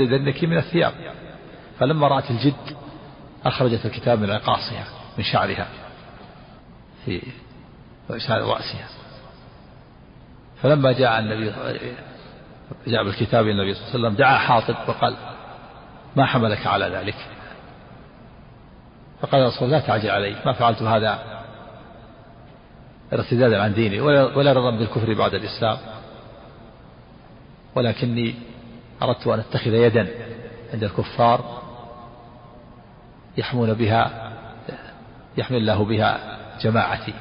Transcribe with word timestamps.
ذنك 0.00 0.44
من 0.44 0.58
الثياب. 0.58 0.92
فلما 1.78 2.08
رأت 2.08 2.30
الجد 2.30 2.76
أخرجت 3.44 3.86
الكتاب 3.86 4.18
من 4.18 4.30
عقاصها 4.30 4.86
من 5.18 5.24
شعرها 5.24 5.68
في 7.04 7.22
شعر 8.18 8.42
رأسها. 8.42 8.88
فلما 10.62 10.92
جاء 10.92 11.18
النبي 11.18 11.52
جاء 12.86 13.04
بالكتاب 13.04 13.48
النبي 13.48 13.74
صلى 13.74 13.82
الله 13.84 13.94
عليه 13.94 14.08
وسلم 14.08 14.14
دعا 14.16 14.38
حاطب 14.38 14.88
وقال 14.88 15.16
ما 16.16 16.26
حملك 16.26 16.66
على 16.66 16.86
ذلك؟ 16.86 17.16
فقال 19.20 19.46
رسول 19.46 19.64
الله 19.64 19.78
لا 19.78 19.86
تعجل 19.86 20.10
علي 20.10 20.36
ما 20.46 20.52
فعلت 20.52 20.82
هذا 20.82 21.18
ارتدادا 23.12 23.62
عن 23.62 23.74
ديني 23.74 24.00
ولا 24.00 24.52
رضا 24.52 24.70
بالكفر 24.70 25.14
بعد 25.14 25.34
الإسلام 25.34 25.78
ولكني 27.74 28.34
أردت 29.04 29.26
أن 29.26 29.38
أتخذ 29.38 29.74
يدا 29.74 30.08
عند 30.72 30.84
الكفار 30.84 31.62
يحمون 33.36 33.74
بها 33.74 34.32
يحمي 35.36 35.56
الله 35.56 35.84
بها 35.84 36.38
جماعتي. 36.60 37.14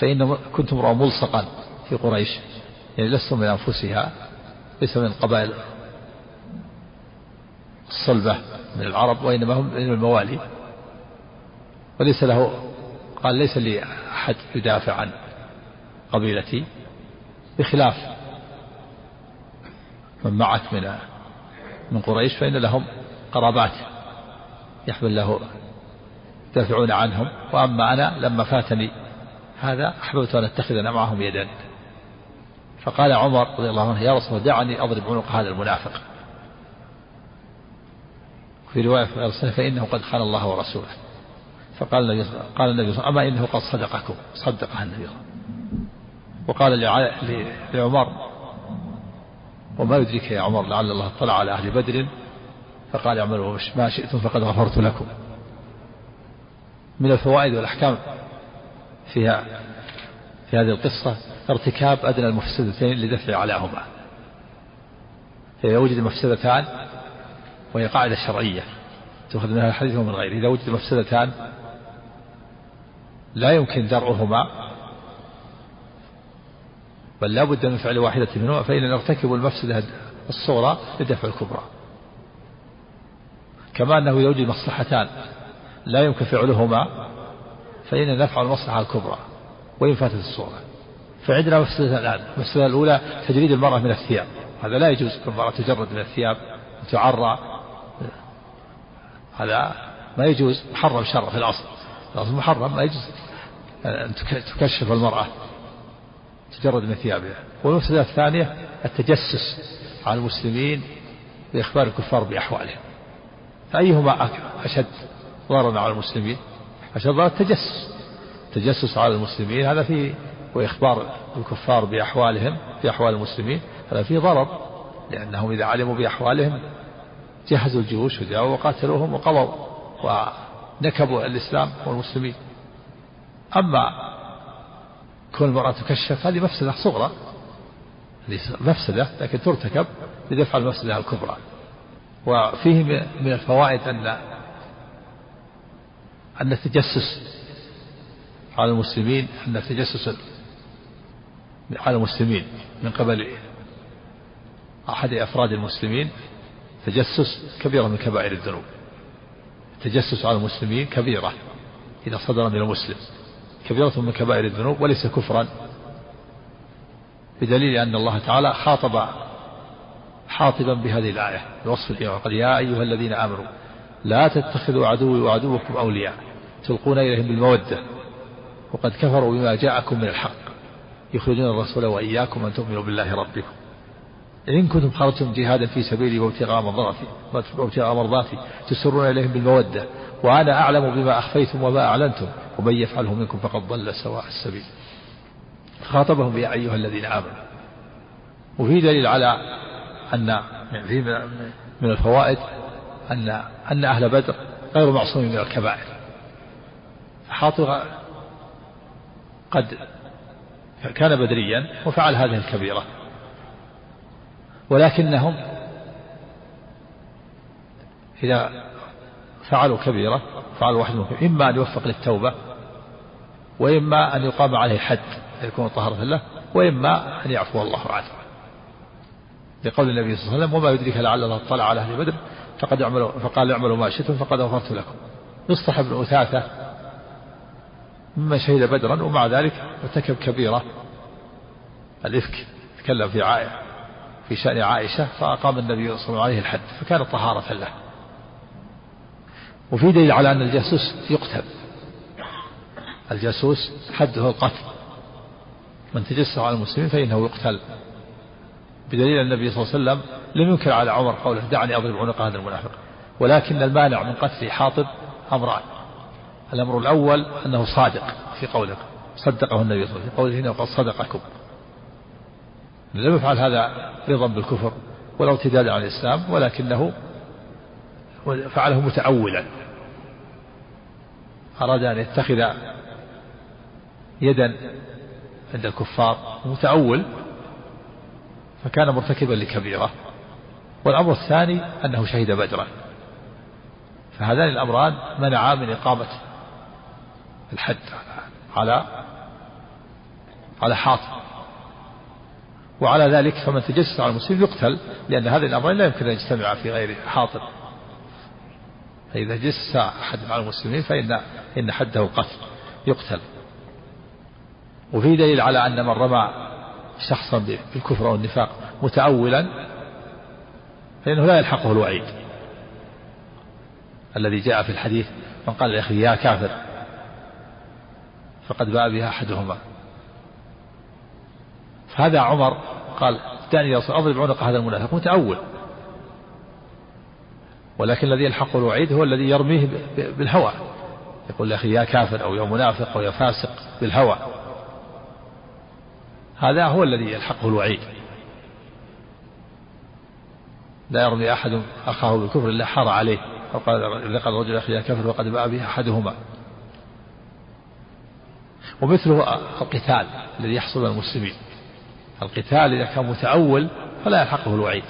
فإن 0.00 0.36
كنت 0.52 0.72
امرأ 0.72 0.92
ملصقا 0.92 1.44
في 1.88 1.96
قريش 1.96 2.38
يعني 2.98 3.10
لست 3.10 3.32
من 3.32 3.46
أنفسها 3.46 4.12
ليس 4.80 4.96
من 4.96 5.06
القبائل 5.06 5.52
الصلبة 7.88 8.38
من 8.76 8.82
العرب 8.82 9.22
وإنما 9.22 9.54
هم 9.54 9.66
من 9.66 9.92
الموالي. 9.92 10.38
وليس 12.00 12.24
له 12.24 12.70
قال 13.22 13.34
ليس 13.34 13.58
لي 13.58 13.82
أحد 14.12 14.36
يدافع 14.54 14.92
عن 14.92 15.10
قبيلتي 16.12 16.64
بخلاف 17.58 17.96
من 20.24 20.32
معك 20.32 20.72
من 20.72 20.98
من 21.92 22.00
قريش 22.00 22.36
فإن 22.36 22.56
لهم 22.56 22.84
قرابات 23.32 23.72
يحمل 24.88 25.16
له 25.16 25.40
يدافعون 26.50 26.90
عنهم. 26.90 27.28
وأما 27.52 27.92
أنا 27.92 28.14
لما 28.20 28.44
فاتني 28.44 28.90
هذا 29.60 29.94
أحببت 30.02 30.34
أن 30.34 30.44
أتخذ 30.44 30.74
أنا 30.74 30.90
معهم 30.90 31.22
يدا. 31.22 31.48
فقال 32.82 33.12
عمر 33.12 33.48
رضي 33.58 33.70
الله 33.70 33.90
عنه 33.90 34.00
يا 34.00 34.14
رسول 34.14 34.28
الله 34.28 34.44
دعني 34.44 34.80
أضرب 34.80 35.02
عنق 35.12 35.30
هذا 35.30 35.48
المنافق. 35.48 36.00
في 38.72 38.80
رواية 38.80 39.04
فإنه 39.56 39.84
قد 39.84 40.00
خان 40.00 40.20
الله 40.20 40.46
ورسوله. 40.46 40.88
فقال 41.78 42.10
النبي 42.10 42.28
قال 42.56 42.70
النبي 42.70 42.92
صلى 42.92 43.08
الله 43.08 43.20
عليه 43.20 43.30
وسلم 43.30 43.38
أما 43.38 43.46
إنه 43.46 43.46
قد 43.46 43.60
صدقكم. 43.72 44.14
صدقها 44.34 44.82
النبي 44.82 45.08
وقال 46.48 46.80
لعمر 47.74 48.33
وما 49.78 49.96
يدريك 49.96 50.30
يا 50.30 50.40
عمر 50.40 50.66
لعل 50.66 50.90
الله 50.90 51.06
اطلع 51.06 51.38
على 51.38 51.52
أهل 51.52 51.70
بدر 51.70 52.06
فقال 52.92 53.18
اعملوا 53.18 53.58
ما 53.76 53.90
شئتم 53.90 54.18
فقد 54.18 54.42
غفرت 54.42 54.78
لكم. 54.78 55.06
من 57.00 57.10
الفوائد 57.10 57.54
والأحكام 57.54 57.96
فيها 59.12 59.44
في 60.50 60.56
هذه 60.56 60.68
القصة 60.68 61.16
ارتكاب 61.50 61.98
أدنى 62.02 62.26
المفسدتين 62.26 62.96
لدفع 62.96 63.36
علاهما. 63.36 63.82
فإذا 65.62 65.78
وجد 65.78 65.98
مفسدتان 65.98 66.64
وهي 67.74 67.86
قاعدة 67.86 68.14
شرعية 68.26 68.62
تؤخذ 69.30 69.48
منها 69.48 69.68
الحديث 69.68 69.96
ومن 69.96 70.10
غيره 70.10 70.38
إذا 70.38 70.48
وجد 70.48 70.70
مفسدتان 70.70 71.30
لا 73.34 73.50
يمكن 73.50 73.86
درعهما 73.86 74.63
بل 77.22 77.34
لا 77.34 77.44
بد 77.44 77.66
من 77.66 77.76
فعل 77.76 77.98
واحدة 77.98 78.28
منهما 78.36 78.62
فإن 78.62 78.90
نرتكب 78.90 79.34
المفسدة 79.34 79.82
الصغرى 80.28 80.78
لدفع 81.00 81.28
الكبرى. 81.28 81.62
كما 83.74 83.98
أنه 83.98 84.20
يوجد 84.20 84.46
مصلحتان 84.46 85.08
لا 85.86 86.04
يمكن 86.04 86.24
فعلهما 86.24 87.08
فإن 87.90 88.18
نفعل 88.18 88.44
المصلحة 88.44 88.80
الكبرى 88.80 89.18
وإن 89.80 89.94
فاتت 89.94 90.14
الصورة 90.14 90.60
فعندنا 91.26 91.60
مفسدة 91.60 91.98
الآن. 91.98 92.20
المفسدة 92.36 92.66
الأولى 92.66 93.00
تجريد 93.28 93.50
المرأة 93.52 93.78
من 93.78 93.90
الثياب. 93.90 94.26
هذا 94.62 94.78
لا 94.78 94.88
يجوز 94.88 95.10
المرأة 95.26 95.50
تجرد 95.50 95.92
من 95.92 95.98
الثياب 95.98 96.36
وتعرى 96.82 97.38
هذا 99.36 99.74
ما 100.18 100.24
يجوز 100.24 100.62
محرم 100.72 101.04
شرع 101.04 101.30
في 101.30 101.38
الأصل. 101.38 101.64
الأصل 102.14 102.32
محرم 102.32 102.76
ما 102.76 102.82
يجوز 102.82 103.08
أن 103.86 104.14
تكشف 104.58 104.92
المرأة. 104.92 105.26
تجرد 106.60 106.82
من 106.82 106.94
ثيابها 106.94 107.36
والمفسدة 107.64 108.00
الثانية 108.00 108.54
التجسس 108.84 109.74
على 110.06 110.18
المسلمين 110.18 110.82
بإخبار 111.54 111.86
الكفار 111.86 112.24
بأحوالهم. 112.24 112.78
فأيهما 113.72 114.28
أشد 114.64 114.86
ضررا 115.48 115.80
على 115.80 115.92
المسلمين؟ 115.92 116.36
أشد 116.96 117.10
ضرر 117.10 117.26
التجسس. 117.26 117.94
التجسس 118.48 118.98
على 118.98 119.14
المسلمين 119.14 119.66
هذا 119.66 119.82
فيه 119.82 120.14
وإخبار 120.54 121.06
الكفار 121.36 121.84
بأحوالهم 121.84 122.56
في 122.82 122.90
أحوال 122.90 123.14
المسلمين 123.14 123.60
هذا 123.92 124.02
فيه 124.02 124.18
ضرر. 124.18 124.48
لأنهم 125.10 125.50
إذا 125.50 125.64
علموا 125.64 125.94
بأحوالهم 125.94 126.60
جهزوا 127.48 127.80
الجيوش 127.80 128.20
وجاءوا 128.20 128.48
وقاتلوهم 128.48 129.14
وقضوا 129.14 129.48
ونكبوا 130.04 131.26
الإسلام 131.26 131.70
والمسلمين. 131.86 132.34
أما 133.56 134.13
كون 135.38 135.48
المرأة 135.48 135.72
تكشف 135.72 136.26
هذه 136.26 136.40
مفسدة 136.40 136.72
صغرى. 136.84 137.10
مفسدة 138.60 139.08
لكن 139.20 139.40
ترتكب 139.40 139.86
لدفع 140.30 140.58
المفسدة 140.58 140.98
الكبرى. 140.98 141.36
وفيه 142.26 142.82
من 143.20 143.32
الفوائد 143.32 143.80
أن 143.80 144.06
أن 146.40 146.52
التجسس 146.52 147.20
على 148.58 148.70
المسلمين 148.70 149.28
أن 149.46 149.56
التجسس 149.56 150.16
على 151.76 151.96
المسلمين 151.96 152.44
من 152.82 152.90
قبل 152.90 153.28
أحد 154.88 155.12
أفراد 155.12 155.52
المسلمين 155.52 156.10
تجسس 156.86 157.58
كبيرة 157.60 157.88
من 157.88 157.96
كبائر 157.96 158.32
الذنوب. 158.32 158.64
التجسس 159.78 160.24
على 160.24 160.38
المسلمين 160.38 160.86
كبيرة 160.86 161.32
إذا 162.06 162.18
صدر 162.26 162.48
من 162.48 162.56
المسلم. 162.56 162.96
كبيرة 163.68 164.00
من 164.00 164.12
كبائر 164.12 164.44
الذنوب 164.44 164.80
وليس 164.80 165.06
كفرا 165.06 165.46
بدليل 167.40 167.76
أن 167.76 167.94
الله 167.94 168.18
تعالى 168.18 168.54
خاطب 168.54 169.08
حاطبا 170.28 170.74
بهذه 170.74 171.10
الآية 171.10 171.40
بوصف 171.66 171.90
الإيمان. 171.90 172.18
قال 172.18 172.32
يا 172.32 172.58
أيها 172.58 172.82
الذين 172.82 173.12
آمنوا 173.12 173.44
لا 174.04 174.28
تتخذوا 174.28 174.86
عدوي 174.86 175.20
وعدوكم 175.20 175.76
أولياء 175.76 176.14
تلقون 176.64 176.98
إليهم 176.98 177.26
بالمودة 177.26 177.78
وقد 178.72 178.90
كفروا 178.90 179.32
بما 179.32 179.54
جاءكم 179.54 179.98
من 179.98 180.08
الحق 180.08 180.44
يخرجون 181.14 181.50
الرسول 181.50 181.84
وإياكم 181.84 182.44
أن 182.44 182.54
تؤمنوا 182.54 182.82
بالله 182.82 183.14
ربكم. 183.14 183.52
إن 184.48 184.68
كنتم 184.68 184.90
خرجتم 184.90 185.32
جهادا 185.32 185.66
في 185.66 185.82
سبيلي 185.82 186.18
وابتغاء 186.18 186.62
مرضاتي 186.62 187.06
وابتغاء 187.58 187.94
مرضاتي 187.94 188.38
تسرون 188.68 189.10
إليهم 189.10 189.32
بالمودة 189.32 189.86
وأنا 190.22 190.60
أعلم 190.60 190.94
بما 190.94 191.18
أخفيتم 191.18 191.62
وما 191.62 191.84
أعلنتم 191.84 192.26
ومن 192.58 192.74
يفعله 192.74 193.14
منكم 193.14 193.38
فقد 193.38 193.68
ضل 193.68 193.94
سواء 193.94 194.24
السبيل. 194.26 194.62
خاطبهم 195.84 196.38
يا 196.38 196.52
أيها 196.52 196.74
الذين 196.74 197.04
آمنوا. 197.04 197.44
وفي 198.58 198.80
دليل 198.80 199.06
على 199.06 199.36
أن 200.14 200.40
في 200.88 201.00
من 201.80 201.90
الفوائد 201.90 202.38
أن 203.10 203.42
أن 203.70 203.84
أهل 203.84 204.08
بدر 204.08 204.34
غير 204.74 204.90
معصومين 204.90 205.32
من 205.32 205.38
الكبائر. 205.38 205.86
حاطب 207.30 207.82
قد 209.50 209.78
كان 210.94 211.16
بدريا 211.16 211.66
وفعل 211.86 212.14
هذه 212.14 212.36
الكبيرة. 212.36 212.82
ولكنهم 214.70 215.36
إذا 218.22 218.50
فعلوا 219.50 219.76
كبيرة 219.76 220.22
فعلوا 220.60 220.80
واحد 220.80 220.94
منهم 220.94 221.16
إما 221.22 221.50
أن 221.50 221.56
يوفق 221.56 221.86
للتوبة 221.86 222.34
وإما 223.58 224.16
أن 224.16 224.22
يقام 224.22 224.56
عليه 224.56 224.78
حد 224.78 224.98
يكون 225.42 225.68
طهرة 225.68 226.04
له 226.04 226.20
وإما 226.54 227.24
أن 227.26 227.30
يعفو 227.30 227.62
الله 227.62 227.92
عنه. 227.92 228.06
لقول 229.64 229.90
النبي 229.90 230.16
صلى 230.16 230.24
الله 230.24 230.34
عليه 230.34 230.44
وسلم 230.44 230.54
وما 230.54 230.70
يدرك 230.70 230.96
لعل 230.96 231.24
الله 231.24 231.36
اطلع 231.36 231.64
على 231.64 231.80
أهل 231.80 231.96
بدر 231.96 232.14
فقد 232.60 232.82
اعملوا 232.82 233.10
فقال 233.10 233.52
اعملوا 233.52 233.76
ما 233.76 233.90
شئتم 233.90 234.14
فقد 234.14 234.40
غفرت 234.40 234.72
لكم. 234.72 234.94
مصطح 235.48 235.80
بن 235.80 236.00
أثاثة 236.00 236.42
مما 238.16 238.38
شهد 238.38 238.70
بدرا 238.70 239.02
ومع 239.02 239.26
ذلك 239.26 239.52
ارتكب 239.84 240.14
كبيرة 240.14 240.62
الإفك 242.04 242.46
تكلم 242.78 243.08
في 243.08 243.22
عائشة 243.22 243.63
في 244.28 244.36
شأن 244.36 244.58
عائشة 244.58 245.04
فأقام 245.04 245.58
النبي 245.58 245.72
صلى 245.72 245.82
الله 245.84 245.92
عليه 245.92 246.04
وسلم 246.04 246.20
عليه 246.20 246.38
الحد 246.38 246.60
فكان 246.80 247.04
طهارة 247.04 247.52
له. 247.52 247.68
وفي 249.72 249.92
دليل 249.92 250.12
على 250.12 250.32
أن 250.32 250.42
الجاسوس 250.42 250.94
يقتل. 251.10 251.44
الجاسوس 253.12 253.72
حده 253.92 254.28
القتل. 254.28 254.64
من 255.94 256.04
تجسس 256.04 256.38
على 256.38 256.56
المسلمين 256.56 256.88
فإنه 256.88 257.24
يقتل. 257.24 257.60
بدليل 258.88 259.20
النبي 259.20 259.50
صلى 259.50 259.62
الله 259.62 259.74
عليه 259.74 260.00
وسلم 260.00 260.00
لم 260.34 260.50
ينكر 260.50 260.72
على 260.72 260.90
عمر 260.92 261.14
قوله 261.24 261.40
دعني 261.40 261.76
أضرب 261.76 261.96
عنق 261.96 262.20
هذا 262.20 262.38
المنافق. 262.38 262.70
ولكن 263.20 263.62
المانع 263.62 264.02
من 264.02 264.12
قتل 264.12 264.50
حاطب 264.50 264.86
أمران. 265.32 265.62
الأمر 266.52 266.78
الأول 266.78 267.26
أنه 267.46 267.64
صادق 267.64 268.02
في 268.40 268.46
قوله 268.46 268.76
صدقه 269.16 269.62
النبي 269.62 269.86
صلى 269.86 269.96
الله 269.96 270.02
عليه 270.02 270.12
وسلم. 270.12 270.16
قوله 270.16 270.40
هنا 270.40 270.50
وقد 270.50 270.66
صدقكم. 270.66 271.18
لم 272.94 273.16
يفعل 273.16 273.38
هذا 273.38 273.90
رضا 274.08 274.26
بالكفر 274.26 274.72
ولا 275.18 275.30
ارتدادا 275.30 275.72
عن 275.72 275.82
الإسلام 275.82 276.30
ولكنه 276.30 276.92
فعله 278.54 278.80
متأولا. 278.80 279.44
أراد 281.62 281.82
أن 281.82 281.98
يتخذ 281.98 282.44
يدا 284.20 284.56
عند 285.54 285.66
الكفار 285.66 286.40
متأول 286.44 287.02
فكان 288.64 288.90
مرتكبا 288.90 289.34
لكبيرة. 289.34 289.90
والأمر 290.84 291.12
الثاني 291.12 291.60
أنه 291.84 292.06
شهد 292.06 292.30
بدرا. 292.30 292.66
فهذان 294.18 294.48
الأمران 294.48 294.94
منعا 295.18 295.54
من 295.54 295.70
إقامة 295.70 296.06
الحد 297.52 297.76
على 298.56 298.84
على 300.62 300.76
حاطب 300.76 301.23
وعلى 302.80 303.04
ذلك 303.04 303.34
فمن 303.34 303.62
تجسس 303.62 304.00
على 304.00 304.10
المسلم 304.10 304.42
يقتل 304.42 304.78
لأن 305.08 305.28
هذه 305.28 305.46
الأمرين 305.46 305.76
لا 305.76 305.84
يمكن 305.84 306.06
أن 306.06 306.12
يجتمعا 306.12 306.54
في 306.54 306.70
غير 306.70 306.96
حاطب. 307.06 307.40
فإذا 309.12 309.36
جس 309.36 309.76
أحد 309.76 310.18
على 310.30 310.42
المسلمين 310.42 310.82
فإن 310.82 311.20
إن 311.58 311.72
حده 311.72 312.00
القتل 312.00 312.36
يقتل. 312.86 313.20
وفي 314.92 315.16
دليل 315.16 315.40
على 315.40 315.66
أن 315.66 315.84
من 315.84 315.90
رمى 315.90 316.30
شخصا 317.08 317.38
بالكفر 317.74 318.08
أو 318.08 318.14
النفاق 318.14 318.50
متأولا 318.82 319.46
فإنه 321.04 321.26
لا 321.26 321.38
يلحقه 321.38 321.72
الوعيد. 321.72 322.04
الذي 324.16 324.40
جاء 324.40 324.62
في 324.62 324.70
الحديث 324.72 325.06
من 325.48 325.54
قال 325.54 325.70
لأخيه 325.70 326.10
يا 326.10 326.14
كافر 326.14 326.50
فقد 328.48 328.70
باء 328.70 328.90
بها 328.90 329.08
أحدهما. 329.08 329.56
فهذا 331.96 332.20
عمر 332.20 332.56
قال 333.00 333.20
دعني 333.52 333.70
يا 333.70 333.78
رسول 333.78 333.96
أضرب 333.96 334.20
عنق 334.20 334.42
هذا 334.42 334.58
المنافق. 334.58 334.94
متأول. 334.94 335.38
ولكن 337.78 338.06
الذي 338.06 338.24
يلحقه 338.24 338.58
الوعيد 338.58 338.92
هو 338.92 339.02
الذي 339.02 339.28
يرميه 339.28 339.68
بالهوى. 339.96 340.52
يقول 341.30 341.48
لأخي 341.48 341.72
يا 341.72 341.84
كافر 341.84 342.22
أو 342.22 342.34
يا 342.34 342.44
منافق 342.44 342.96
أو 342.96 343.02
يا 343.02 343.10
فاسق 343.10 343.50
بالهوى. 343.80 344.16
هذا 346.38 346.66
هو 346.66 346.82
الذي 346.82 347.12
يلحقه 347.12 347.48
الوعيد. 347.48 347.80
لا 350.90 351.02
يرمي 351.02 351.32
أحد 351.32 351.62
أخاه 351.86 352.16
بالكفر 352.16 352.48
إلا 352.48 352.64
حار 352.64 352.88
عليه. 352.88 353.18
أو 353.54 353.58
قال 353.58 354.14
لقد 354.14 354.32
رجل 354.32 354.56
أخي 354.56 354.72
يا 354.72 354.80
كافر 354.80 355.08
وقد 355.08 355.24
باء 355.24 355.48
به 355.48 355.64
أحدهما. 355.64 356.14
ومثله 358.80 359.34
القتال 359.60 360.06
الذي 360.40 360.54
يحصل 360.54 360.80
من 360.80 360.86
المسلمين. 360.86 361.34
القتال 362.22 362.74
إذا 362.74 362.84
كان 362.84 363.06
متأول 363.06 363.68
فلا 364.04 364.22
يلحقه 364.22 364.54
الوعيد. 364.54 364.84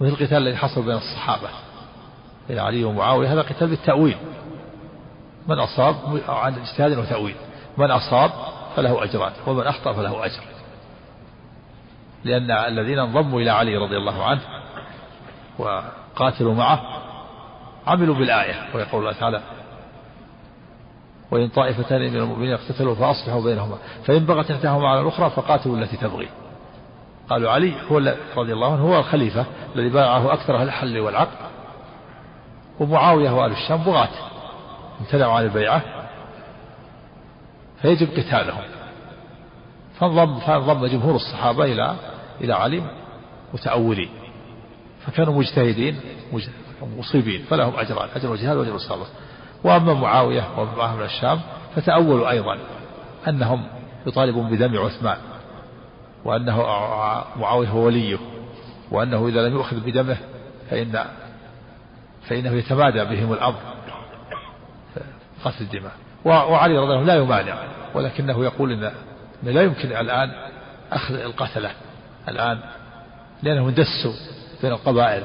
مثل 0.00 0.12
القتال 0.12 0.36
الذي 0.36 0.56
حصل 0.56 0.82
بين 0.82 0.94
الصحابة 0.96 1.48
بين 2.48 2.58
علي 2.58 2.84
ومعاوية 2.84 3.32
هذا 3.32 3.42
قتال 3.42 3.68
بالتأويل. 3.68 4.16
من 5.48 5.58
أصاب 5.58 5.94
عن 6.28 6.54
اجتهاد 6.54 6.98
وتأويل 6.98 7.34
من 7.78 7.90
أصاب 7.90 8.30
فله 8.76 9.04
أجران 9.04 9.32
ومن 9.46 9.66
أخطأ 9.66 9.92
فله 9.92 10.24
أجر. 10.24 10.42
لأن 12.24 12.50
الذين 12.50 12.98
انضموا 12.98 13.40
إلى 13.40 13.50
علي 13.50 13.76
رضي 13.76 13.96
الله 13.96 14.24
عنه 14.24 14.40
وقاتلوا 15.58 16.54
معه 16.54 16.82
عملوا 17.86 18.14
بالآية 18.14 18.68
ويقول 18.74 19.00
الله 19.00 19.12
تعالى 19.12 19.42
وإن 21.30 21.48
طائفتان 21.48 22.00
من 22.00 22.16
المؤمنين 22.16 22.52
اقتتلوا 22.52 22.94
فأصلحوا 22.94 23.42
بينهما. 23.42 23.76
فإن 24.04 24.26
بغت 24.26 24.50
إحداهما 24.50 24.88
على 24.88 25.00
الأخرى 25.00 25.30
فقاتلوا 25.30 25.76
التي 25.76 25.96
تبغي. 25.96 26.28
قالوا 27.30 27.50
علي 27.50 27.74
هو 27.90 27.98
رضي 28.36 28.52
الله 28.52 28.72
عنه 28.72 28.82
هو 28.82 28.98
الخليفة 28.98 29.46
الذي 29.76 29.88
باعه 29.88 30.32
أكثر 30.32 30.56
أهل 30.56 30.66
الحل 30.66 30.98
والعقد. 30.98 31.36
ومعاوية 32.80 33.30
وآل 33.30 33.52
الشام 33.52 33.76
بغاة. 33.76 34.08
امتنعوا 35.00 35.32
عن 35.32 35.44
البيعة. 35.44 35.82
فيجب 37.82 38.08
قتالهم. 38.10 38.62
فانضم 40.00 40.38
فانضم 40.38 40.86
جمهور 40.86 41.14
الصحابة 41.14 41.64
إلى 41.64 41.96
إلى 42.40 42.52
علي 42.52 42.82
متأولين. 43.54 44.08
فكانوا 45.06 45.34
مجتهدين 45.34 46.00
مصيبين. 46.98 47.42
فلهم 47.42 47.76
أجران 47.76 48.08
أجر 48.16 48.34
الجهاد 48.34 48.56
وأجر 48.56 48.74
الصبر 48.74 49.06
وأما 49.64 49.94
معاوية 49.94 50.44
ومن 50.58 51.04
الشام 51.04 51.40
فتأولوا 51.76 52.30
أيضا 52.30 52.58
أنهم 53.28 53.66
يطالبون 54.06 54.50
بدم 54.50 54.78
عثمان 54.78 55.18
وأنه 56.24 56.56
معاوية 57.36 57.68
هو 57.68 57.78
وليه 57.78 58.18
وأنه 58.90 59.28
إذا 59.28 59.48
لم 59.48 59.54
يؤخذ 59.54 59.80
بدمه 59.80 60.16
فإن 60.70 61.04
فإنه 62.28 62.52
يتمادى 62.52 63.04
بهم 63.04 63.32
الأمر 63.32 63.60
قتل 65.44 65.64
الدماء. 65.64 65.92
وعلي 66.24 66.78
رضي 66.78 66.84
الله 66.84 66.96
عنه 66.96 67.06
لا 67.06 67.14
يمانع 67.14 67.56
ولكنه 67.94 68.44
يقول 68.44 68.72
إن 68.72 68.92
لا 69.42 69.62
يمكن 69.62 69.88
الآن 69.88 70.30
أخذ 70.92 71.14
القتلة 71.14 71.70
الآن 72.28 72.58
لأنهم 73.42 73.70
دسوا 73.70 74.12
بين 74.62 74.72
القبائل 74.72 75.24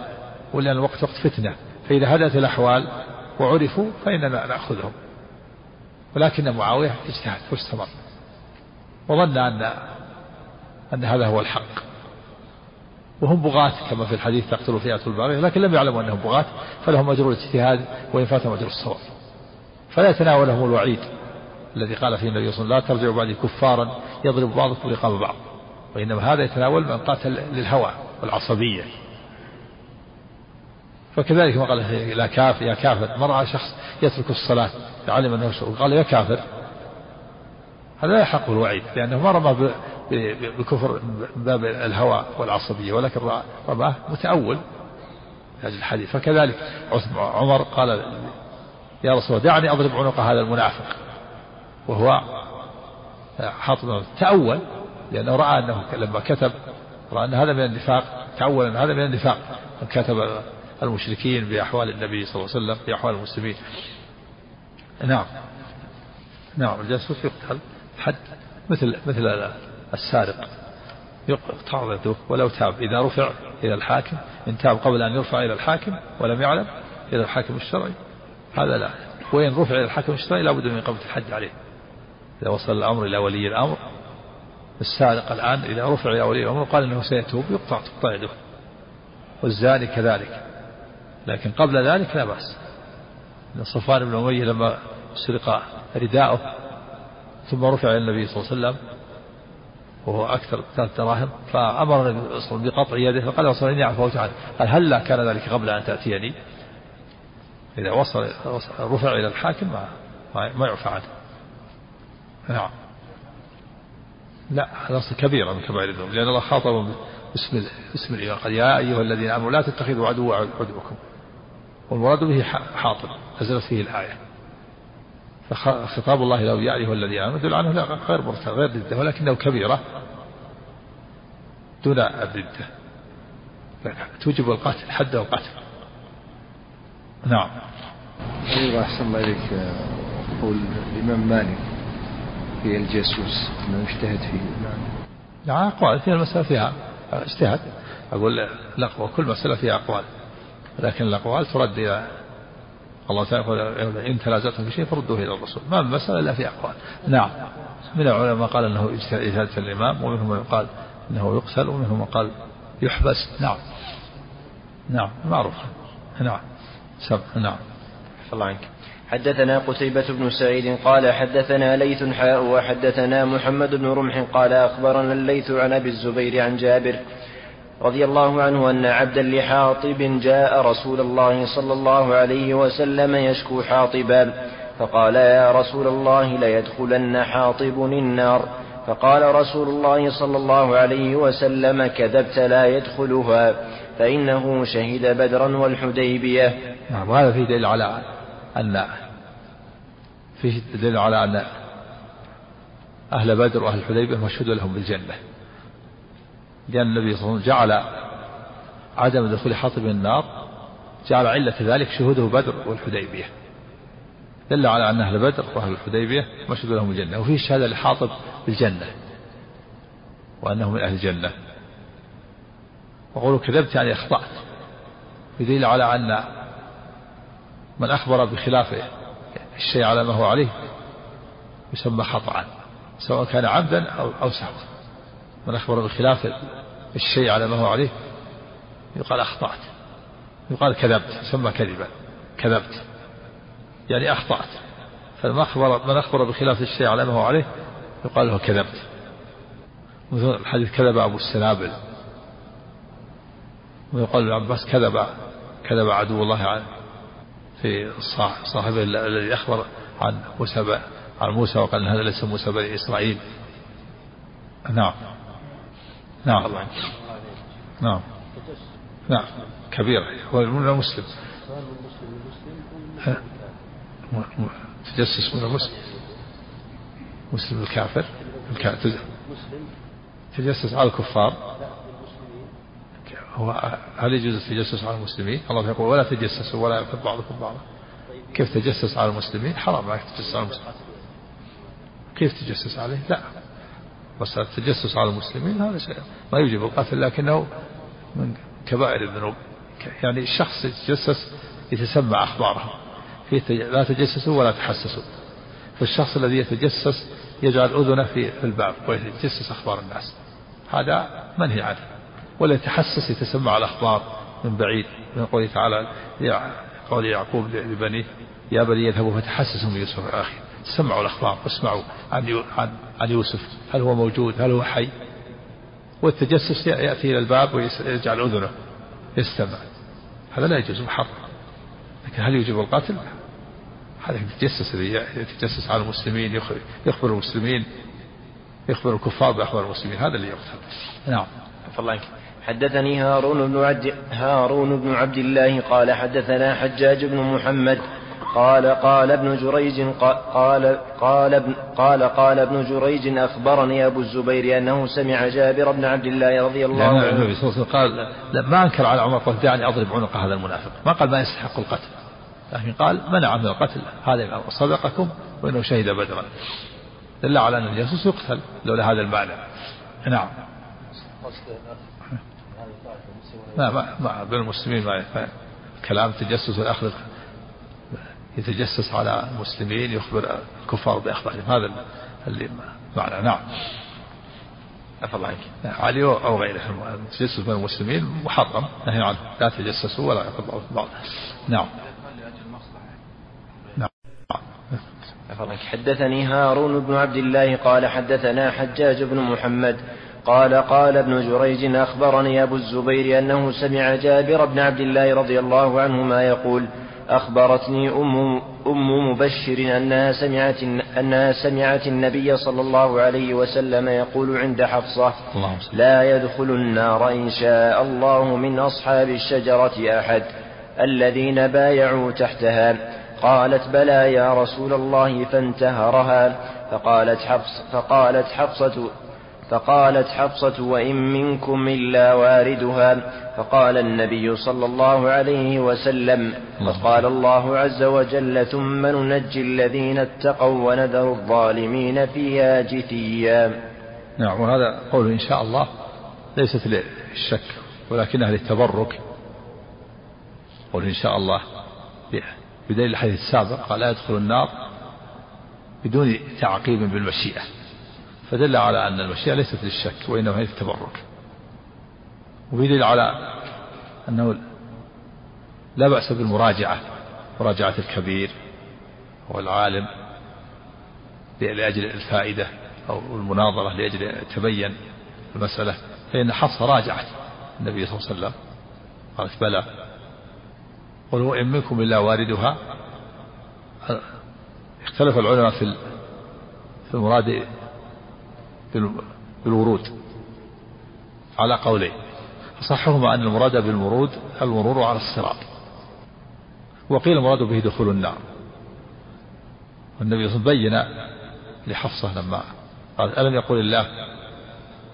ولأن 0.53 0.77
الوقت 0.77 1.03
وقت 1.03 1.15
فتنة 1.23 1.55
فإذا 1.89 2.15
هدأت 2.15 2.35
الأحوال 2.35 2.87
وعرفوا 3.39 3.91
فإننا 4.05 4.47
نأخذهم. 4.47 4.91
ولكن 6.15 6.51
معاوية 6.51 6.95
اجتهد 7.05 7.41
واستمر. 7.51 7.87
وظن 9.09 9.37
أن 9.37 9.71
أن 10.93 11.05
هذا 11.05 11.27
هو 11.27 11.39
الحق. 11.39 11.91
وهم 13.21 13.41
بغاة 13.41 13.73
كما 13.89 14.05
في 14.05 14.15
الحديث 14.15 14.49
تقتل 14.49 14.79
فئة 14.79 14.99
الباغية 15.07 15.39
لكن 15.39 15.61
لم 15.61 15.73
يعلموا 15.73 16.01
أنهم 16.01 16.19
بغاة 16.19 16.45
فلهم 16.85 17.09
أجر 17.09 17.29
الاجتهاد 17.29 17.85
وإن 18.13 18.25
فاتهم 18.25 18.53
أجر 18.53 18.67
الصواب. 18.67 18.97
فلا 19.89 20.09
يتناولهم 20.09 20.65
الوعيد 20.65 20.99
الذي 21.75 21.95
قال 21.95 22.17
فيه 22.17 22.29
النبي 22.29 22.51
صلى 22.51 22.63
الله 22.63 22.75
عليه 22.75 22.85
وسلم 22.85 22.95
لا 22.95 22.99
ترجعوا 22.99 23.15
بعدي 23.15 23.33
كفارا 23.33 23.99
يضرب 24.25 24.55
بعضكم 24.55 24.89
رقاب 24.89 25.19
بعض. 25.19 25.35
وإنما 25.95 26.33
هذا 26.33 26.43
يتناول 26.43 26.83
من 26.83 26.97
قاتل 26.97 27.29
للهوى 27.29 27.91
والعصبية. 28.21 28.83
فكذلك 31.15 31.57
ما 31.57 31.65
قال 31.65 31.77
لا 32.17 32.27
كافر 32.27 32.65
يا 32.65 32.73
كافر. 32.73 33.17
ما 33.17 33.25
رأى 33.25 33.45
شخص 33.45 33.75
يترك 34.01 34.29
الصلاة 34.29 34.69
علم 35.07 35.33
أنه 35.33 35.51
وقال 35.61 35.93
يا 35.93 36.03
كافر. 36.03 36.39
هذا 38.03 38.11
لا 38.11 38.19
يحق 38.19 38.49
الوعيد 38.49 38.83
لأنه 38.95 39.19
ما 39.19 39.31
رمى 39.31 39.71
بكفر 40.59 40.91
من 40.93 41.43
باب 41.43 41.65
الهوى 41.65 42.25
والعصبية 42.37 42.93
ولكن 42.93 43.21
رماه 43.69 43.95
متأول 44.09 44.57
هذا 45.61 45.75
الحديث. 45.75 46.11
فكذلك 46.11 46.55
عمر 47.17 47.61
قال 47.61 47.89
يا 49.03 49.15
رسول 49.15 49.37
الله 49.37 49.49
دعني 49.49 49.71
أضرب 49.71 49.95
عنق 49.95 50.19
هذا 50.19 50.39
المنافق. 50.39 50.95
وهو 51.87 52.21
حاطب. 53.59 54.03
تأول 54.19 54.59
لأنه 55.11 55.35
رأى 55.35 55.59
أنه 55.59 55.83
لما 55.93 56.19
كتب 56.19 56.51
رأى 57.13 57.25
أن 57.25 57.33
هذا 57.33 57.53
من 57.53 57.65
النفاق 57.65 58.03
تأول 58.37 58.65
أن 58.65 58.75
هذا 58.75 58.93
من 58.93 59.05
النفاق. 59.05 59.37
كتب 59.91 60.41
المشركين 60.83 61.45
بأحوال 61.45 61.89
النبي 61.89 62.25
صلى 62.25 62.35
الله 62.35 62.55
عليه 62.55 62.65
وسلم 62.65 62.85
بأحوال 62.87 63.15
المسلمين. 63.15 63.55
نعم. 65.03 65.25
نعم. 66.57 66.81
الجاسوس 66.81 67.17
يقتل 67.25 67.59
حد 67.99 68.15
مثل 68.69 68.95
مثل 69.07 69.51
السارق. 69.93 70.47
يقطع 71.27 71.93
يده 71.93 72.15
ولو 72.29 72.49
تاب. 72.49 72.81
إذا 72.81 73.01
رفع 73.01 73.31
إلى 73.63 73.73
الحاكم 73.73 74.17
إن 74.47 74.57
تاب 74.57 74.77
قبل 74.77 75.01
أن 75.01 75.11
يرفع 75.11 75.39
إلى 75.39 75.53
الحاكم 75.53 75.95
ولم 76.19 76.41
يعلم 76.41 76.67
إلى 77.13 77.23
الحاكم 77.23 77.55
الشرعي. 77.55 77.91
هذا 78.57 78.77
لا. 78.77 78.89
وإن 79.33 79.55
رفع 79.55 79.75
إلى 79.75 79.83
الحاكم 79.83 80.13
الشرعي 80.13 80.43
لابد 80.43 80.63
من 80.63 80.77
إقامة 80.77 80.99
الحد 81.05 81.31
عليه. 81.31 81.51
إذا 82.41 82.49
وصل 82.49 82.77
الأمر 82.77 83.05
إلى 83.05 83.17
ولي 83.17 83.47
الأمر 83.47 83.77
السارق 84.81 85.31
الآن 85.31 85.59
إذا 85.59 85.85
رفع 85.93 86.09
إلى 86.09 86.21
ولي 86.21 86.43
الأمر 86.43 86.59
وقال 86.59 86.83
أنه 86.83 87.01
سيتوب 87.01 87.43
يقطع 87.51 87.81
تقطع 87.81 88.13
يده. 88.13 88.29
والزاني 89.43 89.87
كذلك. 89.87 90.50
لكن 91.27 91.51
قبل 91.51 91.87
ذلك 91.87 92.15
لا 92.15 92.25
بأس. 92.25 92.57
صفوان 93.63 94.05
بن 94.05 94.15
أمية 94.15 94.43
لما 94.43 94.77
سرق 95.27 95.61
رداءه 95.95 96.55
ثم 97.51 97.65
رفع 97.65 97.89
إلى 97.89 97.97
النبي 97.97 98.27
صلى 98.27 98.37
الله 98.37 98.67
عليه 98.67 98.77
وسلم 98.77 98.91
وهو 100.05 100.25
أكثر 100.25 100.63
ثلاث 100.75 100.97
دراهم 100.97 101.29
فأمر 101.53 102.09
النبي 102.09 102.19
صلى 102.19 102.29
الله 102.29 102.45
عليه 102.45 102.45
وسلم 102.45 102.63
بقطع 102.63 102.97
يده 102.97 103.31
فقال 103.31 103.47
وصل 103.47 103.69
إني 103.69 103.83
عفوت 103.83 104.17
عنه 104.17 104.31
قال 104.59 104.67
هلا 104.67 104.99
كان 104.99 105.27
ذلك 105.27 105.49
قبل 105.49 105.69
أن 105.69 105.83
تأتيني؟ 105.83 106.33
إذا 107.77 107.91
وصل 107.91 108.27
رفع 108.79 109.11
إلى 109.11 109.27
الحاكم 109.27 109.67
ما 109.67 109.87
ما 110.33 110.67
يعفى 110.67 110.89
عنه. 110.89 111.03
نعم. 112.49 112.69
لا 114.51 114.67
هذا 114.87 114.97
أصل 114.97 115.15
كبيرة 115.15 115.53
من 115.53 115.61
كبائر 115.61 115.89
الذنوب 115.89 116.09
لأن 116.09 116.27
الله 116.27 116.39
خاطب 116.39 116.87
اسم 117.35 117.63
اسم 117.95 118.13
الإيمان 118.13 118.37
قال 118.37 118.53
يا 118.53 118.77
أيها 118.77 119.01
الذين 119.01 119.29
آمنوا 119.29 119.51
لا 119.51 119.61
تتخذوا 119.61 120.07
عدوا 120.07 120.35
عدوكم. 120.35 120.95
والمراد 121.91 122.23
به 122.23 122.43
حاطب 122.75 123.09
نزلت 123.41 123.63
فيه 123.63 123.81
الآية. 123.81 124.17
فخطاب 125.49 126.21
الله 126.21 126.41
له 126.41 126.61
يا 126.61 126.73
أيها 126.73 126.93
الذين 126.93 127.21
آمنوا 127.21 127.39
يدل 127.39 127.53
عنه 127.53 127.71
لا 127.71 127.83
غير 127.83 128.21
مرتد 128.21 128.49
غير 128.49 128.69
ردة 128.75 128.97
ولكنه 128.97 129.35
كبيرة 129.35 129.79
دون 131.83 131.99
الردة 131.99 132.65
توجب 134.21 134.51
القتل 134.51 134.91
حد 134.91 135.15
القتل. 135.15 135.49
نعم. 137.25 137.49
أيوة 138.47 138.81
أحسن 138.81 139.05
الله 139.07 139.19
إليك 139.19 139.73
قول 140.41 140.57
الإمام 140.95 141.27
مالك 141.27 141.57
في 142.63 142.77
الجاسوس 142.77 143.49
أنه 143.67 143.85
اجتهد 143.89 144.19
فيه. 144.19 144.41
نعم 145.45 145.67
أقوال 145.67 145.99
فيها 145.99 146.13
المسألة 146.13 146.43
فيها 146.43 146.73
اجتهاد. 147.13 147.59
أقول 148.11 148.39
الأقوال 148.77 149.09
كل 149.15 149.25
مسألة 149.25 149.55
فيها 149.55 149.75
أقوال. 149.75 150.03
لكن 150.79 151.05
الأقوال 151.05 151.45
ترد 151.45 151.77
إلى 151.77 152.07
الله 153.09 153.25
تعالى 153.25 153.43
يقول 153.45 153.97
إن 153.97 154.19
تنازعتم 154.19 154.65
في 154.65 154.71
شيء 154.71 154.85
فردوه 154.85 155.17
إلى 155.17 155.33
الرسول. 155.33 155.63
ما 155.71 155.81
مسألة 155.81 156.19
إلا 156.19 156.33
في 156.33 156.47
أقوال. 156.47 156.73
نعم. 157.07 157.29
من 157.95 158.07
العلماء 158.07 158.47
قال 158.47 158.65
أنه 158.65 158.89
اجتهاد 158.93 159.49
الإمام 159.57 160.03
ومنهم 160.03 160.29
من 160.29 160.43
قال 160.43 160.67
أنه 161.11 161.35
يقتل 161.35 161.69
ومنهم 161.69 161.99
من 161.99 162.05
قال 162.05 162.31
يحبس. 162.81 163.29
نعم. 163.39 163.57
نعم. 164.89 165.09
معروف. 165.25 165.53
نعم. 166.21 166.39
سبع 167.09 167.19
نعم. 167.35 167.57
الله 168.33 168.45
عنك. 168.45 168.69
حدثنا 169.11 169.59
قتيبة 169.59 170.07
بن 170.09 170.29
سعيد 170.29 170.77
قال 170.85 171.13
حدثنا 171.13 171.77
ليث 171.77 172.03
حاء 172.03 172.43
وحدثنا 172.43 173.25
محمد 173.25 173.75
بن 173.75 173.85
رمح 173.85 174.25
قال 174.33 174.53
أخبرنا 174.53 175.13
الليث 175.13 175.51
عن 175.51 175.73
أبي 175.73 175.89
الزبير 175.89 176.43
عن 176.43 176.57
جابر 176.57 176.95
رضي 177.81 178.05
الله 178.05 178.41
عنه 178.41 178.69
أن 178.69 178.85
عبدا 178.85 179.21
لحاطب 179.21 180.19
جاء 180.21 180.61
رسول 180.61 180.99
الله 180.99 181.55
صلى 181.55 181.73
الله 181.73 182.13
عليه 182.13 182.53
وسلم 182.53 183.15
يشكو 183.15 183.61
حاطبا 183.61 184.33
فقال 184.79 185.15
يا 185.15 185.51
رسول 185.51 185.87
الله 185.87 186.39
ليدخلن 186.39 187.23
حاطب 187.23 187.83
النار. 187.83 188.49
فقال 188.87 189.35
رسول 189.35 189.67
الله 189.67 190.19
صلى 190.19 190.37
الله 190.37 190.75
عليه 190.77 191.15
وسلم 191.15 191.87
كذبت 191.87 192.39
لا 192.39 192.77
يدخلها. 192.77 193.55
فإنه 193.99 194.65
شهد 194.65 195.17
بدرا 195.17 195.57
والحديبية. 195.57 196.75
نعم 196.91 197.09
وهذا 197.09 197.31
فيه 197.31 197.43
دليل 197.43 197.65
على 197.65 198.01
أن 198.57 198.85
فيه 200.41 200.61
دليل 200.81 200.97
على 200.97 201.23
أن 201.23 201.43
أهل 203.13 203.35
بدر 203.35 203.63
وأهل 203.63 203.79
الحديبية 203.79 204.17
مشهود 204.17 204.47
لهم 204.47 204.73
بالجنة. 204.73 205.30
لأن 206.69 206.87
النبي 206.87 207.15
صلى 207.15 207.21
الله 207.21 207.31
عليه 207.31 207.41
وسلم 207.41 207.53
جعل 207.53 207.83
عدم 208.97 209.27
دخول 209.27 209.55
حاطب 209.55 209.85
النار 209.85 210.47
جعل 211.07 211.27
علة 211.27 211.55
ذلك 211.61 211.89
شهوده 211.89 212.23
بدر 212.23 212.53
والحديبية. 212.67 213.25
دل 214.49 214.67
على 214.67 214.89
أن 214.89 215.01
أهل 215.01 215.19
بدر 215.19 215.45
وأهل 215.55 215.71
الحديبية 215.71 216.25
مشهود 216.49 216.71
لهم 216.71 216.91
الجنة 216.91 217.19
وفيه 217.19 217.37
شهادة 217.37 217.67
لحاطب 217.67 218.09
بالجنة 218.47 218.85
وأنه 220.41 220.71
من 220.71 220.81
أهل 220.81 220.93
الجنة. 220.93 221.31
وقولوا 223.15 223.39
كذبت 223.39 223.75
يعني 223.75 223.91
أخطأت. 223.91 224.29
يدل 225.39 225.65
على 225.65 225.95
أن 225.95 226.23
من 227.79 227.89
أخبر 227.89 228.25
بخلاف 228.25 228.83
الشيء 229.57 229.83
على 229.83 230.03
ما 230.03 230.13
هو 230.13 230.25
عليه 230.25 230.47
يسمى 231.73 232.03
خطأ 232.03 232.45
سواء 232.99 233.25
كان 233.25 233.45
عمدا 233.45 233.89
أو 233.89 234.11
أو 234.21 234.29
سهوا 234.29 234.70
من 235.47 235.55
أخبر 235.55 235.79
بخلاف 235.85 236.33
الشيء 236.95 237.29
على 237.29 237.47
ما 237.47 237.55
هو 237.55 237.65
عليه 237.65 237.89
يقال 238.95 239.19
أخطأت 239.19 239.59
يقال 240.51 240.75
كذبت 240.75 241.19
يسمى 241.23 241.51
كذبا 241.51 241.87
كذبت 242.37 242.83
يعني 243.89 244.11
أخطأت. 244.11 244.49
فمن 245.21 245.39
أخبر 245.39 245.87
من 245.87 245.97
أخبر 245.97 246.23
بخلاف 246.23 246.61
الشيء 246.61 246.87
على 246.87 247.05
ما 247.05 247.13
هو 247.13 247.21
عليه 247.21 247.45
يقال 248.05 248.27
له 248.27 248.37
كذبت. 248.37 248.81
مثل 250.11 250.35
الحديث 250.35 250.71
كذب 250.71 250.97
أبو 250.97 251.17
السنابل. 251.17 251.71
ويقال 253.93 254.29
لعباس 254.29 254.65
كذب 254.65 255.05
كذب 255.63 255.89
عدو 255.89 256.23
الله 256.23 256.37
عن 256.37 256.63
في 257.61 257.91
صاحبه 258.53 258.83
الذي 258.83 259.33
أخبر 259.33 259.65
عن 260.01 260.21
موسى 260.39 260.81
عن 261.21 261.29
موسى 261.29 261.59
وقال 261.59 261.87
هذا 261.87 262.03
ليس 262.03 262.23
موسى 262.23 262.51
بني 262.51 262.75
إسرائيل. 262.75 263.17
نعم. 264.69 264.93
نعم. 266.25 266.43
نعم. 267.81 268.01
نعم. 269.09 269.25
كبيرة. 269.71 270.05
هو 270.33 270.45
من 270.45 270.67
المسلم. 270.67 271.03
تجسس 274.85 275.35
من 275.35 275.43
المسلم. 275.43 275.77
مسلم 277.33 277.61
الكافر. 277.61 278.05
تجسس 280.37 280.73
على 280.73 280.89
الكفار. 280.89 281.57
هو 283.35 283.79
هل 283.97 284.13
يجوز 284.13 284.35
التجسس 284.35 284.83
على 284.83 284.97
المسلمين؟ 284.97 285.41
الله 285.49 285.69
يقول 285.69 285.87
ولا 285.87 286.03
تجسسوا 286.03 286.63
ولا 286.63 286.75
يغتب 286.75 287.03
بعضكم 287.03 287.39
بعضا. 287.41 287.59
كيف 288.33 288.53
تجسس 288.53 288.97
على 288.97 289.11
المسلمين؟ 289.11 289.55
حرام 289.55 289.91
عليك 289.91 290.03
تجسس 290.03 290.35
على 290.35 290.43
المسلمين. 290.43 290.73
كيف 292.15 292.41
تجسس 292.41 292.77
عليه؟ 292.77 292.99
لا. 293.09 293.19
بس 294.21 294.37
التجسس 294.37 294.97
على 294.97 295.09
المسلمين 295.09 295.61
هذا 295.61 295.77
شيء 295.77 295.95
ما 296.33 296.39
يوجب 296.39 296.63
القتل 296.63 297.01
لكنه 297.01 297.47
من 298.15 298.33
كبائر 298.65 299.03
الذنوب. 299.03 299.33
يعني 300.03 300.19
الشخص 300.19 300.65
يتجسس 300.65 301.31
يتسمع 301.71 302.23
أخبارهم. 302.23 302.69
لا 303.49 303.83
تجسسوا 303.83 304.39
ولا 304.39 304.51
تحسسوا. 304.51 305.03
فالشخص 305.79 306.17
الذي 306.17 306.37
يتجسس 306.37 307.07
يجعل 307.43 307.69
أذنه 307.69 308.03
في 308.03 308.31
الباب 308.43 308.75
ويتجسس 308.87 309.51
أخبار 309.51 309.79
الناس. 309.79 310.15
هذا 310.71 311.23
منهي 311.37 311.61
عنه. 311.61 311.79
ولا 312.39 312.55
يتحسس 312.55 313.09
يتسمع 313.09 313.57
الأخبار 313.57 314.01
من 314.43 314.57
بعيد 314.57 314.85
من 315.15 315.25
قوله 315.25 315.47
تعالى 315.53 315.87
قول 316.89 317.05
يعقوب 317.05 317.47
لبنيه 317.47 318.05
يا 318.51 318.63
بني 318.63 318.85
يذهبوا 318.85 319.21
فتحسسوا 319.21 319.69
من 319.69 319.77
يوسف 319.77 320.15
أخي 320.15 320.50
سمعوا 320.77 321.01
الأخبار 321.01 321.37
واسمعوا 321.43 321.83
عن 322.11 322.43
عن 322.99 323.11
يوسف. 323.11 323.39
هل 323.73 323.81
هو 323.81 323.95
موجود؟ 323.95 324.41
هل 324.41 324.51
هو 324.51 324.63
حي؟ 324.63 324.89
والتجسس 326.01 326.67
يأتي 326.67 327.11
إلى 327.11 327.19
الباب 327.19 327.53
ويجعل 327.53 328.19
أذنه. 328.19 328.49
يستمع. 329.17 329.57
هذا 330.31 330.47
لا 330.47 330.57
يجوز 330.57 330.81
محرم. 330.81 331.07
لكن 332.07 332.23
هل 332.23 332.35
يجب 332.35 332.59
القتل؟ 332.59 332.95
هذا 334.03 334.17
يتجسس 334.17 334.75
يتجسس 335.15 335.69
على 335.69 335.83
المسلمين 335.83 336.35
يخبر 336.85 337.09
المسلمين 337.09 337.65
يخبر 338.69 338.95
الكفار 338.95 339.31
بأخبار 339.31 339.65
المسلمين. 339.65 339.97
هذا 339.97 340.15
اللي 340.15 340.27
يقتل. 340.27 340.57
نعم. 341.07 341.25
الله 341.79 341.91
عنك 341.91 342.01
حدثني 342.47 343.01
هارون 343.01 343.51
بن 343.51 343.63
عبد 343.63 343.93
هارون 344.11 344.81
بن 344.81 344.93
عبد 344.93 345.17
الله 345.17 345.61
قال 345.61 345.91
حدثنا 345.91 346.55
حجاج 346.55 347.05
بن 347.05 347.17
محمد 347.17 347.79
قال 348.35 348.65
قال 348.65 349.11
ابن 349.11 349.37
جريج 349.37 349.81
قال 350.33 350.77
قال 351.01 351.33
ابن 351.33 351.53
قال 351.77 352.03
قال 352.03 352.39
ابن 352.39 352.63
جريج 352.63 353.17
أخبرني 353.17 353.85
أبو 353.85 353.99
الزبير 353.99 354.57
أنه 354.57 354.87
سمع 354.87 355.27
جابر 355.27 355.71
بن 355.71 355.85
عبد 355.85 356.05
الله 356.05 356.45
رضي 356.45 356.65
الله 356.65 356.83
عنه 356.83 357.09
النبي 357.09 357.35
صلى 357.35 357.49
الله 357.49 357.53
عليه 357.53 357.61
وسلم 357.61 357.73
قال 357.73 358.07
لا 358.33 358.41
ما 358.41 358.63
أنكر 358.63 358.85
على 358.85 359.01
عمر 359.01 359.17
قال 359.17 359.39
دعني 359.39 359.67
أضرب 359.67 359.93
عنق 359.93 360.17
هذا 360.17 360.33
المنافق. 360.33 360.71
ما 360.85 360.91
قال 360.91 361.09
ما 361.09 361.21
يستحق 361.21 361.59
القتل. 361.59 361.87
لكن 362.53 362.73
قال 362.73 363.01
منع 363.11 363.37
من 363.37 363.45
القتل. 363.45 363.81
هذا 364.03 364.41
صدقكم 364.49 365.09
وإنه 365.43 365.61
شهد 365.61 365.89
بدرا. 365.89 366.23
دل 367.23 367.37
على 367.37 367.57
أن 367.57 367.67
الجاسوس 367.67 368.05
يقتل 368.05 368.39
لولا 368.65 368.91
هذا 368.91 369.01
المعنى. 369.01 369.31
نعم. 370.07 370.27
لا 373.57 373.71
ما, 373.71 373.95
ما 373.99 374.23
بين 374.23 374.39
المسلمين 374.39 374.85
ما 374.85 375.27
كلام 375.87 376.11
تجسس 376.11 376.59
والأخذ 376.59 376.91
يتجسس 378.37 378.93
على 378.93 379.29
المسلمين 379.35 379.91
يخبر 379.91 380.39
الكفار 380.63 380.99
بأخبارهم. 380.99 381.41
هذا 381.41 381.85
اللي 382.27 382.49
معنى 382.95 383.21
نعم. 383.21 383.39
عفى 385.03 385.13
الله 385.13 385.27
عنك. 385.27 385.75
علي 385.79 386.03
أو 386.03 386.41
غيره. 386.41 386.61
التجسس 386.93 387.39
بين 387.39 387.55
المسلمين 387.55 388.03
محرم. 388.23 388.65
نهي 388.87 389.01
عنه. 389.01 389.17
لا 389.41 389.49
تجسسوا 389.49 390.09
ولا 390.09 390.23
يغتب 390.23 390.61
بعض 390.71 390.87
نعم. 391.47 391.65
نعم. 393.77 393.89
حدثني 395.71 396.25
هارون 396.25 396.79
بن 396.79 396.93
عبد 396.93 397.15
الله 397.15 397.55
قال 397.55 397.87
حدثنا 397.87 398.51
حجاج 398.51 399.03
بن 399.03 399.17
محمد 399.17 399.77
قال 400.25 400.53
قال 400.53 400.97
ابن 400.97 401.29
جريج 401.29 401.75
أخبرني 401.75 402.43
أبو 402.43 402.55
الزبير 402.55 403.19
أنه 403.19 403.51
سمع 403.51 403.95
جابر 403.95 404.45
بن 404.45 404.59
عبد 404.59 404.79
الله 404.79 405.15
رضي 405.15 405.39
الله 405.39 405.81
عنهما 405.81 406.23
يقول 406.23 406.65
أخبرتني 407.11 407.89
أم, 407.89 408.41
أم 408.67 409.11
مبشر 409.11 409.77
أنها 409.77 410.11
سمعت, 410.11 410.63
أنها 410.99 411.31
سمعت 411.31 411.87
النبي 411.87 412.37
صلى 412.37 412.61
الله 412.61 413.01
عليه 413.01 413.33
وسلم 413.33 413.89
يقول 413.89 414.37
عند 414.37 414.63
حفصة 414.63 415.13
لا 415.73 416.15
يدخل 416.15 416.43
النار 416.43 417.09
إن 417.11 417.29
شاء 417.29 417.81
الله 417.81 418.35
من 418.35 418.59
أصحاب 418.59 419.09
الشجرة 419.09 419.99
أحد 419.99 420.23
الذين 420.79 421.47
بايعوا 421.47 422.11
تحتها. 422.11 422.75
قالت 423.21 423.67
بلى 423.73 424.13
يا 424.13 424.33
رسول 424.33 424.73
الله 424.73 425.23
فانتهرها. 425.25 426.35
فقالت 426.71 427.19
حفص 427.19 427.63
فقالت 427.71 428.25
حفصة 428.25 428.89
فقالت 429.51 430.07
حفصة 430.07 430.63
وإن 430.63 430.95
منكم 430.95 431.67
إلا 431.67 432.13
واردها 432.13 432.95
فقال 433.37 433.77
النبي 433.77 434.35
صلى 434.35 434.65
الله 434.65 435.09
عليه 435.09 435.59
وسلم 435.59 436.33
فقال 436.65 437.05
الله 437.05 437.57
عز 437.57 437.83
وجل 437.83 438.45
ثم 438.45 438.85
ننجي 438.85 439.41
الذين 439.41 439.97
اتقوا 439.97 440.71
ونذر 440.71 441.11
الظالمين 441.11 442.05
فيها 442.05 442.61
جثيا. 442.61 443.61
نعم 444.17 444.41
وهذا 444.41 444.79
قول 444.91 445.11
إن 445.11 445.19
شاء 445.19 445.41
الله 445.41 445.67
ليست 446.37 446.67
للشك 446.67 447.47
ولكنها 447.89 448.31
للتبرك 448.31 448.99
قول 450.73 450.83
إن 450.83 450.93
شاء 450.93 451.17
الله 451.17 451.41
بدليل 452.69 452.89
الحديث 452.89 453.19
السابق 453.19 453.59
قال 453.69 453.79
لا 453.79 453.89
يدخل 453.89 454.17
النار 454.17 454.49
بدون 455.85 456.15
تعقيب 456.41 456.79
بالمشيئة. 456.79 457.41
فدل 458.31 458.55
على 458.55 458.87
أن 458.87 458.99
المشيئة 458.99 459.33
ليست 459.33 459.63
للشك 459.63 460.09
وإنما 460.09 460.37
هي 460.37 460.41
للتبرك. 460.41 461.03
ويدل 462.51 462.83
على 462.83 463.33
أنه 464.09 464.35
لا 465.77 465.87
بأس 465.87 466.11
بالمراجعة 466.13 466.81
مراجعة 467.39 467.73
الكبير 467.79 468.29
والعالم 469.29 469.87
لأجل 471.41 471.85
الفائدة 471.85 472.47
أو 472.89 472.99
المناظرة 472.99 473.73
لأجل 473.73 474.25
تبين 474.35 474.75
المسألة 475.35 475.77
فإن 476.13 476.33
حفصة 476.33 476.65
راجعت 476.65 477.05
النبي 477.59 477.85
صلى 477.85 477.97
الله 477.97 478.07
عليه 478.09 478.19
وسلم. 478.19 478.33
قالت 479.17 479.41
بلى. 479.41 479.63
قل 481.11 481.21
وإن 481.21 481.47
منكم 481.47 481.81
إلا 481.81 481.97
واردها. 481.97 482.57
اختلف 484.83 485.17
العلماء 485.17 485.51
في 485.51 486.93
المراد 486.93 487.43
بالورود. 489.45 489.87
على 491.39 491.55
قولين. 491.55 491.91
أصحهما 492.61 493.15
أن 493.15 493.21
المراد 493.21 493.51
بالمرود 493.51 494.09
المرور 494.41 494.83
على 494.83 494.97
الصراط. 494.97 495.35
وقيل 496.89 497.17
المراد 497.17 497.39
به 497.39 497.59
دخول 497.59 497.89
النار. 497.89 498.17
والنبي 499.99 500.29
صلى 500.29 500.37
الله 500.37 500.51
عليه 500.51 500.59
وسلم 500.61 500.83
بين 500.83 501.73
لحفصة 501.73 502.21
لما 502.21 502.43
قال 502.97 503.19
ألم 503.19 503.33
يقول 503.33 503.59
الله 503.59 503.87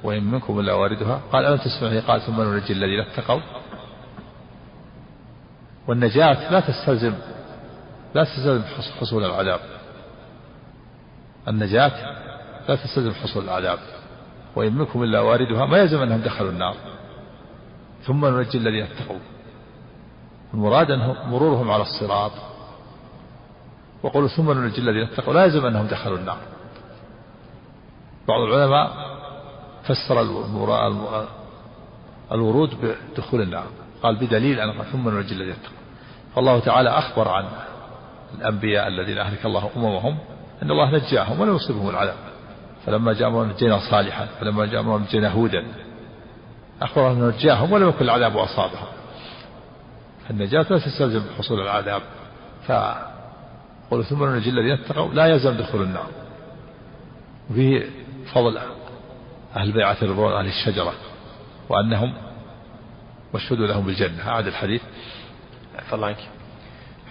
وإن 0.04 0.24
منكم 0.24 0.60
إلا 0.60 0.74
واردها؟ 0.74 1.22
قال 1.32 1.46
ألم 1.46 1.58
تسمعه 1.58 2.08
قال 2.08 2.22
ثم 2.22 2.42
ننجي 2.42 2.74
الذين 2.74 3.00
اتقوا. 3.00 3.42
والنجاة 5.88 6.52
لا 6.52 6.60
تستلزم 6.60 7.14
لا 8.16 8.24
تستلزم 8.24 8.64
حصول 9.00 9.24
العذاب. 9.26 9.60
النجاة 11.48 12.27
لا 12.70 12.76
تستلزم 12.76 13.14
حصول 13.14 13.44
العذاب 13.44 13.80
وإن 14.56 14.74
منكم 14.74 15.04
إلا 15.04 15.20
واردها 15.20 15.66
ما 15.66 15.78
يلزم 15.78 16.02
أنهم 16.02 16.22
دخلوا 16.22 16.50
النار. 16.52 16.76
ثم 18.04 18.26
ننجي 18.26 18.58
الذين 18.58 18.84
اتقوا. 18.84 19.20
المراد 20.54 20.92
أنه 20.92 21.26
مرورهم 21.26 21.72
على 21.72 21.82
الصراط. 21.84 22.32
وقولوا 24.04 24.28
ثم 24.28 24.52
ننجي 24.52 24.82
الذين 24.82 25.04
اتقوا 25.04 25.34
لا 25.34 25.46
يلزم 25.46 25.66
أنهم 25.66 25.88
دخلوا 25.88 26.18
النار. 26.18 26.38
بعض 28.28 28.42
العلماء 28.42 28.92
فسر 29.84 30.22
الورود 32.32 32.70
بدخول 32.82 33.42
النار. 33.42 33.66
قال 34.04 34.16
بدليل 34.16 34.60
أن 34.60 34.84
ثم 34.84 35.10
ننجي 35.10 35.34
الذين 35.34 35.52
اتقوا. 35.54 35.78
فالله 36.36 36.60
تعالى 36.60 36.90
أخبر 36.90 37.28
عن 37.28 37.46
الأنبياء 38.38 38.88
الذين 38.88 39.18
أهلك 39.18 39.46
الله 39.46 39.70
أممهم 39.78 40.18
أن 40.64 40.72
الله 40.72 40.92
نجاهم 40.92 41.42
ولم 41.42 41.56
يصيبهم 41.56 41.90
العذاب. 41.90 42.27
فلما 42.88 43.14
جاء 43.14 43.28
أمرنا 43.28 43.54
نجينا 43.54 43.80
صالحا 43.92 44.26
فلما 44.26 44.66
جاء 44.66 44.82
أمرنا 44.82 45.06
نجينا 45.06 45.30
هودا. 45.30 45.66
أخبر 46.82 47.12
أنه 47.12 47.28
نجاهم 47.28 47.72
ولم 47.72 47.90
يكن 47.90 48.06
العذاب 48.06 48.38
أصابهم 48.38 48.88
النجاة 50.30 50.66
لا 50.70 50.80
تستلزم 50.80 51.24
حصول 51.38 51.62
العذاب. 51.62 52.02
فقل 52.68 54.04
ثم 54.04 54.24
ننجي 54.24 54.50
الذين 54.50 54.72
اتقوا 54.72 55.14
لا 55.14 55.26
يلزم 55.26 55.58
دخول 55.58 55.82
النار. 55.82 56.08
وفيه 57.52 57.90
فضل 58.34 58.60
أهل 59.56 59.72
بيعة 59.72 59.98
الرضوان 60.02 60.34
أهل 60.34 60.48
الشجرة 60.48 60.94
وأنهم 61.70 62.14
مشهود 63.34 63.60
لهم 63.60 63.86
بالجنة. 63.86 64.30
أعد 64.30 64.48
الحديث. 64.48 64.82
الله 65.94 66.08
عنك. 66.08 66.37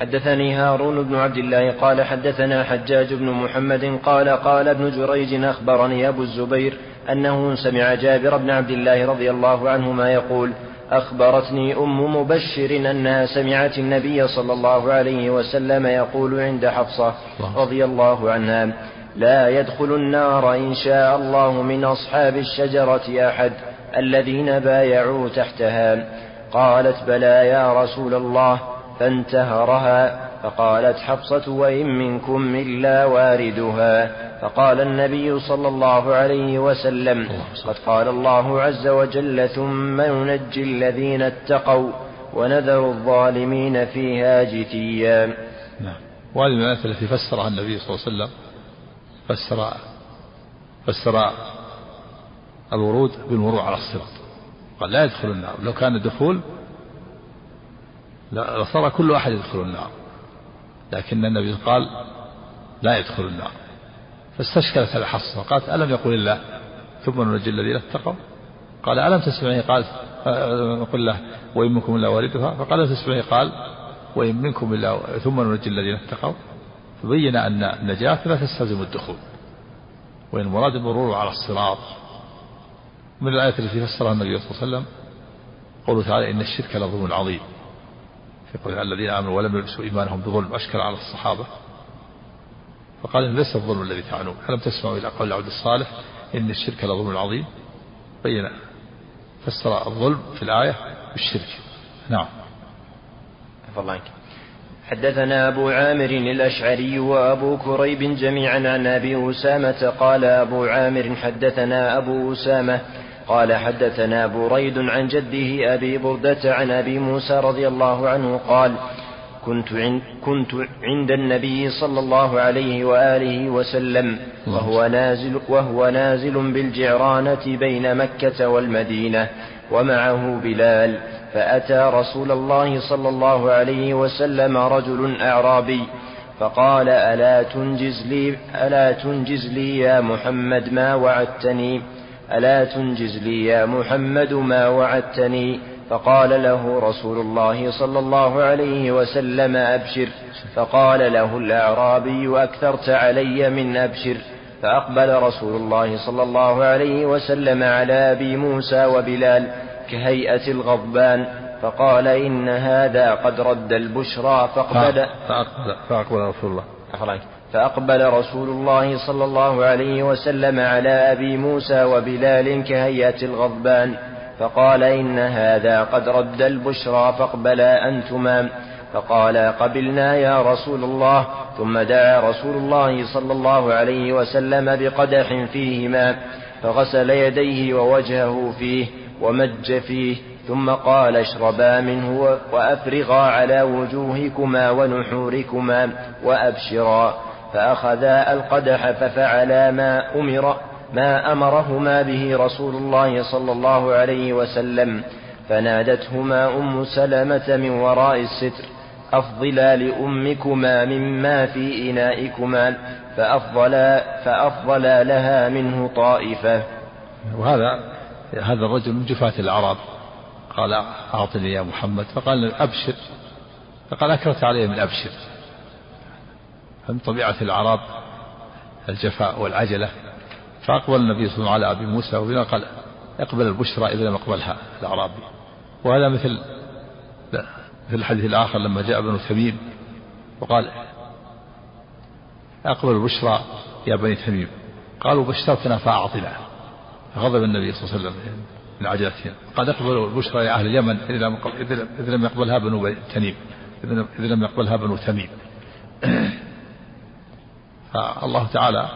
حدثني 0.01 0.55
هارون 0.55 1.03
بن 1.03 1.15
عبد 1.15 1.37
الله 1.37 1.71
قال 1.71 2.03
حدثنا 2.03 2.65
حجاج 2.65 3.15
بن 3.15 3.31
محمد 3.31 3.99
قال 4.05 4.29
قال 4.29 4.69
ابن 4.69 4.91
جريج 4.91 5.45
أخبرني 5.45 6.09
أبو 6.09 6.23
الزبير 6.23 6.77
أنه 7.13 7.55
سمع 7.55 7.95
جابر 7.95 8.37
بن 8.37 8.51
عبد 8.51 8.71
الله 8.71 9.07
رضي 9.07 9.31
الله 9.31 9.71
عنهما 9.71 10.13
يقول 10.13 10.53
أخبرتني 10.91 11.75
أم 11.75 12.17
مبشر 12.17 12.91
أنها 12.91 13.27
سمعت 13.27 13.79
النبي 13.79 14.29
صلى 14.29 14.53
الله 14.53 14.93
عليه 14.93 15.31
وسلم 15.31 15.87
يقول 15.87 16.41
عند 16.41 16.67
حفصة 16.67 17.15
رضي 17.57 17.85
الله 17.85 18.31
عنها 18.31 18.69
لا 19.17 19.61
يدخل 19.61 19.95
النار 19.95 20.55
إن 20.55 20.75
شاء 20.75 21.17
الله 21.17 21.63
من 21.63 21.85
أصحاب 21.85 22.37
الشجرة 22.37 23.29
أحد 23.29 23.53
الذين 23.97 24.59
بايعوا 24.59 25.29
تحتها. 25.29 26.05
قالت 26.53 26.97
بلى 27.07 27.47
يا 27.49 27.83
رسول 27.83 28.15
الله 28.15 28.76
فانتهرها 29.01 30.29
فقالت 30.43 30.99
حفصة 30.99 31.53
وإن 31.53 31.87
منكم 31.99 32.55
إلا 32.55 33.05
واردها. 33.05 34.27
فقال 34.41 34.81
النبي 34.81 35.41
صلى 35.41 35.69
الله 35.69 36.15
عليه 36.15 36.59
وسلم 36.59 37.29
قد 37.67 37.75
قال 37.87 38.09
الله 38.09 38.61
عز 38.63 38.87
وجل 38.87 39.49
ثم 39.49 40.01
ننجي 40.01 40.63
الذين 40.63 41.23
اتقوا 41.23 41.93
ونذر 42.35 42.91
الظالمين 42.91 43.87
فيها 43.87 44.43
جثيا. 44.43 45.27
نعم. 45.81 46.01
وهذه 46.35 46.53
الآيات 46.53 46.87
التي 46.87 47.07
فسرها 47.07 47.49
النبي 47.49 47.79
صلى 47.79 47.89
الله 47.95 48.01
عليه 48.07 48.17
وسلم. 48.17 48.31
فسر 49.29 49.73
فسر 50.87 51.31
الورود 52.73 53.11
بالمرور 53.29 53.61
على 53.61 53.77
الصراط. 53.77 54.13
قال 54.81 54.91
لا 54.91 55.05
يدخل 55.05 55.31
النار. 55.31 55.55
لو 55.63 55.73
كان 55.73 55.97
الدخول 55.97 56.41
لصار 58.37 58.89
كل 58.89 59.15
أحد 59.15 59.33
يدخل 59.33 59.61
النار. 59.61 59.91
لكن 60.93 61.25
النبي 61.25 61.53
قال 61.53 61.89
لا 62.83 62.99
يدخل 62.99 63.23
النار. 63.27 63.51
فاستشكلت 64.39 64.97
الحصة 64.97 65.43
قالت 65.43 65.69
ألم 65.69 65.91
يقول 65.91 66.15
الله؟ 66.15 66.41
ثم 67.05 67.23
ننجي 67.23 67.51
الذين 67.51 67.77
اتقوا. 67.77 68.15
قال 68.83 68.99
ألم 68.99 69.21
تسمعي؟ 69.21 69.61
قال 69.61 69.85
نقول 70.81 71.07
له 71.07 71.21
وإن 71.55 71.73
منكم 71.73 71.97
إلا 71.97 72.09
واردها 72.09 72.55
فقال 72.55 72.81
ألم 72.81 73.21
قال 73.21 73.53
وإن 74.17 74.37
منكم 74.37 74.75
إلا 74.75 75.19
ثم 75.19 75.41
ننجي 75.41 75.69
الذين 75.69 75.95
اتقوا. 75.95 76.35
فبين 77.03 77.37
أن 77.37 77.63
النجاة 77.65 78.29
لا 78.29 78.37
تستلزم 78.37 78.83
الدخول. 78.83 79.17
وإن 80.33 80.43
المراد 80.43 80.75
المرور 80.75 81.15
على 81.15 81.31
الصراط. 81.31 81.79
من 83.21 83.35
الآية 83.35 83.59
التي 83.59 83.87
فسرها 83.87 84.13
النبي 84.13 84.39
صلى 84.39 84.51
الله 84.51 84.63
عليه 84.63 84.67
وسلم 84.67 84.85
قوله 85.87 86.03
تعالى 86.03 86.31
إن 86.31 86.41
الشرك 86.41 86.77
لظلم 86.77 87.13
عظيم. 87.13 87.41
في 88.57 88.65
قول 88.65 88.93
الذين 88.93 89.11
آمنوا 89.11 89.37
ولم 89.37 89.57
يلبسوا 89.57 89.85
إيمانهم 89.85 90.21
بظلم 90.21 90.55
أشكل 90.55 90.79
على 90.79 90.97
الصحابة. 90.97 91.47
فقال 93.03 93.25
إن 93.25 93.37
ليس 93.37 93.57
الظلم 93.57 93.83
الذي 93.83 94.03
تعنون 94.03 94.37
ألم 94.49 94.59
تسمعوا 94.59 94.99
إلى 94.99 95.09
قول 95.09 95.29
العبد 95.29 95.47
الصالح 95.47 95.91
إن 96.35 96.51
الشرك 96.51 96.85
لظلم 96.85 97.17
عظيم؟ 97.17 97.45
بين. 98.25 98.51
فسر 99.47 99.87
الظلم 99.87 100.21
في 100.37 100.43
الآية 100.43 100.75
بالشرك. 101.13 101.59
نعم. 102.09 102.27
الله 103.79 103.93
عنك. 103.93 104.03
حدثنا 104.87 105.49
أبو 105.49 105.69
عامر 105.69 106.11
الأشعري 106.11 106.99
وأبو 106.99 107.57
كريب 107.57 108.17
جميعا 108.17 108.57
عن 108.57 108.87
أبي 108.87 109.31
أسامة 109.31 109.93
قال 110.01 110.25
أبو 110.25 110.65
عامر 110.65 111.17
حدثنا 111.17 111.99
أبو 111.99 112.33
أسامة 112.33 112.81
قال 113.29 113.55
حدثنا 113.55 114.27
بريد 114.27 114.79
عن 114.79 115.09
جده 115.09 115.75
أبي 115.75 115.99
بردة 115.99 116.39
عن 116.55 116.71
أبي 116.71 116.99
موسى 116.99 117.41
رضي 117.41 117.69
الله 117.69 118.09
عنه 118.09 118.41
قال 118.49 118.73
كنت 119.47 119.73
عند, 119.73 120.03
كنت 120.25 120.55
عند 120.83 121.11
النبي 121.11 121.71
صلى 121.71 122.01
الله 122.01 122.41
عليه 122.41 122.85
وآله 122.85 123.51
وسلم 123.51 124.19
وهو 124.47 124.87
نازل, 124.87 125.41
وهو 125.49 125.89
نازل 125.91 126.53
بالجعرانة 126.53 127.47
بين 127.47 127.95
مكة 127.95 128.49
والمدينة 128.49 129.29
ومعه 129.73 130.41
بلال 130.43 130.99
فأتى 131.35 131.91
رسول 131.95 132.31
الله 132.33 132.81
صلى 132.89 133.09
الله 133.09 133.51
عليه 133.51 133.95
وسلم 133.95 134.57
رجل 134.57 135.21
أعرابي 135.21 135.81
فقال 136.41 136.89
ألا 136.89 137.43
تنجز 137.43 138.07
لي 138.09 138.37
ألا 138.55 138.93
تنجز 138.93 139.47
لي 139.53 139.79
يا 139.79 140.01
محمد 140.01 140.73
ما 140.73 140.95
وعدتني؟ 140.95 141.83
ألا 142.33 142.65
تنجز 142.65 143.19
لي 143.23 143.45
يا 143.45 143.67
محمد 143.67 144.33
ما 144.33 144.69
وعدتني؟ 144.69 145.61
فقال 145.91 146.43
له 146.43 146.79
رسول 146.79 147.21
الله 147.21 147.71
صلى 147.71 147.99
الله 147.99 148.43
عليه 148.43 148.93
وسلم 148.93 149.57
أبشر. 149.57 150.09
فقال 150.55 151.13
له 151.13 151.37
الأعرابي 151.37 152.43
أكثرت 152.43 152.89
علي 152.89 153.51
من 153.51 153.77
أبشر. 153.77 154.17
فأقبل 154.63 155.23
رسول 155.23 155.57
الله 155.57 156.07
صلى 156.07 156.23
الله 156.23 156.65
عليه 156.65 157.07
وسلم 157.07 157.63
على 157.63 157.93
أبي 157.93 158.37
موسى 158.37 158.87
وبلال 158.87 159.47
كهيئة 159.91 160.51
الغضبان. 160.51 161.27
فقال 161.63 162.09
إن 162.09 162.49
هذا 162.49 163.15
قد 163.15 163.41
رد 163.41 163.73
البشرى 163.73 164.49
فاقبل. 164.55 165.07
فأقبل, 165.29 165.77
فأقبل 165.89 166.19
رسول 166.19 166.51
الله. 166.51 166.65
فأقبل 167.53 168.07
رسول 168.13 168.49
الله 168.49 169.07
صلى 169.07 169.25
الله 169.25 169.65
عليه 169.65 170.03
وسلم 170.03 170.61
على 170.61 171.13
أبي 171.13 171.37
موسى 171.37 171.85
وبلال 171.85 172.65
كهيئة 172.65 173.23
الغضبان 173.23 173.95
فقال 174.39 174.83
إن 174.83 175.19
هذا 175.19 175.83
قد 175.85 176.09
رد 176.09 176.43
البشرى 176.43 177.15
فاقبلا 177.19 177.89
أنتما. 177.89 178.49
فقال 178.93 179.37
قبلنا 179.37 180.17
يا 180.17 180.43
رسول 180.43 180.85
الله 180.85 181.27
ثم 181.59 181.79
دعا 181.79 182.31
رسول 182.31 182.57
الله 182.57 183.15
صلى 183.15 183.33
الله 183.33 183.73
عليه 183.73 184.13
وسلم 184.13 184.77
بقدح 184.77 185.45
فيه 185.53 185.89
ماء 185.89 186.17
فغسل 186.63 187.11
يديه 187.11 187.75
ووجهه 187.75 188.53
فيه 188.59 188.87
ومج 189.23 189.79
فيه 189.79 190.17
ثم 190.49 190.71
قال 190.71 191.17
اشربا 191.17 191.81
منه 191.81 192.39
وأفرغا 192.53 193.21
على 193.21 193.63
وجوهكما 193.63 194.71
ونحوركما 194.71 195.91
وأبشرا. 196.25 197.15
فأخذا 197.53 198.33
القدح 198.33 198.91
ففعلا 198.91 199.71
ما 199.71 200.21
أمر 200.21 200.57
ما 200.93 201.33
أمرهما 201.33 202.03
به 202.03 202.37
رسول 202.37 202.75
الله 202.75 203.23
صلى 203.33 203.53
الله 203.53 203.93
عليه 203.93 204.33
وسلم. 204.33 205.03
فنادتهما 205.49 206.49
أم 206.49 206.85
سلمة 206.85 207.57
من 207.57 207.71
وراء 207.71 208.21
الستر 208.21 208.65
أفضلا 209.13 209.77
لأمكما 209.77 210.85
مما 210.85 211.47
في 211.47 211.91
إنائكما 211.91 212.77
فأفضلا, 213.17 214.03
فأفضلا 214.25 215.05
لها 215.05 215.49
منه 215.49 215.91
طائفة. 215.97 216.63
وهذا 217.39 217.81
هذا 218.43 218.67
الرجل 218.67 218.93
من 218.93 219.05
جفاة 219.05 219.33
العرب. 219.39 219.77
قال 220.57 220.73
أعطني 221.15 221.53
يا 221.53 221.63
محمد. 221.63 222.05
فقال 222.05 222.55
أبشر. 222.55 222.95
فقال 223.91 224.11
أكرت 224.11 224.45
علي 224.45 224.67
من 224.67 224.79
أبشر. 224.79 225.11
فمن 226.87 226.99
طبيعة 226.99 227.37
العرب 227.43 227.81
الجفاء 228.89 229.41
والعجلة 229.41 229.91
فأقبل 230.67 230.97
النبي 230.97 231.29
صلى 231.29 231.39
الله 231.39 231.51
عليه 231.51 231.67
وسلم 231.67 231.69
على 231.69 231.71
أبي 231.71 231.87
موسى 231.87 232.17
وبنا 232.17 232.43
قال 232.43 232.65
اقبل 233.21 233.47
البشرى 233.47 233.87
إذا 233.87 234.05
لم 234.05 234.15
يقبلها 234.15 234.57
الأعرابي 234.81 235.23
وهذا 235.85 236.09
مثل 236.09 236.39
في 237.91 237.97
الحديث 237.97 238.25
الآخر 238.25 238.59
لما 238.59 238.83
جاء 238.83 238.99
ابن 238.99 239.19
تميم 239.29 239.59
وقال 240.41 240.71
أقبل 242.67 242.93
البشرى 242.93 243.41
يا 243.87 243.97
بني 243.97 244.15
تميم. 244.15 244.49
قالوا 245.01 245.25
بشرتنا 245.25 245.79
فأعطنا. 245.79 246.33
فغضب 247.15 247.43
النبي 247.43 247.73
صلى 247.73 247.83
الله 247.83 247.93
عليه 247.93 248.09
وسلم 248.09 248.23
من 248.81 248.87
عجلتهم 248.87 249.33
قد 249.57 249.69
اقبلوا 249.69 250.09
البشرى 250.09 250.45
يا 250.45 250.55
أهل 250.55 250.67
اليمن 250.67 250.97
إذا 252.01 252.17
لم 252.17 252.25
يقبلها 252.25 252.59
بنو 252.59 252.95
تميم. 253.15 253.35
إذا 254.19 254.35
لم 254.35 254.43
يقبلها 254.43 254.77
بنو 254.77 254.97
تميم. 254.97 255.29
فالله 257.97 258.47
تعالى 258.47 258.89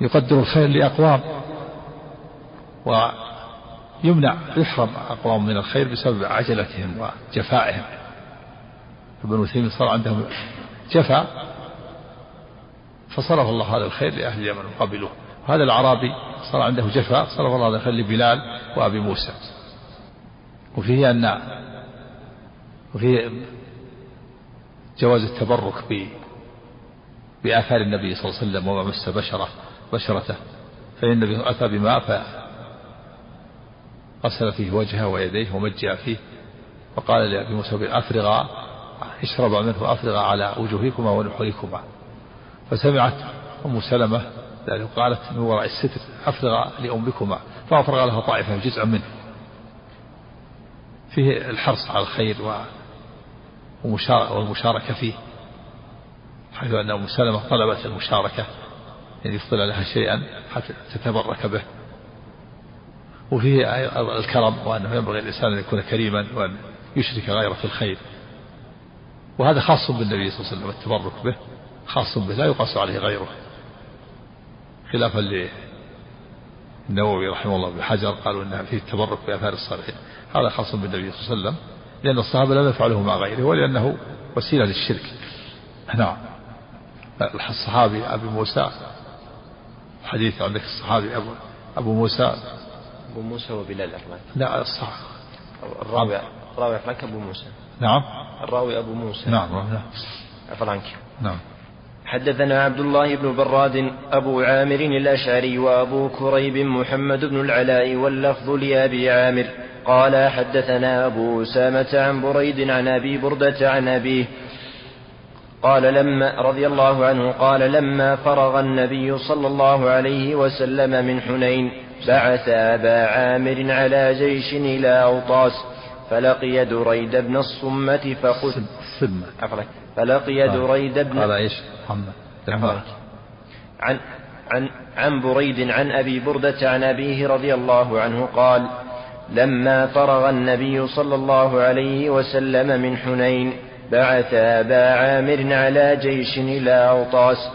يقدر 0.00 0.40
الخير 0.40 0.68
لأقوام 0.68 1.20
ويمنع 2.86 4.36
يحرم 4.56 4.88
أقوام 5.10 5.46
من 5.46 5.56
الخير 5.56 5.92
بسبب 5.92 6.24
عجلتهم 6.24 6.98
وجفائهم. 6.98 7.84
ابن 9.24 9.46
تيمية 9.52 9.68
صار 9.68 9.88
عندهم 9.88 10.24
جفا 10.92 11.26
فصرف 13.08 13.48
الله 13.48 13.76
هذا 13.76 13.84
الخير 13.84 14.14
لأهل 14.14 14.42
اليمن 14.42 14.64
وقبلوه 14.66 15.10
هذا 15.48 15.62
الأعرابي 15.62 16.12
صار 16.52 16.62
عنده 16.62 16.86
جفا 16.86 17.24
صرف 17.24 17.52
الله 17.54 17.68
هذا 17.68 17.76
الخير 17.76 17.92
لبلال 17.92 18.58
وأبي 18.76 19.00
موسى. 19.00 19.32
وفيه 20.76 21.10
أن 21.10 21.40
وفيه 22.94 23.30
جواز 24.98 25.22
التبرك 25.22 25.84
بآثار 27.44 27.80
النبي 27.80 28.14
صلى 28.14 28.24
الله 28.24 28.40
عليه 28.40 28.50
وسلم 28.50 28.68
وما 28.68 28.82
مس 28.82 29.08
بشره 29.08 29.48
بشرته. 29.92 30.34
فإن 31.00 31.12
النبي 31.12 31.50
أتى 31.50 31.68
بماء 31.68 32.00
فغسل 34.22 34.52
فيه 34.52 34.70
وجهه 34.70 35.06
ويديه 35.06 35.54
ومجأ 35.54 35.94
فيه. 35.94 36.16
وقال 36.96 37.30
لأبي 37.30 37.54
موسى 37.54 37.88
أفرغا 37.98 38.48
اشربا 39.22 39.60
منه 39.60 39.92
أفرغا 39.92 40.20
على 40.20 40.54
وجوهكما 40.56 41.10
ونحوركما 41.10 41.80
فسمعت 42.70 43.14
أم 43.66 43.80
سلمة 43.80 44.22
ذلك 44.68 44.88
قالت 44.96 45.20
من 45.32 45.38
وراء 45.38 45.64
الستر 45.64 46.00
أفرغ 46.26 46.68
لأمكما. 46.80 47.38
فأفرغ 47.70 48.04
لها 48.04 48.20
طائفة 48.20 48.56
جزءا 48.56 48.84
منه. 48.84 49.04
فيه 51.10 51.50
الحرص 51.50 51.90
على 51.90 52.00
الخير 52.00 52.36
والمشاركة 53.84 54.94
فيه. 54.94 55.12
حيث 56.54 56.74
أن 56.74 56.90
أم 56.90 57.06
سلمة 57.06 57.48
طلبت 57.48 57.86
المشاركة 57.86 58.44
يعني 59.24 59.36
يفضل 59.36 59.68
لها 59.68 59.84
شيئا 59.84 60.22
حتى 60.54 60.74
تتبرك 60.94 61.46
به. 61.46 61.62
وفيه 63.30 63.66
الكرم 64.18 64.66
وأنه 64.66 64.94
ينبغي 64.94 65.18
الإنسان 65.18 65.52
أن 65.52 65.58
يكون 65.58 65.80
كريما 65.80 66.26
وأن 66.34 66.56
يشرك 66.96 67.28
غيره 67.28 67.52
في 67.52 67.64
الخير. 67.64 67.98
وهذا 69.38 69.60
خاص 69.60 69.90
بالنبي 69.90 70.30
صلى 70.30 70.40
الله 70.40 70.50
عليه 70.50 70.56
وسلم 70.56 70.70
التبرك 70.70 71.24
به 71.24 71.34
خاص 71.86 72.18
به 72.18 72.34
لا 72.34 72.44
يقاس 72.44 72.76
عليه 72.76 72.98
غيره. 72.98 73.28
خلافا 74.92 75.48
للنووي 76.88 77.28
رحمه 77.28 77.56
الله 77.56 77.70
بحجر 77.70 78.10
قالوا 78.10 78.42
ان 78.42 78.64
فيه 78.70 78.76
التبرك 78.76 79.18
بآثار 79.26 79.52
الصالحين. 79.52 79.94
هذا 80.34 80.48
خاص 80.48 80.76
بالنبي 80.76 81.12
صلى 81.12 81.20
الله 81.20 81.30
عليه 81.30 81.40
وسلم 81.40 81.56
لأن 82.04 82.18
الصحابة 82.18 82.54
لم 82.54 82.68
يفعله 82.68 83.02
مع 83.02 83.16
غيره 83.16 83.42
ولأنه 83.42 83.96
وسيلة 84.36 84.64
للشرك. 84.64 85.12
نعم. 85.94 86.16
الصحابي 87.22 88.04
أبي 88.04 88.26
موسى 88.26 88.70
حديث 90.04 90.42
عندك 90.42 90.62
الصحابي 90.62 91.16
أبو, 91.16 91.30
أبو 91.76 91.92
موسى. 91.92 92.34
أبو 93.12 93.20
موسى 93.20 93.52
وبلال 93.52 93.94
أفلاك 93.94 94.20
لا 94.36 94.60
الصح 94.60 94.92
الراوي 95.82 96.18
الراوي 96.54 96.76
أفلاك 96.76 97.04
أبو 97.04 97.18
موسى. 97.18 97.46
نعم. 97.80 98.02
الراوي 98.44 98.78
أبو 98.78 98.94
موسى. 98.94 99.30
نعم 99.30 99.52
نعم. 99.52 99.82
أفلاك 100.52 100.82
نعم. 101.20 101.36
حدثنا 102.06 102.64
عبد 102.64 102.80
الله 102.80 103.16
بن 103.16 103.36
براد 103.36 103.92
أبو 104.12 104.40
عامر 104.40 104.80
الأشعري 104.80 105.58
وأبو 105.58 106.08
كريب 106.08 106.56
محمد 106.56 107.24
بن 107.24 107.40
العلاء 107.40 107.94
واللفظ 107.94 108.50
لأبي 108.50 109.10
عامر. 109.10 109.46
قال 109.84 110.30
حدثنا 110.30 111.06
أبو 111.06 111.42
أسامة 111.42 111.88
عن 111.94 112.22
بريد 112.22 112.70
عن 112.70 112.88
أبي 112.88 113.18
بردة 113.18 113.70
عن 113.70 113.88
أبيه 113.88 114.24
قال 115.62 115.82
لما 115.82 116.40
رضي 116.40 116.66
الله 116.66 117.06
عنه 117.06 117.32
قال 117.32 117.60
لما 117.72 118.16
فرغ 118.16 118.60
النبي 118.60 119.18
صلى 119.18 119.46
الله 119.46 119.90
عليه 119.90 120.34
وسلم 120.34 121.06
من 121.06 121.20
حنين 121.20 121.72
بعث 122.08 122.48
أبا 122.48 123.06
عامر 123.06 123.72
على 123.72 124.14
جيش 124.14 124.54
إلى 124.54 125.02
أوطاس 125.02 125.52
فلقي 126.10 126.64
دريد 126.64 127.16
بن 127.16 127.36
الصمة 127.36 128.16
فقتل 128.22 128.62
الصمة 128.80 129.26
فلقي 129.96 130.48
دريد 130.48 130.98
بن 130.98 131.18
قال 131.18 131.30
إيش؟ 131.30 131.52
محمد. 131.84 132.12
عن 133.80 133.98
عن 134.50 134.68
عن 134.96 135.20
بريد 135.20 135.70
عن 135.70 135.90
أبي 135.90 136.20
بردة 136.20 136.70
عن 136.70 136.82
أبيه 136.82 137.28
رضي 137.28 137.54
الله 137.54 138.00
عنه 138.00 138.28
قال 138.36 138.66
لما 139.32 139.86
فرغ 139.86 140.28
النبي 140.28 140.86
صلى 140.86 141.14
الله 141.14 141.60
عليه 141.60 142.10
وسلم 142.10 142.82
من 142.82 142.96
حنين 142.96 143.52
بعث 143.92 144.34
أبا 144.34 144.90
عامر 144.90 145.54
على 145.54 145.96
جيش 145.96 146.38
إلى 146.38 146.70
أوطاس 146.70 147.48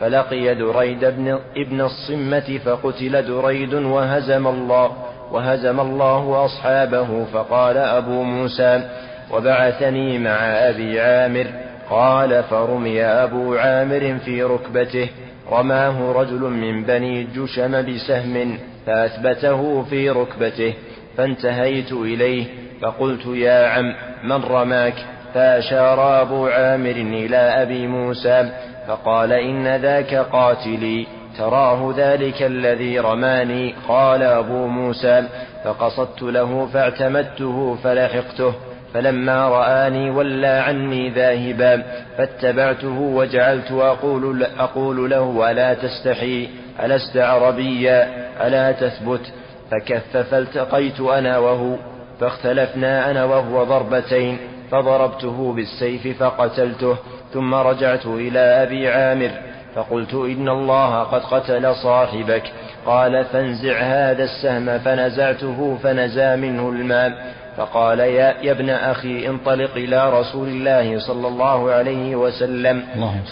فلقي 0.00 0.54
دريد 0.54 1.04
بن 1.04 1.38
ابن 1.56 1.80
الصمة 1.80 2.58
فقتل 2.64 3.26
دريد 3.26 3.74
وهزم 3.74 4.46
الله 4.46 4.90
وهزم 5.32 5.80
الله 5.80 6.44
أصحابه 6.44 7.24
فقال 7.24 7.76
أبو 7.76 8.22
موسى 8.22 8.88
وبعثني 9.30 10.18
مع 10.18 10.36
أبي 10.68 11.00
عامر. 11.00 11.46
قال 11.90 12.42
فرمي 12.42 13.02
أبو 13.04 13.54
عامر 13.54 14.18
في 14.24 14.42
ركبته 14.42 15.08
رماه 15.52 16.12
رجل 16.12 16.40
من 16.40 16.84
بني 16.84 17.24
جشم 17.24 17.82
بسهم 17.82 18.58
فأثبته 18.86 19.82
في 19.82 20.10
ركبته 20.10 20.74
فانتهيت 21.16 21.92
إليه 21.92 22.44
فقلت 22.82 23.26
يا 23.26 23.66
عم 23.66 23.94
من 24.24 24.44
رماك؟ 24.44 24.94
فأشار 25.34 26.22
أبو 26.22 26.46
عامر 26.46 26.90
إلى 26.90 27.36
أبي 27.36 27.86
موسى 27.86 28.50
فقال 28.88 29.32
إن 29.32 29.76
ذاك 29.76 30.14
قاتلي 30.14 31.06
تراه 31.38 31.94
ذلك 31.96 32.42
الذي 32.42 32.98
رماني 32.98 33.74
قال 33.88 34.22
أبو 34.22 34.66
موسى 34.66 35.24
فقصدت 35.64 36.22
له 36.22 36.66
فاعتمدته 36.66 37.76
فلحقته 37.84 38.54
فلما 38.94 39.48
رآني 39.48 40.10
ولى 40.10 40.46
عني 40.46 41.10
ذاهبا 41.10 41.82
فاتبعته 42.18 42.98
وجعلت 43.00 43.72
أقول, 43.72 44.46
أقول 44.58 45.10
له 45.10 45.50
ألا 45.50 45.74
تستحي 45.74 46.48
ألست 46.84 47.16
عربيا 47.16 48.08
ألا 48.46 48.72
تثبت 48.72 49.32
فكف 49.70 50.16
فالتقيت 50.16 51.00
أنا 51.00 51.38
وهو 51.38 51.76
فاختلفنا 52.20 53.10
أنا 53.10 53.24
وهو 53.24 53.64
ضربتين. 53.64 54.38
فضربته 54.72 55.52
بالسيف 55.52 56.22
فقتلته 56.22 56.96
ثم 57.32 57.54
رجعت 57.54 58.06
إلى 58.06 58.38
أبي 58.38 58.88
عامر 58.88 59.30
فقلت 59.74 60.14
إن 60.14 60.48
الله 60.48 61.02
قد 61.02 61.20
قتل 61.20 61.74
صاحبك. 61.74 62.42
قال 62.86 63.24
فانزع 63.24 63.80
هذا 63.80 64.24
السهم 64.24 64.78
فنزعته 64.78 65.78
فنزى 65.82 66.36
منه 66.36 66.68
الماء. 66.68 67.12
فقال 67.56 68.00
يا, 68.00 68.34
يا 68.42 68.52
ابن 68.52 68.70
أخي 68.70 69.28
انطلق 69.28 69.70
إلى 69.76 70.20
رسول 70.20 70.48
الله 70.48 70.98
صلى 70.98 71.28
الله 71.28 71.70
عليه 71.70 72.16
وسلم 72.16 72.82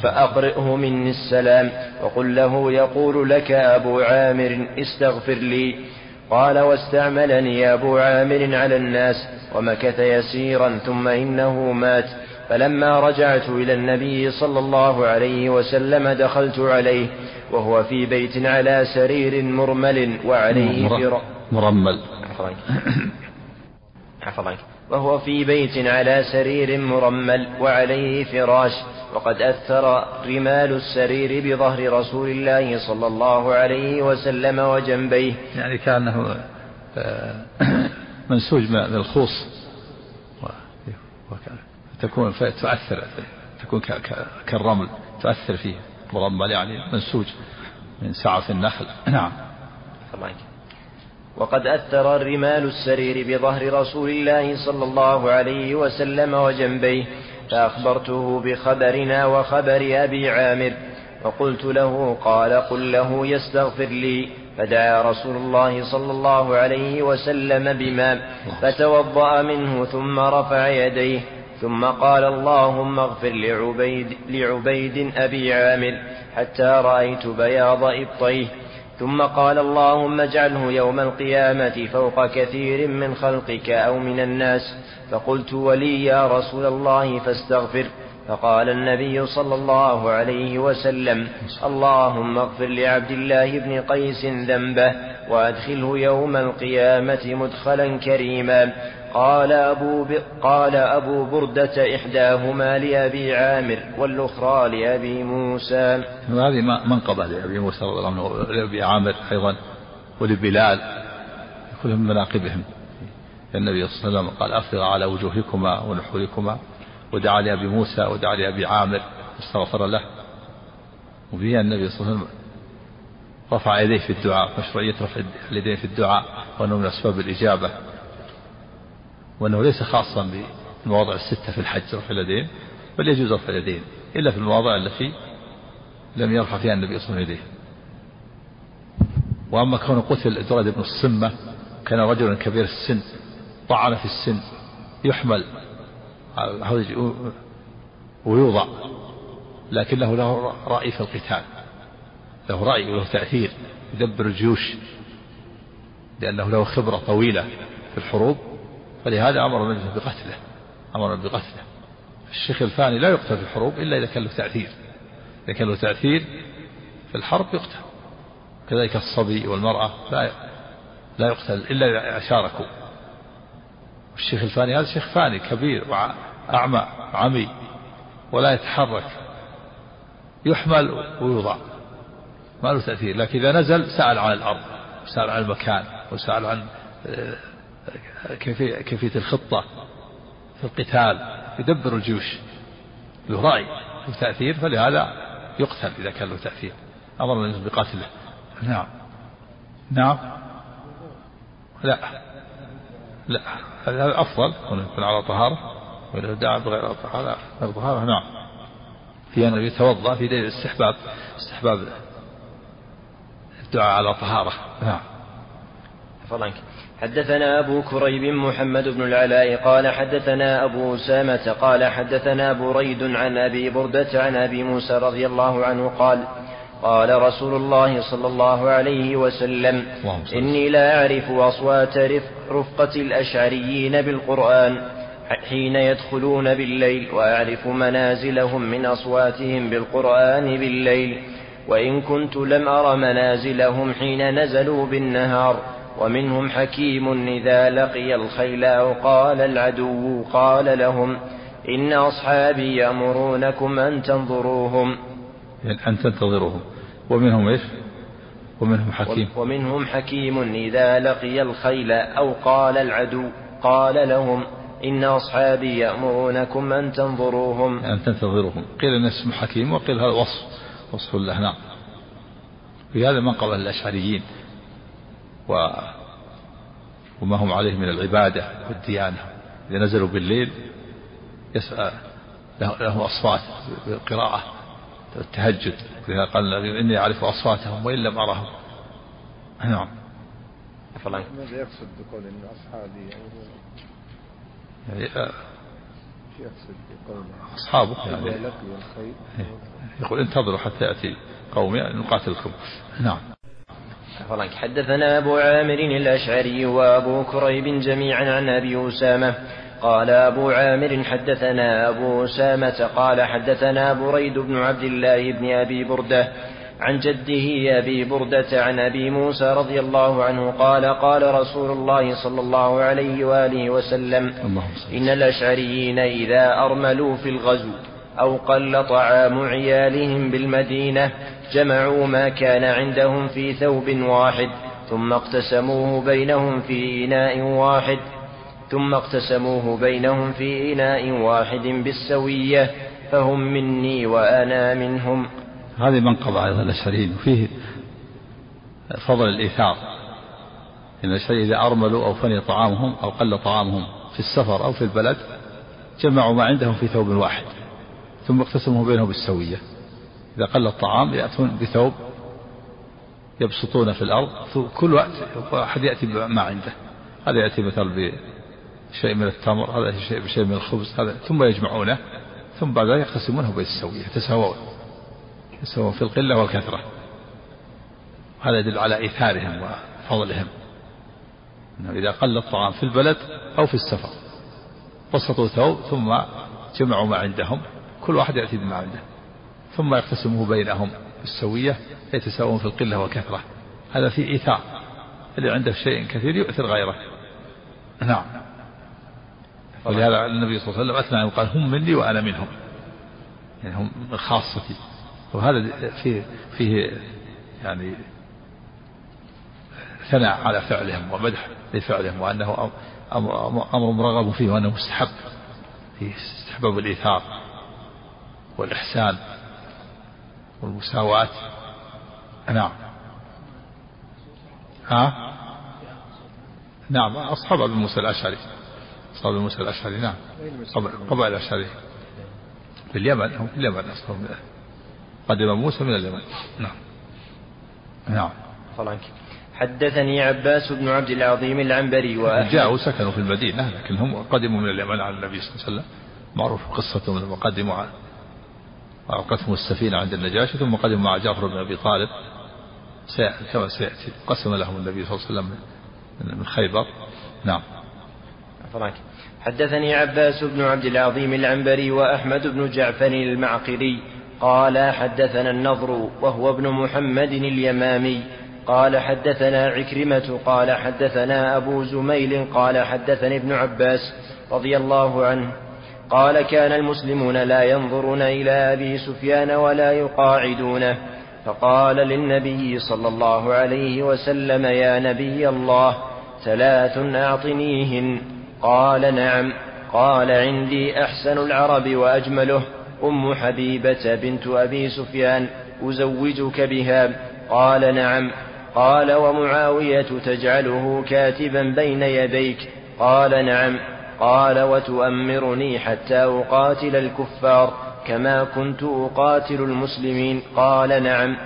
فأقرئه 0.03 0.77
مني 0.77 1.11
السلام 1.11 1.71
وقل 2.03 2.35
له 2.35 2.73
يقول 2.73 3.31
لك 3.31 3.53
أبو 3.53 4.01
عامر 4.01 4.67
استغفر 4.79 5.33
لي. 5.33 5.75
قال 6.31 6.59
واستعملني 6.59 7.73
أبو 7.73 7.99
عامر 7.99 8.55
على 8.55 8.77
الناس 8.77 9.17
ومكث 9.55 9.99
يسيرا 9.99 10.79
ثم 10.87 11.09
إنه 11.09 11.73
مات. 11.73 12.05
فلما 12.49 13.01
رجعت 13.01 13.49
إلى 13.49 13.75
النبي 13.75 14.31
صلى 14.31 14.59
الله 14.59 15.07
عليه 15.07 15.51
وسلم 15.51 16.09
دخلت 16.09 16.59
عليه 16.59 17.07
وهو 17.53 17.83
في 17.85 18.07
بيت 18.07 18.47
على 18.47 18.85
سرير 18.95 19.43
مرمل 19.43 20.19
وعليه 20.27 20.89
فر... 20.89 21.21
مرمل. 21.53 22.01
حفظك 24.21 24.57
وهو 24.91 25.19
في 25.19 25.45
بيت 25.45 25.87
على 25.87 26.25
سرير 26.33 26.79
مرمل 26.79 27.49
وعليه 27.61 28.25
فراش. 28.25 28.73
وقد 29.15 29.43
أثر 29.43 30.07
رمال 30.27 30.73
السرير 30.73 31.57
بظهر 31.57 31.93
رسول 31.93 32.29
الله 32.31 32.87
صلى 32.87 33.07
الله 33.07 33.55
عليه 33.55 34.03
وسلم 34.03 34.59
وجنبيه. 34.59 35.35
يعني 35.57 35.79
كأنه 35.79 36.37
آه، 36.97 37.35
منسوج 38.31 38.71
من 38.71 38.77
الخوص. 38.77 39.61
تكون 42.01 42.35
تؤثر 42.39 43.05
تكون 43.63 43.81
كالرمل 44.47 44.89
تؤثر 45.23 45.57
فيه. 45.57 45.75
مرمل 46.13 46.51
يعني 46.51 46.93
منسوج 46.93 47.27
من 48.03 48.13
سعف 48.13 48.51
النخل. 48.51 48.87
نعم. 49.07 49.33
وقد 51.37 51.67
أثر 51.67 52.17
الرمال 52.17 52.65
السرير 52.65 53.39
بظهر 53.39 53.73
رسول 53.73 54.11
الله 54.11 54.67
صلى 54.67 54.85
الله 54.85 55.31
عليه 55.31 55.75
وسلم 55.75 56.35
وجنبيه. 56.35 57.05
فأخبرته 57.51 58.41
بخبرنا 58.41 59.27
وخبر 59.27 60.05
أبي 60.05 60.31
عامر 60.31 60.73
فقلت 61.23 61.65
له 61.65 62.17
قال 62.25 62.53
قل 62.53 62.93
له 62.93 63.27
يستغفر 63.27 63.85
لي. 63.85 64.29
فدعا 64.59 65.03
رسول 65.03 65.37
الله 65.37 65.93
صلى 65.93 66.11
الله 66.11 66.57
عليه 66.57 67.03
وسلم 67.03 67.73
بماء 67.73 68.19
فتوضأ 68.63 69.43
منه 69.43 69.85
ثم 69.85 70.21
رفع 70.21 70.69
يديه 70.69 71.21
ثم 71.61 71.85
قال 71.85 72.25
اللهم 72.25 72.99
اغفر 72.99 73.29
لعبيد, 73.29 74.17
لعبيد 74.29 75.13
أبي 75.17 75.55
عامر 75.55 75.95
حتى 76.37 76.83
رأيت 76.85 77.27
بياض 77.27 77.85
إبطيه. 77.85 78.47
ثم 78.99 79.23
قال 79.23 79.59
اللهم 79.59 80.21
اجعله 80.21 80.73
يوم 80.73 81.01
القيامة 81.01 81.89
فوق 81.93 82.27
كثير 82.27 82.89
من 82.89 83.15
خلقك 83.15 83.71
أو 83.71 83.99
من 83.99 84.21
الناس 84.21 84.75
فقلت 85.11 85.53
ولي 85.53 86.05
يا 86.05 86.39
رسول 86.39 86.67
الله 86.67 87.19
فاستغفر. 87.19 87.87
فقال 88.29 88.69
النبي 88.69 89.27
صلى 89.27 89.55
الله 89.55 90.11
عليه 90.11 90.59
وسلم 90.59 91.29
اللهم 91.65 92.39
اغفر 92.39 92.67
لعبد 92.67 93.11
الله 93.11 93.59
بن 93.59 93.81
قيس 93.81 94.25
ذنبه 94.25 94.95
وأدخله 95.31 95.99
يوم 95.99 96.37
القيامة 96.37 97.35
مدخلا 97.35 97.97
كريما. 97.99 98.73
قال 99.15 99.53
أبو, 99.53 100.05
ب... 100.05 100.09
قال 100.43 100.77
أبو 100.77 101.25
بردة 101.25 101.97
إحداهما 101.97 102.79
لأبي 102.79 103.37
عامر 103.37 103.79
والأخرى 103.99 104.69
لأبي 104.69 105.23
موسى. 105.23 106.03
هذه 106.29 106.61
منقبة 106.87 107.27
لأبي 107.27 107.59
موسى 107.59 107.85
رضي 107.85 107.99
الله 107.99 108.07
عنه 108.07 108.53
لأبي 108.53 108.83
عامر 108.83 109.15
أيضا 109.33 109.57
ولبلال 110.21 110.81
كلهم 111.83 112.01
من 112.01 112.07
مناقبهم. 112.07 112.63
النبي 113.55 113.89
صلى 113.89 114.09
الله 114.09 114.19
عليه 114.19 114.29
وسلم 114.29 114.39
قال 114.41 114.53
أفرغ 114.53 114.83
على 114.83 115.05
وجوهكما 115.05 115.81
ونحوركما 115.81 116.59
ودعا 117.13 117.41
لأبي 117.41 117.67
موسى 117.67 118.03
ودعا 118.03 118.37
لأبي 118.37 118.67
عامر 118.67 119.01
استغفر 119.41 119.87
له. 119.87 120.01
وفيها 121.33 121.61
النبي 121.61 121.89
صلى 121.89 122.01
الله 122.01 122.11
عليه 122.11 122.21
وسلم 122.21 122.41
رفع 123.53 123.81
يديه 123.81 123.99
في 123.99 124.13
الدعاء 124.13 124.61
مشروعية 124.61 124.95
رفع 125.03 125.21
اليدين 125.51 125.77
في 125.77 125.85
الدعاء 125.85 126.25
وأنه 126.59 126.77
من 126.77 126.87
أسباب 126.87 127.21
الإجابة. 127.21 127.71
وأنه 129.41 129.63
ليس 129.63 129.83
خاصا 129.83 130.31
بالمواضع 130.85 131.15
الستة 131.15 131.53
في 131.53 131.59
الحج 131.59 131.95
رفع 131.95 132.11
اليدين 132.11 132.49
بل 132.99 133.09
يجوز 133.09 133.33
رفع 133.33 133.49
اليدين 133.49 133.83
إلا 134.17 134.31
في 134.31 134.37
المواضع 134.37 134.77
التي 134.77 135.13
لم 136.17 136.33
يرفع 136.35 136.59
فيها 136.59 136.75
النبي 136.75 136.99
صلى 136.99 137.09
الله 137.09 137.17
عليه 137.17 137.35
وسلم. 137.35 137.47
وأما 139.53 139.77
كون 139.77 140.01
قتل 140.01 140.47
درد 140.51 140.65
بن 140.65 140.81
الصمة 140.81 141.33
كان 141.87 142.01
رجلا 142.01 142.35
كبير 142.35 142.65
السن 142.65 143.01
طعن 143.71 143.95
في 143.95 144.05
السن 144.05 144.41
يحمل. 145.05 145.45
ويوضع 148.27 148.65
لكن 149.73 149.99
له 149.99 150.17
له 150.17 150.55
رأي 150.67 150.93
في 150.93 151.01
القتال. 151.01 151.43
له 152.51 152.65
رأي 152.65 152.93
وله 152.93 153.05
تأثير 153.05 153.51
يدبر 153.95 154.27
الجيوش. 154.27 154.77
لأنه 156.21 156.51
له 156.51 156.65
خبرة 156.65 156.97
طويلة 156.97 157.43
في 157.93 157.99
الحروب 157.99 158.37
فلهذا 159.05 159.41
أمر 159.41 159.63
النبي 159.63 159.89
بقتله. 159.95 160.37
أمر 160.97 161.15
بقتله. 161.15 161.63
الشيخ 162.31 162.63
الفاني 162.63 162.99
لا 162.99 163.09
يقتل 163.09 163.37
في 163.37 163.43
الحروب 163.43 163.79
إلا 163.79 163.99
إذا 163.99 164.07
كان 164.07 164.23
له 164.23 164.31
تأثير. 164.37 164.69
إذا 165.45 165.53
كان 165.53 165.69
له 165.69 165.77
تأثير 165.77 166.25
في 167.13 167.15
الحرب 167.15 167.47
يقتل. 167.55 167.81
كذلك 168.71 168.97
الصبي 168.97 169.47
والمرأة 169.47 169.91
لا 170.11 170.31
لا 171.19 171.27
يقتل 171.27 171.55
إلا 171.55 172.17
إذا 172.17 172.29
شاركوا 172.29 172.80
الشيخ 174.17 174.43
الفاني 174.43 174.79
هذا 174.79 174.87
شيخ 174.95 175.15
فاني 175.15 175.39
كبير 175.39 175.85
وأعمى 175.89 176.87
عمي 177.15 177.49
ولا 178.33 178.53
يتحرك 178.53 179.05
يحمل 180.47 180.91
ويوضع 181.21 181.57
ما 182.63 182.69
له 182.69 182.81
تأثير 182.81 183.17
لكن 183.17 183.39
إذا 183.39 183.53
نزل 183.53 183.91
سأل 183.91 184.19
عن 184.19 184.33
الأرض 184.33 184.61
سأل 185.15 185.31
عن 185.31 185.43
المكان 185.43 185.85
وسأل 186.13 186.47
عن 186.47 186.67
آه، 187.07 187.37
كيفية, 188.41 188.77
كيفية 188.77 189.19
الخطة 189.19 189.65
في 190.61 190.65
القتال 190.65 191.21
يدبر 191.59 191.97
الجيوش 191.97 192.39
له 193.29 193.41
رأي 193.41 193.65
له 194.09 194.15
تأثير 194.21 194.55
فلهذا 194.55 195.13
يقتل 195.59 195.93
إذا 195.99 196.11
كان 196.11 196.29
له 196.29 196.37
تأثير 196.37 196.73
أمر 197.21 197.59
بقتله 197.65 198.07
نعم. 198.63 198.87
نعم. 199.91 200.19
لا. 201.83 201.99
لا 203.31 203.41
هذا 203.87 204.21
أفضل 204.21 204.53
يكون 204.95 205.05
على 205.05 205.23
طهارة 205.23 205.59
وإذا 206.15 206.35
دعا 206.35 206.59
بغير 206.59 206.93
طهارة 206.93 207.37
غير 207.61 207.73
طهارة 207.73 208.05
نعم. 208.05 208.23
في 209.35 209.49
أنه 209.49 209.63
يتوضأ 209.63 210.15
في 210.15 210.29
دليل 210.29 210.45
استحباب 210.45 210.95
استحباب 211.39 211.79
الدعاء 213.67 213.97
على 213.97 214.15
طهارة. 214.15 214.53
نعم. 214.83 215.01
فضلك 216.31 216.55
حدثنا 217.01 217.59
أبو 217.59 217.83
كريب 217.83 218.35
محمد 218.35 218.89
بن 218.89 219.03
العلاء 219.03 219.57
قال 219.57 219.89
حدثنا 219.89 220.65
أبو 220.65 220.95
أسامة 220.95 221.53
قال 221.61 221.85
حدثنا 221.85 222.53
بريد 222.53 223.03
عن 223.03 223.39
أبي 223.39 223.71
بردة 223.71 224.23
عن 224.23 224.37
أبي 224.37 224.63
موسى 224.63 224.99
رضي 224.99 225.27
الله 225.27 225.65
عنه 225.67 225.89
قال 225.99 226.25
قال 226.83 227.23
رسول 227.23 227.55
الله 227.55 228.01
صلى 228.11 228.27
الله 228.27 228.69
عليه 228.69 229.17
وسلم 229.17 229.83
إني 230.35 230.69
لا 230.69 231.01
أعرف 231.01 231.31
أصوات 231.31 231.99
رفقة 232.51 232.95
الأشعريين 233.01 234.03
بالقرآن 234.03 234.77
حين 235.49 235.77
يدخلون 235.77 236.55
بالليل 236.55 237.09
وأعرف 237.15 237.67
منازلهم 237.67 238.63
من 238.63 238.87
أصواتهم 238.87 239.71
بالقرآن 239.71 240.57
بالليل 240.57 241.19
وإن 241.69 242.01
كنت 242.01 242.37
لم 242.37 242.69
أر 242.69 242.97
منازلهم 242.97 243.95
حين 243.95 244.39
نزلوا 244.39 244.87
بالنهار 244.87 245.57
ومنهم 246.01 246.51
حكيم 246.51 247.29
إذا 247.29 247.71
لقي 247.71 248.15
الخيل 248.15 248.65
أو 248.65 248.93
قال 248.93 249.41
العدو 249.41 250.23
قال 250.33 250.79
لهم 250.79 251.19
إن 251.69 251.93
أصحابي 251.93 252.77
يأمرونكم 252.77 253.79
أن 253.79 254.03
تنظروهم. 254.03 254.97
أن 255.65 255.99
تنتظروهم 255.99 256.61
ومنهم 257.11 257.49
إيش؟ 257.49 257.61
ومنهم 258.61 258.93
حكيم. 258.93 259.29
ومنهم 259.37 259.87
حكيم 259.87 260.55
إذا 260.55 261.01
لقي 261.01 261.43
الخيل 261.43 261.93
أو 261.93 262.33
قال 262.33 262.79
العدو 262.79 263.31
قال 263.63 264.09
لهم 264.09 264.45
إن 264.85 265.05
أصحابي 265.05 265.79
يأمرونكم 265.79 266.73
أن 266.73 266.93
تنظروهم. 266.93 267.79
أن 267.85 268.03
تنتظروهم 268.03 268.65
قيل 268.81 268.95
أن 268.95 269.05
اسم 269.05 269.33
حكيم 269.33 269.73
وقيل 269.73 270.01
هذا 270.01 270.13
وصف. 270.13 270.61
وصف 270.93 271.15
له 271.15 271.41
نعم. 271.41 271.55
في 272.93 273.07
هذا 273.07 273.21
منقبة 273.21 273.55
الأشعريين. 273.55 274.23
و 275.49 275.69
وما 277.23 277.37
هم 277.37 277.53
عليه 277.53 277.75
من 277.75 277.89
العبادة 277.89 278.45
والديانة. 278.69 279.19
إذا 279.71 279.79
نزلوا 279.79 280.09
بالليل 280.09 280.51
يسأل 281.55 281.93
له 282.61 283.07
أصوات 283.07 283.41
بالقراءة. 283.87 284.60
التهجد 285.17 285.75
لذا 286.09 286.25
قال 286.25 286.55
إني 286.55 286.99
أعرف 286.99 287.25
أصواتهم 287.25 287.87
وإن 287.87 287.99
لم 287.99 288.19
أرهم. 288.19 288.47
نعم. 289.65 289.89
ماذا 291.05 291.57
يقصد 291.57 291.89
بقول 291.99 292.23
إن 292.23 292.41
أصحابي 292.45 293.11
يعني 294.89 295.07
آه، 295.17 295.33
يقصد 296.41 296.75
بقول؟ 297.07 297.25
أصحابه 297.55 298.11
يعني. 298.11 298.37
الخير 298.79 299.15
يقول 300.01 300.21
انتظروا 300.21 300.59
حتى 300.59 300.85
يأتي 300.85 301.17
قومي 301.53 301.81
نقاتلكم. 301.81 302.51
نعم. 303.01 303.19
حدثنا 304.57 305.19
أبو 305.19 305.37
عامر 305.37 305.75
الأشعري 305.75 306.67
وأبو 306.67 307.25
كريب 307.25 307.81
جميعا 307.81 308.37
عن 308.37 308.49
أبي 308.49 308.89
أسامة. 308.89 309.35
قال 309.83 310.11
أبو 310.11 310.51
عامر 310.51 311.05
حدثنا 311.05 311.89
أبو 311.89 312.25
أسامة 312.25 312.91
قال 312.97 313.23
حدثنا 313.23 313.93
بريد 313.93 314.39
بن 314.39 314.57
عبد 314.57 314.83
الله 314.83 315.33
بن 315.33 315.51
أبي 315.51 315.85
بردة 315.85 316.29
عن 316.81 316.99
جده 316.99 317.79
أبي 317.79 318.05
بردة 318.05 318.65
عن 318.65 318.79
أبي 318.79 319.11
موسى 319.11 319.53
رضي 319.53 319.81
الله 319.81 320.25
عنه 320.25 320.51
قال 320.51 320.85
قال 320.85 321.35
رسول 321.35 321.71
الله 321.71 322.15
صلى 322.23 322.41
الله 322.41 322.81
عليه 322.81 323.25
وآله 323.25 323.71
وسلم 323.71 324.35
إن 324.93 325.09
الأشعريين 325.09 325.99
إذا 325.99 326.55
أرملوا 326.55 327.17
في 327.17 327.29
الغزو 327.29 327.71
أو 328.21 328.37
قل 328.37 328.85
طعام 328.89 329.41
عيالهم 329.41 330.31
بالمدينة 330.31 331.11
جمعوا 331.53 332.07
ما 332.07 332.29
كان 332.29 332.65
عندهم 332.65 333.29
في 333.29 333.53
ثوب 333.53 333.89
واحد 334.03 334.49
ثم 334.91 335.13
اقتسموه 335.13 336.05
بينهم 336.05 336.61
في 336.61 337.05
إناء 337.05 337.41
واحد 337.41 337.99
ثم 338.71 338.95
اقتسموه 338.95 339.81
بينهم 339.81 340.33
في 340.33 340.73
إناء 340.73 341.11
واحد 341.11 341.63
بالسوية 341.63 342.71
فهم 343.11 343.41
مني 343.41 344.07
وأنا 344.07 344.75
منهم. 344.75 345.27
هذه 345.79 346.01
منقبة 346.01 346.47
أيضا 346.47 346.63
الأشعريين 346.63 347.15
وفيه 347.15 347.49
فضل 349.07 349.29
الإيثار. 349.29 349.77
إن 351.05 351.11
الأشعريين 351.11 351.47
إذا 351.47 351.61
أرملوا 351.61 352.07
أو 352.07 352.15
فني 352.15 352.41
طعامهم 352.41 352.95
أو 353.03 353.11
قل 353.11 353.39
طعامهم 353.39 353.87
في 354.13 354.21
السفر 354.21 354.65
أو 354.65 354.73
في 354.73 354.83
البلد 354.83 355.17
جمعوا 356.01 356.35
ما 356.35 356.45
عندهم 356.45 356.75
في 356.75 356.89
ثوب 356.89 357.09
واحد 357.09 357.45
ثم 358.27 358.41
اقتسموا 358.41 358.87
بينهم 358.87 359.07
بالسوية. 359.07 359.57
إذا 360.37 360.45
قل 360.45 360.67
الطعام 360.67 361.15
يأتون 361.15 361.59
بثوب 361.63 361.93
يبسطون 363.41 363.93
في 363.93 364.03
الأرض 364.03 364.29
كل 364.77 364.95
وقت 364.95 365.11
واحد 365.53 365.85
يأتي 365.85 366.07
بما 366.07 366.43
عنده. 366.43 366.73
هذا 367.27 367.39
يأتي 367.39 367.63
مثلا 367.63 368.13
بشيء 368.93 369.15
من 369.15 369.27
التمر 369.27 369.71
هذا 369.71 369.99
شيء 369.99 370.21
بشيء 370.21 370.45
من 370.45 370.55
الخبز 370.55 371.01
هذا 371.01 371.13
ثم 371.13 371.43
يجمعونه 371.43 371.99
ثم 372.61 372.73
بعد 372.73 372.87
ذلك 372.87 373.07
يقتسمونه 373.07 373.53
بالسوية 373.53 374.07
يتساوون 374.07 374.57
يتساوون 375.53 375.93
في 375.93 376.03
القلة 376.03 376.37
والكثرة. 376.37 376.81
هذا 378.41 378.59
يدل 378.59 378.79
على 378.79 378.97
إيثارهم 378.97 379.63
وفضلهم. 379.63 380.47
أنه 381.81 381.91
إذا 381.91 382.11
قل 382.11 382.39
الطعام 382.39 382.73
في 382.73 382.83
البلد 382.83 383.17
أو 383.59 383.67
في 383.67 383.75
السفر 383.75 384.09
بسطوا 385.15 385.49
ثوب 385.49 385.81
ثم 385.81 386.19
جمعوا 386.77 387.07
ما 387.07 387.17
عندهم 387.17 387.63
كل 388.01 388.17
واحد 388.17 388.37
يأتي 388.37 388.57
بما 388.57 388.77
عنده. 388.77 389.01
ثم 389.77 389.95
يقتسمه 389.95 390.47
بينهم 390.47 390.91
بالسوية 391.21 391.77
يتساوون 392.15 392.59
في 392.59 392.65
القلة 392.65 392.99
والكثرة. 392.99 393.41
هذا 393.93 394.09
في 394.09 394.29
إيثار. 394.29 394.61
اللي 395.39 395.51
عنده 395.51 395.73
شيء 395.73 396.07
كثير 396.07 396.37
يؤثر 396.37 396.67
غيره. 396.67 396.95
نعم. 398.03 398.40
ولهذا 399.85 400.27
النبي 400.27 400.59
صلى 400.59 400.69
الله 400.69 400.81
عليه 400.81 400.93
وسلم 400.93 401.07
أثنى 401.07 401.25
وقال 401.25 401.49
هم 401.59 401.71
مني 401.71 401.95
وأنا 401.95 402.21
منهم. 402.21 402.47
يعني 403.65 403.77
هم 403.77 403.91
من 404.11 404.17
خاصتي. 404.17 404.77
وهذا 405.33 405.91
فيه 406.03 406.23
فيه 406.59 406.91
يعني 407.65 407.95
ثناء 410.11 410.41
على 410.41 410.61
فعلهم 410.61 411.13
ومدح 411.13 411.47
لفعلهم 411.75 412.21
وأنه 412.21 412.71
أمر 413.75 413.91
مرغب 413.91 414.31
فيه 414.31 414.51
وأنه 414.51 414.71
مستحب. 414.71 415.09
في 415.99 416.13
استحباب 416.17 416.79
الإيثار 416.79 417.23
والإحسان 418.59 419.17
والمساواة. 420.63 421.29
نعم. 422.51 422.71
ها؟ 424.89 425.33
نعم 426.91 427.17
أصحاب 427.17 427.61
أبي 427.61 427.73
موسى 427.73 428.01
الأشعري. 428.01 428.37
أصحاب 429.15 429.35
موسى 429.35 429.63
الأشعري 429.63 430.01
نعم. 430.01 430.15
قبائل 431.11 431.33
الأشعري. 431.33 431.67
في 432.93 432.99
اليمن 432.99 433.37
هم 433.37 433.47
في 433.47 433.57
اليمن 433.57 433.91
أصحاب 433.91 434.17
قدم 435.29 435.53
موسى 435.53 435.85
من 435.85 435.95
اليمن. 435.95 436.21
نعم. 436.59 436.77
نعم. 438.09 438.31
حدثني 439.55 440.23
عباس 440.23 440.73
بن 440.73 440.89
عبد 440.89 441.11
العظيم 441.11 441.61
العنبري 441.61 442.17
جاءوا 442.51 442.77
سكنوا 442.77 443.11
في 443.11 443.19
المدينة 443.19 443.71
لكن 443.71 443.97
هم 443.97 444.23
قدموا 444.23 444.61
من 444.61 444.71
اليمن 444.71 445.01
على 445.01 445.17
النبي 445.17 445.41
صلى 445.41 445.51
الله 445.51 445.65
عليه 445.65 445.73
وسلم. 445.73 445.85
معروف 446.37 446.61
قصتهم 446.73 447.19
لما 447.19 447.37
قدموا 447.37 447.85
وأوقتهم 449.09 449.53
السفينة 449.55 449.97
عند 449.97 450.15
النجاشي 450.15 450.59
ثم 450.59 450.77
قدموا 450.77 451.05
مع 451.05 451.17
جعفر 451.17 451.47
بن 451.47 451.57
أبي 451.57 451.77
طالب. 451.77 452.09
كما 453.53 453.69
سيأتي 453.69 454.13
قسم 454.27 454.55
لهم 454.55 454.77
النبي 454.77 455.05
صلى 455.05 455.17
الله 455.17 455.27
عليه 455.27 455.41
وسلم 455.41 455.51
من 456.39 456.47
خيبر. 456.47 456.87
نعم. 457.45 457.63
حدثني 459.41 459.95
عباس 459.95 460.45
بن 460.45 460.63
عبد 460.63 460.85
العظيم 460.85 461.33
العنبري 461.35 461.91
وأحمد 461.91 462.47
بن 462.47 462.71
جعفر 462.71 463.07
المعقري 463.07 464.03
قال 464.41 464.93
حدثنا 464.93 465.51
النضر 465.51 465.91
وهو 466.23 466.51
ابن 466.51 466.69
محمد 466.69 467.33
اليمامي 467.33 468.21
قال 468.67 468.99
حدثنا 468.99 469.67
عكرمة 469.67 470.39
قال 470.47 470.71
حدثنا 470.71 471.57
أبو 471.57 471.85
زميل 471.85 472.45
قال 472.55 472.85
حدثني 472.85 473.37
ابن 473.37 473.53
عباس 473.53 474.13
رضي 474.53 474.77
الله 474.77 475.27
عنه 475.27 475.53
قال 476.11 476.43
كان 476.43 476.73
المسلمون 476.73 477.37
لا 477.37 477.63
ينظرون 477.63 478.23
إلى 478.23 478.51
أبي 478.51 478.99
سفيان 478.99 479.51
ولا 479.51 479.93
يقاعدونه 479.93 480.97
فقال 481.45 481.97
للنبي 481.97 482.79
صلى 482.79 483.09
الله 483.09 483.53
عليه 483.53 484.03
وسلم 484.03 484.65
يا 484.65 484.99
نبي 484.99 485.49
الله 485.49 485.97
ثلاث 486.45 486.99
أعطنيهن 486.99 488.40
قال 488.63 489.15
نعم. 489.15 489.53
قال 489.93 490.31
عندي 490.31 491.05
أحسن 491.05 491.39
العرب 491.39 491.89
وأجمله. 491.89 492.63
أم 493.03 493.35
حبيبة 493.35 494.15
بنت 494.15 494.47
أبي 494.47 494.89
سفيان 494.89 495.47
أزوجك 495.83 496.61
بها. 496.61 497.11
قال 497.51 497.95
نعم. 497.95 498.31
قال 498.75 499.13
ومعاوية 499.13 500.07
تجعله 500.25 501.05
كاتبا 501.09 501.63
بين 501.63 502.03
يديك. 502.03 502.59
قال 502.99 503.45
نعم. 503.47 503.79
قال 504.21 504.63
وتؤمرني 504.63 505.79
حتى 505.79 506.25
أقاتل 506.25 506.97
الكفار 506.97 507.73
كما 508.07 508.45
كنت 508.45 508.83
أقاتل 508.83 509.55
المسلمين. 509.55 510.43
قال 510.57 511.03
نعم. 511.03 511.37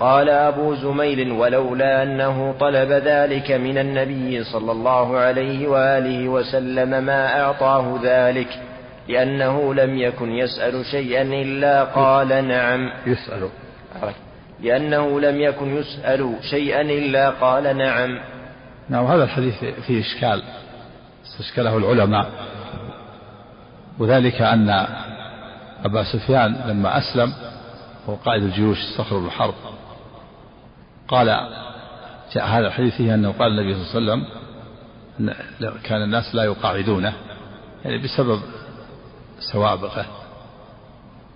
قال 0.00 0.28
أبو 0.28 0.74
زميل 0.74 1.32
ولولا 1.32 2.02
أنه 2.02 2.54
طلب 2.60 2.90
ذلك 2.90 3.50
من 3.50 3.78
النبي 3.78 4.44
صلى 4.44 4.72
الله 4.72 5.18
عليه 5.18 5.68
وآله 5.68 6.28
وسلم 6.28 7.04
ما 7.04 7.40
أعطاه 7.40 8.00
ذلك 8.02 8.48
لأنه 9.08 9.74
لم 9.74 9.98
يكن 9.98 10.30
يسأل 10.30 10.84
شيئا 10.86 11.22
إلا 11.22 11.84
قال 11.84 12.48
نعم. 12.48 12.90
يسأل. 13.06 13.48
لأنه 14.60 15.20
لم 15.20 15.40
يكن 15.40 15.76
يسأل 15.76 16.34
شيئا 16.50 16.80
إلا 16.80 17.30
قال 17.30 17.76
نعم. 17.76 18.18
نعم 18.88 19.04
هذا 19.06 19.24
الحديث 19.24 19.64
فيه 19.86 20.00
إشكال 20.00 20.42
استشكله 21.24 21.76
العلماء. 21.76 22.26
وذلك 23.98 24.42
أن 24.42 24.86
أبا 25.84 26.04
سفيان 26.12 26.56
لما 26.66 26.98
أسلم 26.98 27.32
هو 28.08 28.14
قائد 28.14 28.42
الجيوش 28.42 28.78
صخر 28.98 29.18
الحرب 29.18 29.54
قال 31.08 31.26
جاء 32.34 32.46
هذا 32.46 32.66
الحديث 32.66 32.94
فيه 32.94 33.14
أنه 33.14 33.32
قال 33.32 33.58
النبي 33.58 33.74
صلى 33.74 33.98
الله 33.98 34.12
عليه 34.12 34.22
وسلم 34.22 34.44
كان 35.82 36.02
الناس 36.02 36.34
لا 36.34 36.44
يقاعدونه 36.44 37.12
يعني 37.84 37.98
بسبب 37.98 38.40
سوابقه. 39.52 40.06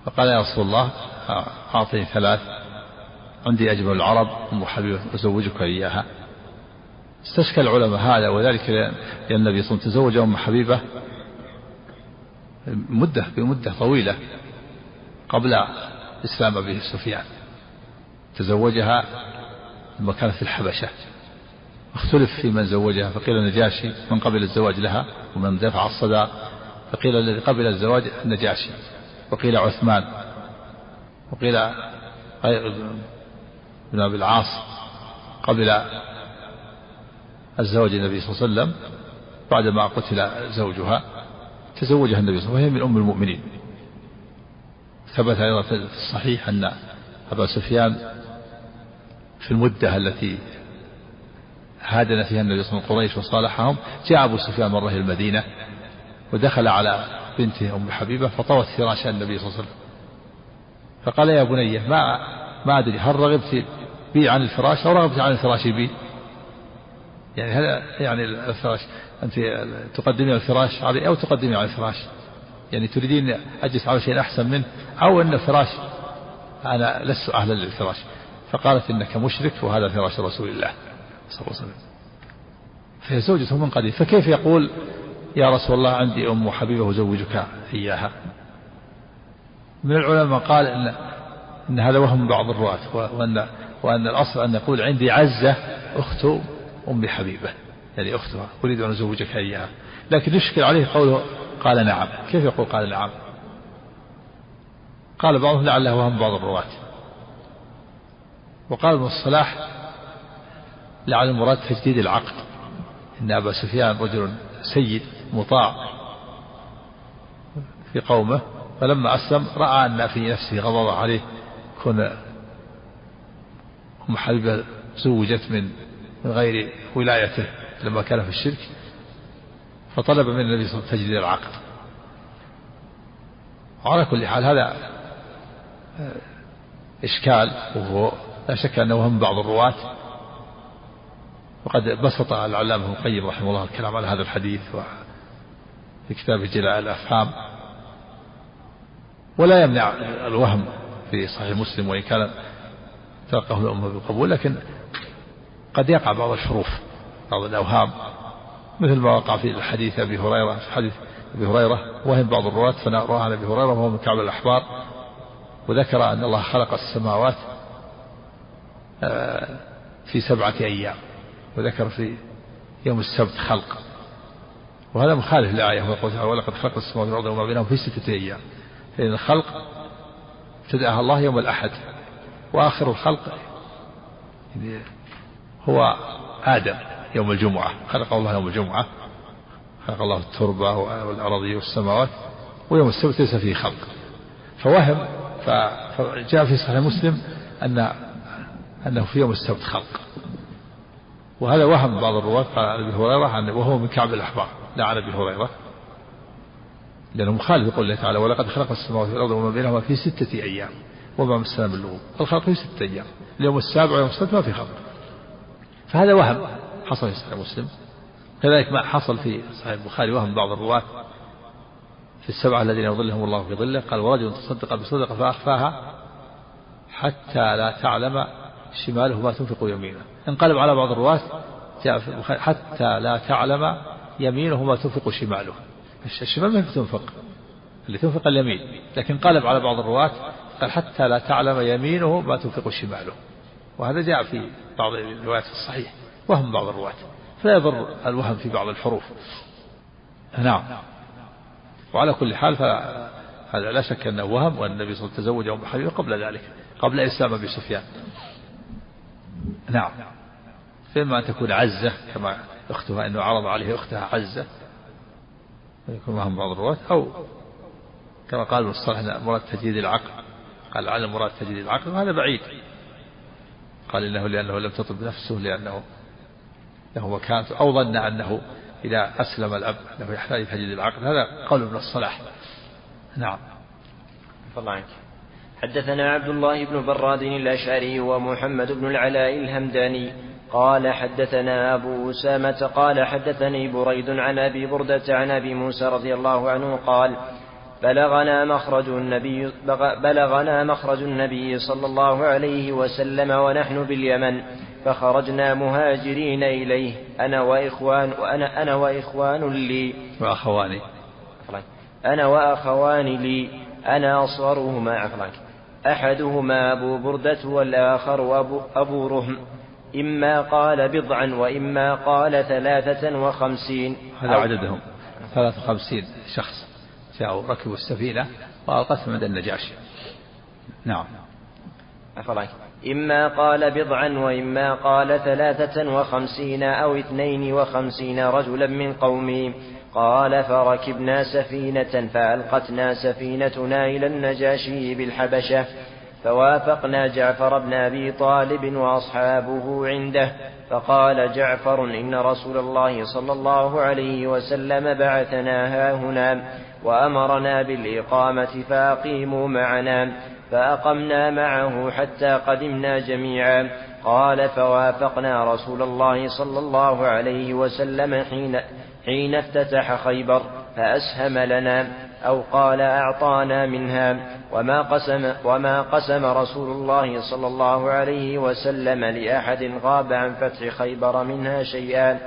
فقال 0.05 0.29
يا 0.29 0.41
رسول 0.41 0.67
الله 0.67 0.91
أعطني 1.75 2.05
ثلاث 2.05 2.41
عندي 3.47 3.73
أجمل 3.73 3.93
العرب 3.93 4.29
أم 4.53 4.65
حبيبة 4.65 5.01
أزوجك 5.15 5.63
إياها. 5.63 6.05
استشكل 7.25 7.61
العلماء 7.61 8.01
هذا 8.01 8.29
وذلك 8.29 8.71
لأن 8.71 8.93
النبي 9.31 9.63
صلى 9.63 9.71
الله 9.71 9.81
عليه 9.81 9.91
وسلم 9.91 9.93
تزوج 9.93 10.17
أم 10.17 10.37
حبيبة 10.37 10.81
مدة 12.89 13.27
بمدة 13.37 13.73
طويلة 13.79 14.17
قبل 15.29 15.55
إسلام 16.25 16.59
أبي 16.59 16.81
سفيان. 16.93 17.25
تزوجها 18.37 19.05
لما 20.01 20.13
كانت 20.13 20.35
في 20.35 20.43
الحبشة. 20.43 20.89
اختلف 21.95 22.31
في 22.41 22.51
من 22.51 22.65
زوجها 22.65 23.11
فقيل 23.11 23.37
النجاشي 23.37 23.93
من 24.11 24.19
قبل 24.19 24.43
الزواج 24.43 24.81
لها 24.81 25.07
ومن 25.37 25.59
دفع 25.59 25.87
الصداق 25.87 26.51
فقيل 26.93 27.17
الذي 27.17 27.39
قبل 27.39 27.67
الزواج 27.67 28.05
النجاشي 28.25 28.71
وقيل 29.31 29.57
عثمان 29.57 30.05
وقيل 31.33 31.57
ابن 33.93 34.01
أبي 34.01 34.17
العاص 34.17 34.47
قبل 35.43 35.71
الزواج 37.61 37.95
النبي 37.95 38.21
صلى 38.21 38.47
الله 38.47 38.63
عليه 38.63 38.73
وسلم 38.73 38.75
بعدما 39.51 39.87
قتل 39.87 40.31
زوجها 40.51 41.03
تزوجها 41.81 42.19
النبي 42.19 42.41
صلى 42.41 42.49
الله 42.49 42.59
عليه 42.59 42.67
وسلم 42.67 42.75
وهي 42.75 42.87
من 42.87 42.91
أم 42.91 42.97
المؤمنين. 42.97 43.41
ثبت 45.15 45.37
أيضا 45.37 45.63
في 45.63 45.75
الصحيح 45.75 46.49
أن 46.49 46.73
أبا 47.33 47.47
سفيان 47.47 47.97
في 49.41 49.51
المدة 49.51 49.97
التي 49.97 50.39
هادن 51.83 52.23
فيها 52.23 52.41
النبي 52.41 52.63
صلى 52.63 52.71
الله 52.73 52.83
عليه 52.83 52.87
وسلم 52.87 52.97
قريش 52.97 53.17
وصالحهم 53.17 53.77
جاء 54.07 54.25
أبو 54.25 54.37
سفيان 54.37 54.71
مرة 54.71 54.89
إلى 54.89 54.99
المدينة 54.99 55.45
ودخل 56.33 56.69
على 56.69 57.05
بنته 57.39 57.77
أم 57.77 57.91
حبيبة 57.91 58.29
فطوت 58.29 58.67
فراش 58.67 59.07
النبي 59.07 59.39
صلى 59.39 59.47
الله 59.47 59.59
عليه 59.59 59.69
وسلم. 59.69 59.79
فقال 61.05 61.29
يا 61.29 61.43
بني 61.43 61.79
ما 61.79 62.19
ما 62.67 62.79
أدري 62.79 62.99
هل 62.99 63.17
رغبت 63.17 63.65
بي 64.15 64.29
عن 64.29 64.43
الفراش 64.43 64.87
أو 64.87 64.93
رغبت 64.93 65.19
عن 65.19 65.33
الفراش 65.33 65.67
بي؟ 65.67 65.91
يعني 67.37 67.53
هذا 67.53 67.83
يعني 68.01 68.25
الفراش 68.25 68.81
أنت 69.23 69.35
تقدمي 69.95 70.35
الفراش 70.35 70.83
علي 70.83 71.07
أو 71.07 71.15
تقدمي 71.15 71.57
على 71.57 71.65
الفراش؟ 71.65 71.97
يعني 72.73 72.89
تريدين 72.89 73.37
أجلس 73.63 73.89
على 73.89 74.01
شيء 74.01 74.21
أحسن 74.21 74.51
منه 74.51 74.65
أو 75.03 75.21
أن 75.21 75.35
الفراش 75.35 75.69
أنا 76.65 77.01
لست 77.05 77.31
أهلا 77.31 77.55
للفراش. 77.55 77.97
فقالت 78.53 78.91
إنك 78.91 79.17
مشرك 79.17 79.53
وهذا 79.63 79.89
فراش 79.89 80.21
رسول 80.21 80.49
الله 80.49 80.71
صلى 81.31 81.41
الله 81.41 81.57
عليه 81.61 81.73
وسلم. 81.73 81.89
فهي 83.01 83.21
زوجته 83.21 83.57
من 83.57 83.71
قديم 83.71 83.91
فكيف 83.91 84.27
يقول 84.27 84.71
يا 85.37 85.51
رسول 85.51 85.77
الله 85.77 85.91
عندي 85.91 86.29
أم 86.29 86.51
حبيبة 86.51 86.91
أزوجك 86.91 87.45
إياها؟ 87.75 88.11
من 89.85 89.97
العلماء 89.97 90.39
قال 90.39 90.67
إن, 90.67 90.95
إن 91.71 91.81
هذا 91.81 91.99
وهم 91.99 92.29
بعض 92.29 92.51
الرواة 92.51 92.79
وأن 92.95 93.47
وأن 93.83 94.07
الأصل 94.07 94.45
أن 94.45 94.55
يقول 94.55 94.83
عندي 94.83 95.11
عزة 95.11 95.57
أخت 95.97 96.25
أم 96.89 97.09
حبيبة 97.09 97.51
يعني 97.97 98.15
أختها 98.15 98.47
أريد 98.65 98.81
أن 98.81 98.91
أزوجك 98.91 99.37
إياها. 99.37 99.69
لكن 100.11 100.35
يشكل 100.35 100.63
عليه 100.63 100.87
قوله 100.87 101.23
قال 101.61 101.87
نعم. 101.87 102.09
كيف 102.33 102.45
يقول 102.45 102.67
قال 102.67 102.91
نعم؟ 102.91 103.11
قال 105.19 105.39
بعضهم 105.39 105.65
لعله 105.65 105.95
وهم 105.95 106.19
بعض 106.19 106.33
الرواة. 106.33 106.88
وقال 108.71 108.95
ابن 108.95 109.07
الصلاح 109.07 109.69
لعل 111.07 111.29
المراد 111.29 111.59
تجديد 111.69 111.99
العقد. 111.99 112.35
إن 113.21 113.31
أبا 113.33 113.53
سفيان 113.53 113.97
رجل 114.01 114.33
سيد 114.75 115.03
مطاع 115.33 115.89
في 117.93 118.01
قومه 118.01 118.41
فلما 118.81 119.15
أسلم 119.15 119.47
رأى 119.57 119.87
أن 119.87 120.07
في 120.07 120.21
نفسه 120.31 120.61
غضب 120.61 120.89
عليه 120.89 121.21
كون 121.83 122.01
أم 124.11 124.17
حبيبة 124.17 124.65
زوجت 124.97 125.51
من 125.51 125.65
من 126.25 126.31
غير 126.31 126.73
ولايته 126.95 127.47
لما 127.85 128.03
كان 128.03 128.23
في 128.23 128.29
الشرك 128.29 128.69
فطلب 129.97 130.27
من 130.27 130.41
النبي 130.41 130.69
صلى 130.69 130.75
الله 130.75 130.89
عليه 130.89 130.89
وسلم 130.89 130.99
تجديد 130.99 131.17
العقد. 131.17 131.53
وعلى 133.85 134.05
كل 134.05 134.27
حال 134.27 134.45
هذا 134.45 134.77
إشكال 137.05 137.51
وهو 137.77 138.13
لا 138.49 138.55
شك 138.55 138.79
أنه 138.79 139.07
هم 139.07 139.19
بعض 139.19 139.39
الرواة. 139.39 139.75
وقد 141.65 141.83
بسط 141.83 142.33
العلامة 142.33 142.85
ابن 142.85 142.93
القيم 142.93 143.27
رحمه 143.27 143.51
الله 143.51 143.65
الكلام 143.65 143.97
على 143.97 144.07
هذا 144.07 144.23
الحديث 144.23 144.61
في 146.09 146.15
كتابه 146.15 146.47
جلاء 146.47 146.79
الأفهام. 146.79 147.31
ولا 149.39 149.63
يمنع 149.63 149.93
الوهم 150.27 150.65
في 151.11 151.27
صحيح 151.27 151.57
مسلم 151.57 151.89
وإن 151.89 152.03
كان 152.03 152.31
تلقاه 153.31 153.61
الأمة 153.61 153.89
بالقبول 153.89 154.31
لكن 154.31 154.55
قد 155.75 155.91
يقع 155.91 156.13
بعض 156.13 156.31
الحروف 156.31 156.69
بعض 157.31 157.43
الأوهام. 157.45 157.91
مثل 158.81 158.97
ما 158.97 159.17
وقع 159.17 159.37
في 159.37 159.51
الحديث 159.51 159.99
أبي 159.99 160.19
هريرة 160.19 160.55
في 160.55 160.73
حديث 160.73 160.93
أبي 161.35 161.47
هريرة 161.47 161.81
وهم 162.07 162.29
بعض 162.29 162.47
الرواة 162.47 162.85
فنراه 162.85 163.23
عن 163.23 163.33
أبي 163.33 163.47
هريرة 163.47 163.73
وهو 163.73 163.89
من 163.89 163.99
كعب 163.99 164.19
الأحبار. 164.19 164.63
وذكر 165.69 166.13
أن 166.13 166.25
الله 166.25 166.43
خلق 166.43 166.75
السماوات 166.75 167.35
في 170.13 170.21
سبعة 170.29 170.55
أيام 170.61 170.95
وذكر 171.57 171.89
في 171.89 172.15
يوم 172.87 173.01
السبت 173.01 173.39
خلق 173.49 173.79
وهذا 174.95 175.15
مخالف 175.15 175.53
للآية 175.53 175.83
ويقول 175.83 176.13
تعالى 176.13 176.31
ولقد 176.31 176.55
خلق 176.55 176.77
السماوات 176.77 177.09
والأرض 177.13 177.27
وما 177.27 177.47
بينهم 177.47 177.65
في 177.65 177.77
ستة 177.77 178.13
أيام. 178.13 178.39
فإن 178.99 179.13
الخلق 179.13 179.45
ابتدأها 180.65 181.01
الله 181.01 181.21
يوم 181.21 181.39
الأحد 181.39 181.71
وآخر 182.53 182.91
الخلق 182.91 183.39
هو 185.69 185.97
آدم 186.45 186.77
يوم 187.15 187.31
الجمعة. 187.31 187.73
خلق 187.89 188.13
الله 188.13 188.33
يوم 188.33 188.49
الجمعة 188.49 188.87
خلق 189.87 190.03
الله 190.03 190.17
التربة 190.17 190.77
والأراضي 190.77 191.55
والسماوات 191.55 192.09
ويوم 192.71 192.89
السبت 192.89 193.21
ليس 193.21 193.35
فيه 193.35 193.55
خلق. 193.55 193.89
فوهم 194.59 195.07
فجاء 195.47 196.45
في 196.45 196.57
صحيح 196.57 196.77
مسلم 196.77 197.23
أن 197.63 198.08
أنه 198.89 199.05
في 199.05 199.19
يوم 199.19 199.31
السبت 199.31 199.61
خلق. 199.63 200.01
وهذا 201.41 201.65
وهم 201.65 202.01
بعض 202.01 202.15
الرواة 202.15 202.43
قال 202.43 202.65
عن 202.65 202.85
أبي 202.85 202.97
هريرة 202.97 203.57
وهو 203.57 203.79
من 203.79 203.89
كعب 203.89 204.15
الأحبار 204.15 204.49
لا 204.77 204.85
عن 204.85 204.97
أبي 204.97 205.11
هريرة. 205.11 205.51
لأنه 207.15 207.33
مخالف 207.33 207.69
يقول 207.69 207.85
الله 207.85 208.03
تعالى 208.03 208.19
ولقد 208.19 208.47
خلق 208.47 208.71
السماوات 208.71 209.09
والأرض 209.09 209.31
وما 209.31 209.51
بينهما 209.51 209.81
في 209.81 209.97
ستة 209.97 210.33
أيام 210.43 210.71
وما 211.19 211.39
مسنا 211.39 211.67
من 211.67 211.83
لغوب 211.83 212.01
الخلق 212.21 212.43
في 212.43 212.55
ستة 212.55 212.83
أيام 212.83 213.07
اليوم 213.41 213.59
السابع 213.59 213.93
ويوم 213.93 214.09
السبت 214.09 214.35
ما 214.35 214.43
في 214.43 214.53
خلق 214.53 214.69
فهذا 215.89 216.15
وهم 216.15 216.47
حصل 216.87 217.11
في 217.11 217.15
صحيح 217.15 217.39
مسلم. 217.39 217.69
كذلك 218.43 218.73
ما 218.73 218.83
حصل 218.83 219.19
في 219.19 219.43
صحيح 219.61 219.73
البخاري 219.73 220.13
وهم 220.13 220.35
بعض 220.35 220.53
الرواة 220.53 220.83
في 222.23 222.29
السبعة 222.29 222.63
الذين 222.63 222.85
يظلهم 222.85 223.25
الله 223.25 223.45
في 223.45 223.55
ظله 223.55 223.81
قال 223.81 224.01
ورجل 224.01 224.33
تصدق 224.33 224.75
بصدقة 224.75 225.15
فأخفاها 225.15 225.95
حتى 226.91 227.57
لا 227.57 227.77
تعلم 227.83 228.25
شماله 228.87 229.21
ما 229.21 229.33
تنفق 229.33 229.57
يمينه. 229.63 230.01
انقلب 230.29 230.59
على 230.59 230.75
بعض 230.75 230.91
الرواة 230.91 231.21
في 231.83 232.01
حتى 232.23 233.01
لا 233.01 233.17
تعلم 233.29 233.77
يمينه 234.21 234.65
ما 234.65 234.77
تنفق 234.77 235.09
شماله. 235.09 235.53
الشمال 236.23 236.53
ما 236.53 236.61
تنفق 236.75 237.03
اللي 237.87 237.99
تنفق 237.99 238.27
اليمين. 238.27 238.81
لكن 238.97 239.19
قلب 239.19 239.47
على 239.47 239.61
بعض 239.61 239.79
الرواة 239.79 240.11
قال 240.61 240.71
حتى 240.71 241.09
لا 241.09 241.19
تعلم 241.19 241.61
يمينه 241.61 242.21
ما 242.21 242.37
تنفق 242.37 242.69
شماله. 242.69 243.13
وهذا 243.79 244.01
جاء 244.01 244.23
في 244.23 244.51
بعض 244.79 244.93
الروايات 244.93 245.45
الصحيح 245.45 245.93
وهم 246.29 246.53
بعض 246.53 246.69
الرواة. 246.69 246.95
فلا 247.43 247.53
يضر 247.53 247.89
الوهم 248.07 248.37
في 248.37 248.49
بعض 248.49 248.69
الحروف. 248.69 249.03
نعم. 250.39 250.63
وعلى 251.95 252.13
كل 252.13 252.35
حال 252.35 252.57
فهذا 252.57 253.73
لا 253.73 253.83
شك 253.83 254.07
أنه 254.07 254.25
وهم 254.25 254.59
وأن 254.59 254.73
النبي 254.73 254.95
صلى 254.95 255.05
الله 255.05 255.13
عليه 255.13 255.23
وسلم 255.23 255.43
تزوج 255.43 255.49
أم 255.49 255.67
حبيبة 255.67 255.91
قبل 255.91 256.25
ذلك 256.25 256.41
قبل 256.81 257.01
إسلام 257.01 257.35
أبي 257.35 257.49
سفيان. 257.49 257.83
نعم. 259.71 259.91
فإما 260.95 261.19
أن 261.19 261.25
تكون 261.25 261.53
عزة 261.53 261.93
كما 262.15 262.39
أختها 262.71 263.07
أنه 263.07 263.23
عرض 263.23 263.47
عليه 263.47 263.75
أختها 263.75 264.09
عزة 264.13 264.47
يكون 265.89 266.17
معهم 266.17 266.37
بعض 266.37 266.51
الرواة. 266.51 266.77
أو 266.91 267.09
كما 268.31 268.45
قال 268.45 268.65
المصطلح 268.65 269.23
مراد 269.23 269.41
تجديد 269.41 269.77
العقل 269.77 270.11
قال 270.75 270.89
على 270.89 271.07
مراد 271.07 271.31
تجديد 271.41 271.59
العقل 271.59 271.91
وهذا 271.91 272.13
بعيد. 272.13 272.41
قال 273.89 274.05
إنه 274.05 274.27
لأنه 274.27 274.59
لم 274.59 274.71
تطب 274.71 275.03
نفسه 275.03 275.35
لأنه 275.35 275.83
له 276.97 277.09
مكانته 277.09 277.61
أو 277.61 277.73
ظن 277.73 277.97
أنه 277.97 278.41
إذا 278.85 279.15
أسلم 279.19 279.55
الأب 279.55 279.77
أنه 280.01 280.13
يحتاج 280.13 280.47
تجديد 280.47 280.71
العقل. 280.71 281.05
هذا 281.05 281.47
قول 281.49 281.63
ابن 281.63 281.77
الصلاح. 281.77 282.21
نعم. 283.17 283.39
الله 284.57 284.73
عنك 284.73 285.08
حدثنا 285.63 286.13
عبد 286.13 286.29
الله 286.29 286.65
بن 286.65 286.87
براد 286.87 287.23
الأشعري 287.23 288.01
ومحمد 288.01 288.73
بن 288.73 288.87
العلاء 288.87 289.35
الهمداني 289.35 290.13
قال 290.53 290.93
حدثنا 290.93 291.75
أبو 291.75 292.11
أسامة 292.11 292.67
قال 292.75 293.05
حدثني 293.05 293.69
بريد 293.69 294.11
عن 294.11 294.39
أبي 294.39 294.67
بردة 294.67 295.03
عن 295.09 295.31
أبي 295.31 295.55
موسى 295.55 295.85
رضي 295.85 296.15
الله 296.15 296.51
عنه 296.51 296.77
قال 296.87 297.17
بلغنا 297.83 298.45
مخرج 298.45 298.89
النبي 298.89 299.53
بلغنا 300.03 300.65
مخرج 300.65 301.03
النبي 301.03 301.59
صلى 301.59 301.87
الله 301.87 302.25
عليه 302.25 302.73
وسلم 302.73 303.31
ونحن 303.31 303.85
باليمن 303.85 304.43
فخرجنا 304.85 305.55
مهاجرين 305.55 306.43
إليه 306.43 306.95
أنا 307.21 307.43
وإخوان 307.43 308.13
وأنا 308.21 308.63
أنا 308.63 308.75
وإخوان 308.75 309.53
لي. 309.53 309.95
وأخواني. 310.21 310.81
أنا 312.05 312.27
وأخوان 312.27 313.07
لي. 313.07 313.49
أنا 313.87 314.25
أصغرهما. 314.25 314.99
عفوا. 314.99 315.48
أحدهما 315.93 316.73
أبو 316.73 316.99
بردة 316.99 317.49
والآخر 317.49 318.41
أبو, 318.41 318.61
أبو 318.75 319.07
رهم. 319.07 319.37
إما 319.97 320.41
قال 320.41 320.89
بضعا 320.89 321.35
وإما 321.35 321.95
قال 321.95 322.45
ثلاثة 322.45 323.19
وخمسين. 323.19 323.97
هذا 324.21 324.35
عددهم. 324.35 324.81
ثلاثة 325.35 325.63
وخمسين 325.65 326.05
شخص. 326.35 326.69
جاءوا 327.21 327.43
ركبوا 327.49 327.75
السفينة 327.75 328.27
وألقتهم 328.67 329.15
عند 329.15 329.23
النجاشي 329.23 329.73
نعم. 330.85 331.05
أفرك 332.17 332.49
إما 332.87 333.29
قال 333.29 333.71
بضعا 333.71 334.09
وإما 334.09 334.75
قال 334.75 335.21
ثلاثة 335.21 335.95
وخمسين 335.95 336.63
أو 336.63 336.97
اثنين 336.97 337.53
وخمسين 337.53 338.25
رجلا 338.25 338.67
من 338.67 338.93
قومي 338.93 339.55
قال 339.95 340.45
فركبنا 340.45 341.25
سفينة 341.25 342.09
فألقتنا 342.15 342.95
سفينتنا 342.95 343.87
إلى 343.87 344.07
النجاشي 344.07 344.95
بالحبشة 344.95 345.65
فوافقنا 346.25 347.07
جعفر 347.07 347.59
بن 347.59 347.73
أبي 347.73 348.13
طالب 348.13 348.77
وأصحابه 348.77 349.89
عنده 349.89 350.33
فقال 350.71 351.33
جعفر 351.33 351.85
إن 351.85 352.15
رسول 352.15 352.57
الله 352.57 353.05
صلى 353.05 353.33
الله 353.33 353.81
عليه 353.81 354.27
وسلم 354.27 354.99
بعثنا 354.99 355.75
هاهنا 355.75 356.43
وأمرنا 356.85 357.63
بالإقامة 357.63 358.63
فأقيموا 358.69 359.49
معنا 359.49 360.13
فأقمنا 360.51 361.31
معه 361.31 361.91
حتى 361.91 362.41
قدمنا 362.47 362.99
جميعا. 362.99 363.71
قال 364.05 364.49
فوافقنا 364.49 365.55
رسول 365.55 365.83
الله 365.83 366.29
صلى 366.29 366.59
الله 366.59 367.07
عليه 367.07 367.55
وسلم 367.55 368.25
حين 368.25 368.61
حين 369.09 369.35
افتتح 369.35 370.05
خيبر 370.05 370.43
فأسهم 370.77 371.39
لنا 371.39 371.89
أو 372.27 372.43
قال 372.53 372.81
أعطانا 372.81 373.67
منها 373.67 374.17
وما 374.53 374.83
قسم 374.83 375.33
وما 375.45 375.83
قسم 375.83 376.25
رسول 376.25 376.71
الله 376.71 377.21
صلى 377.21 377.47
الله 377.47 377.91
عليه 377.91 378.39
وسلم 378.39 379.05
لأحد 379.05 379.71
غاب 379.83 380.13
عن 380.13 380.35
فتح 380.35 380.69
خيبر 380.69 381.25
منها 381.25 381.63
شيئا 381.63 382.19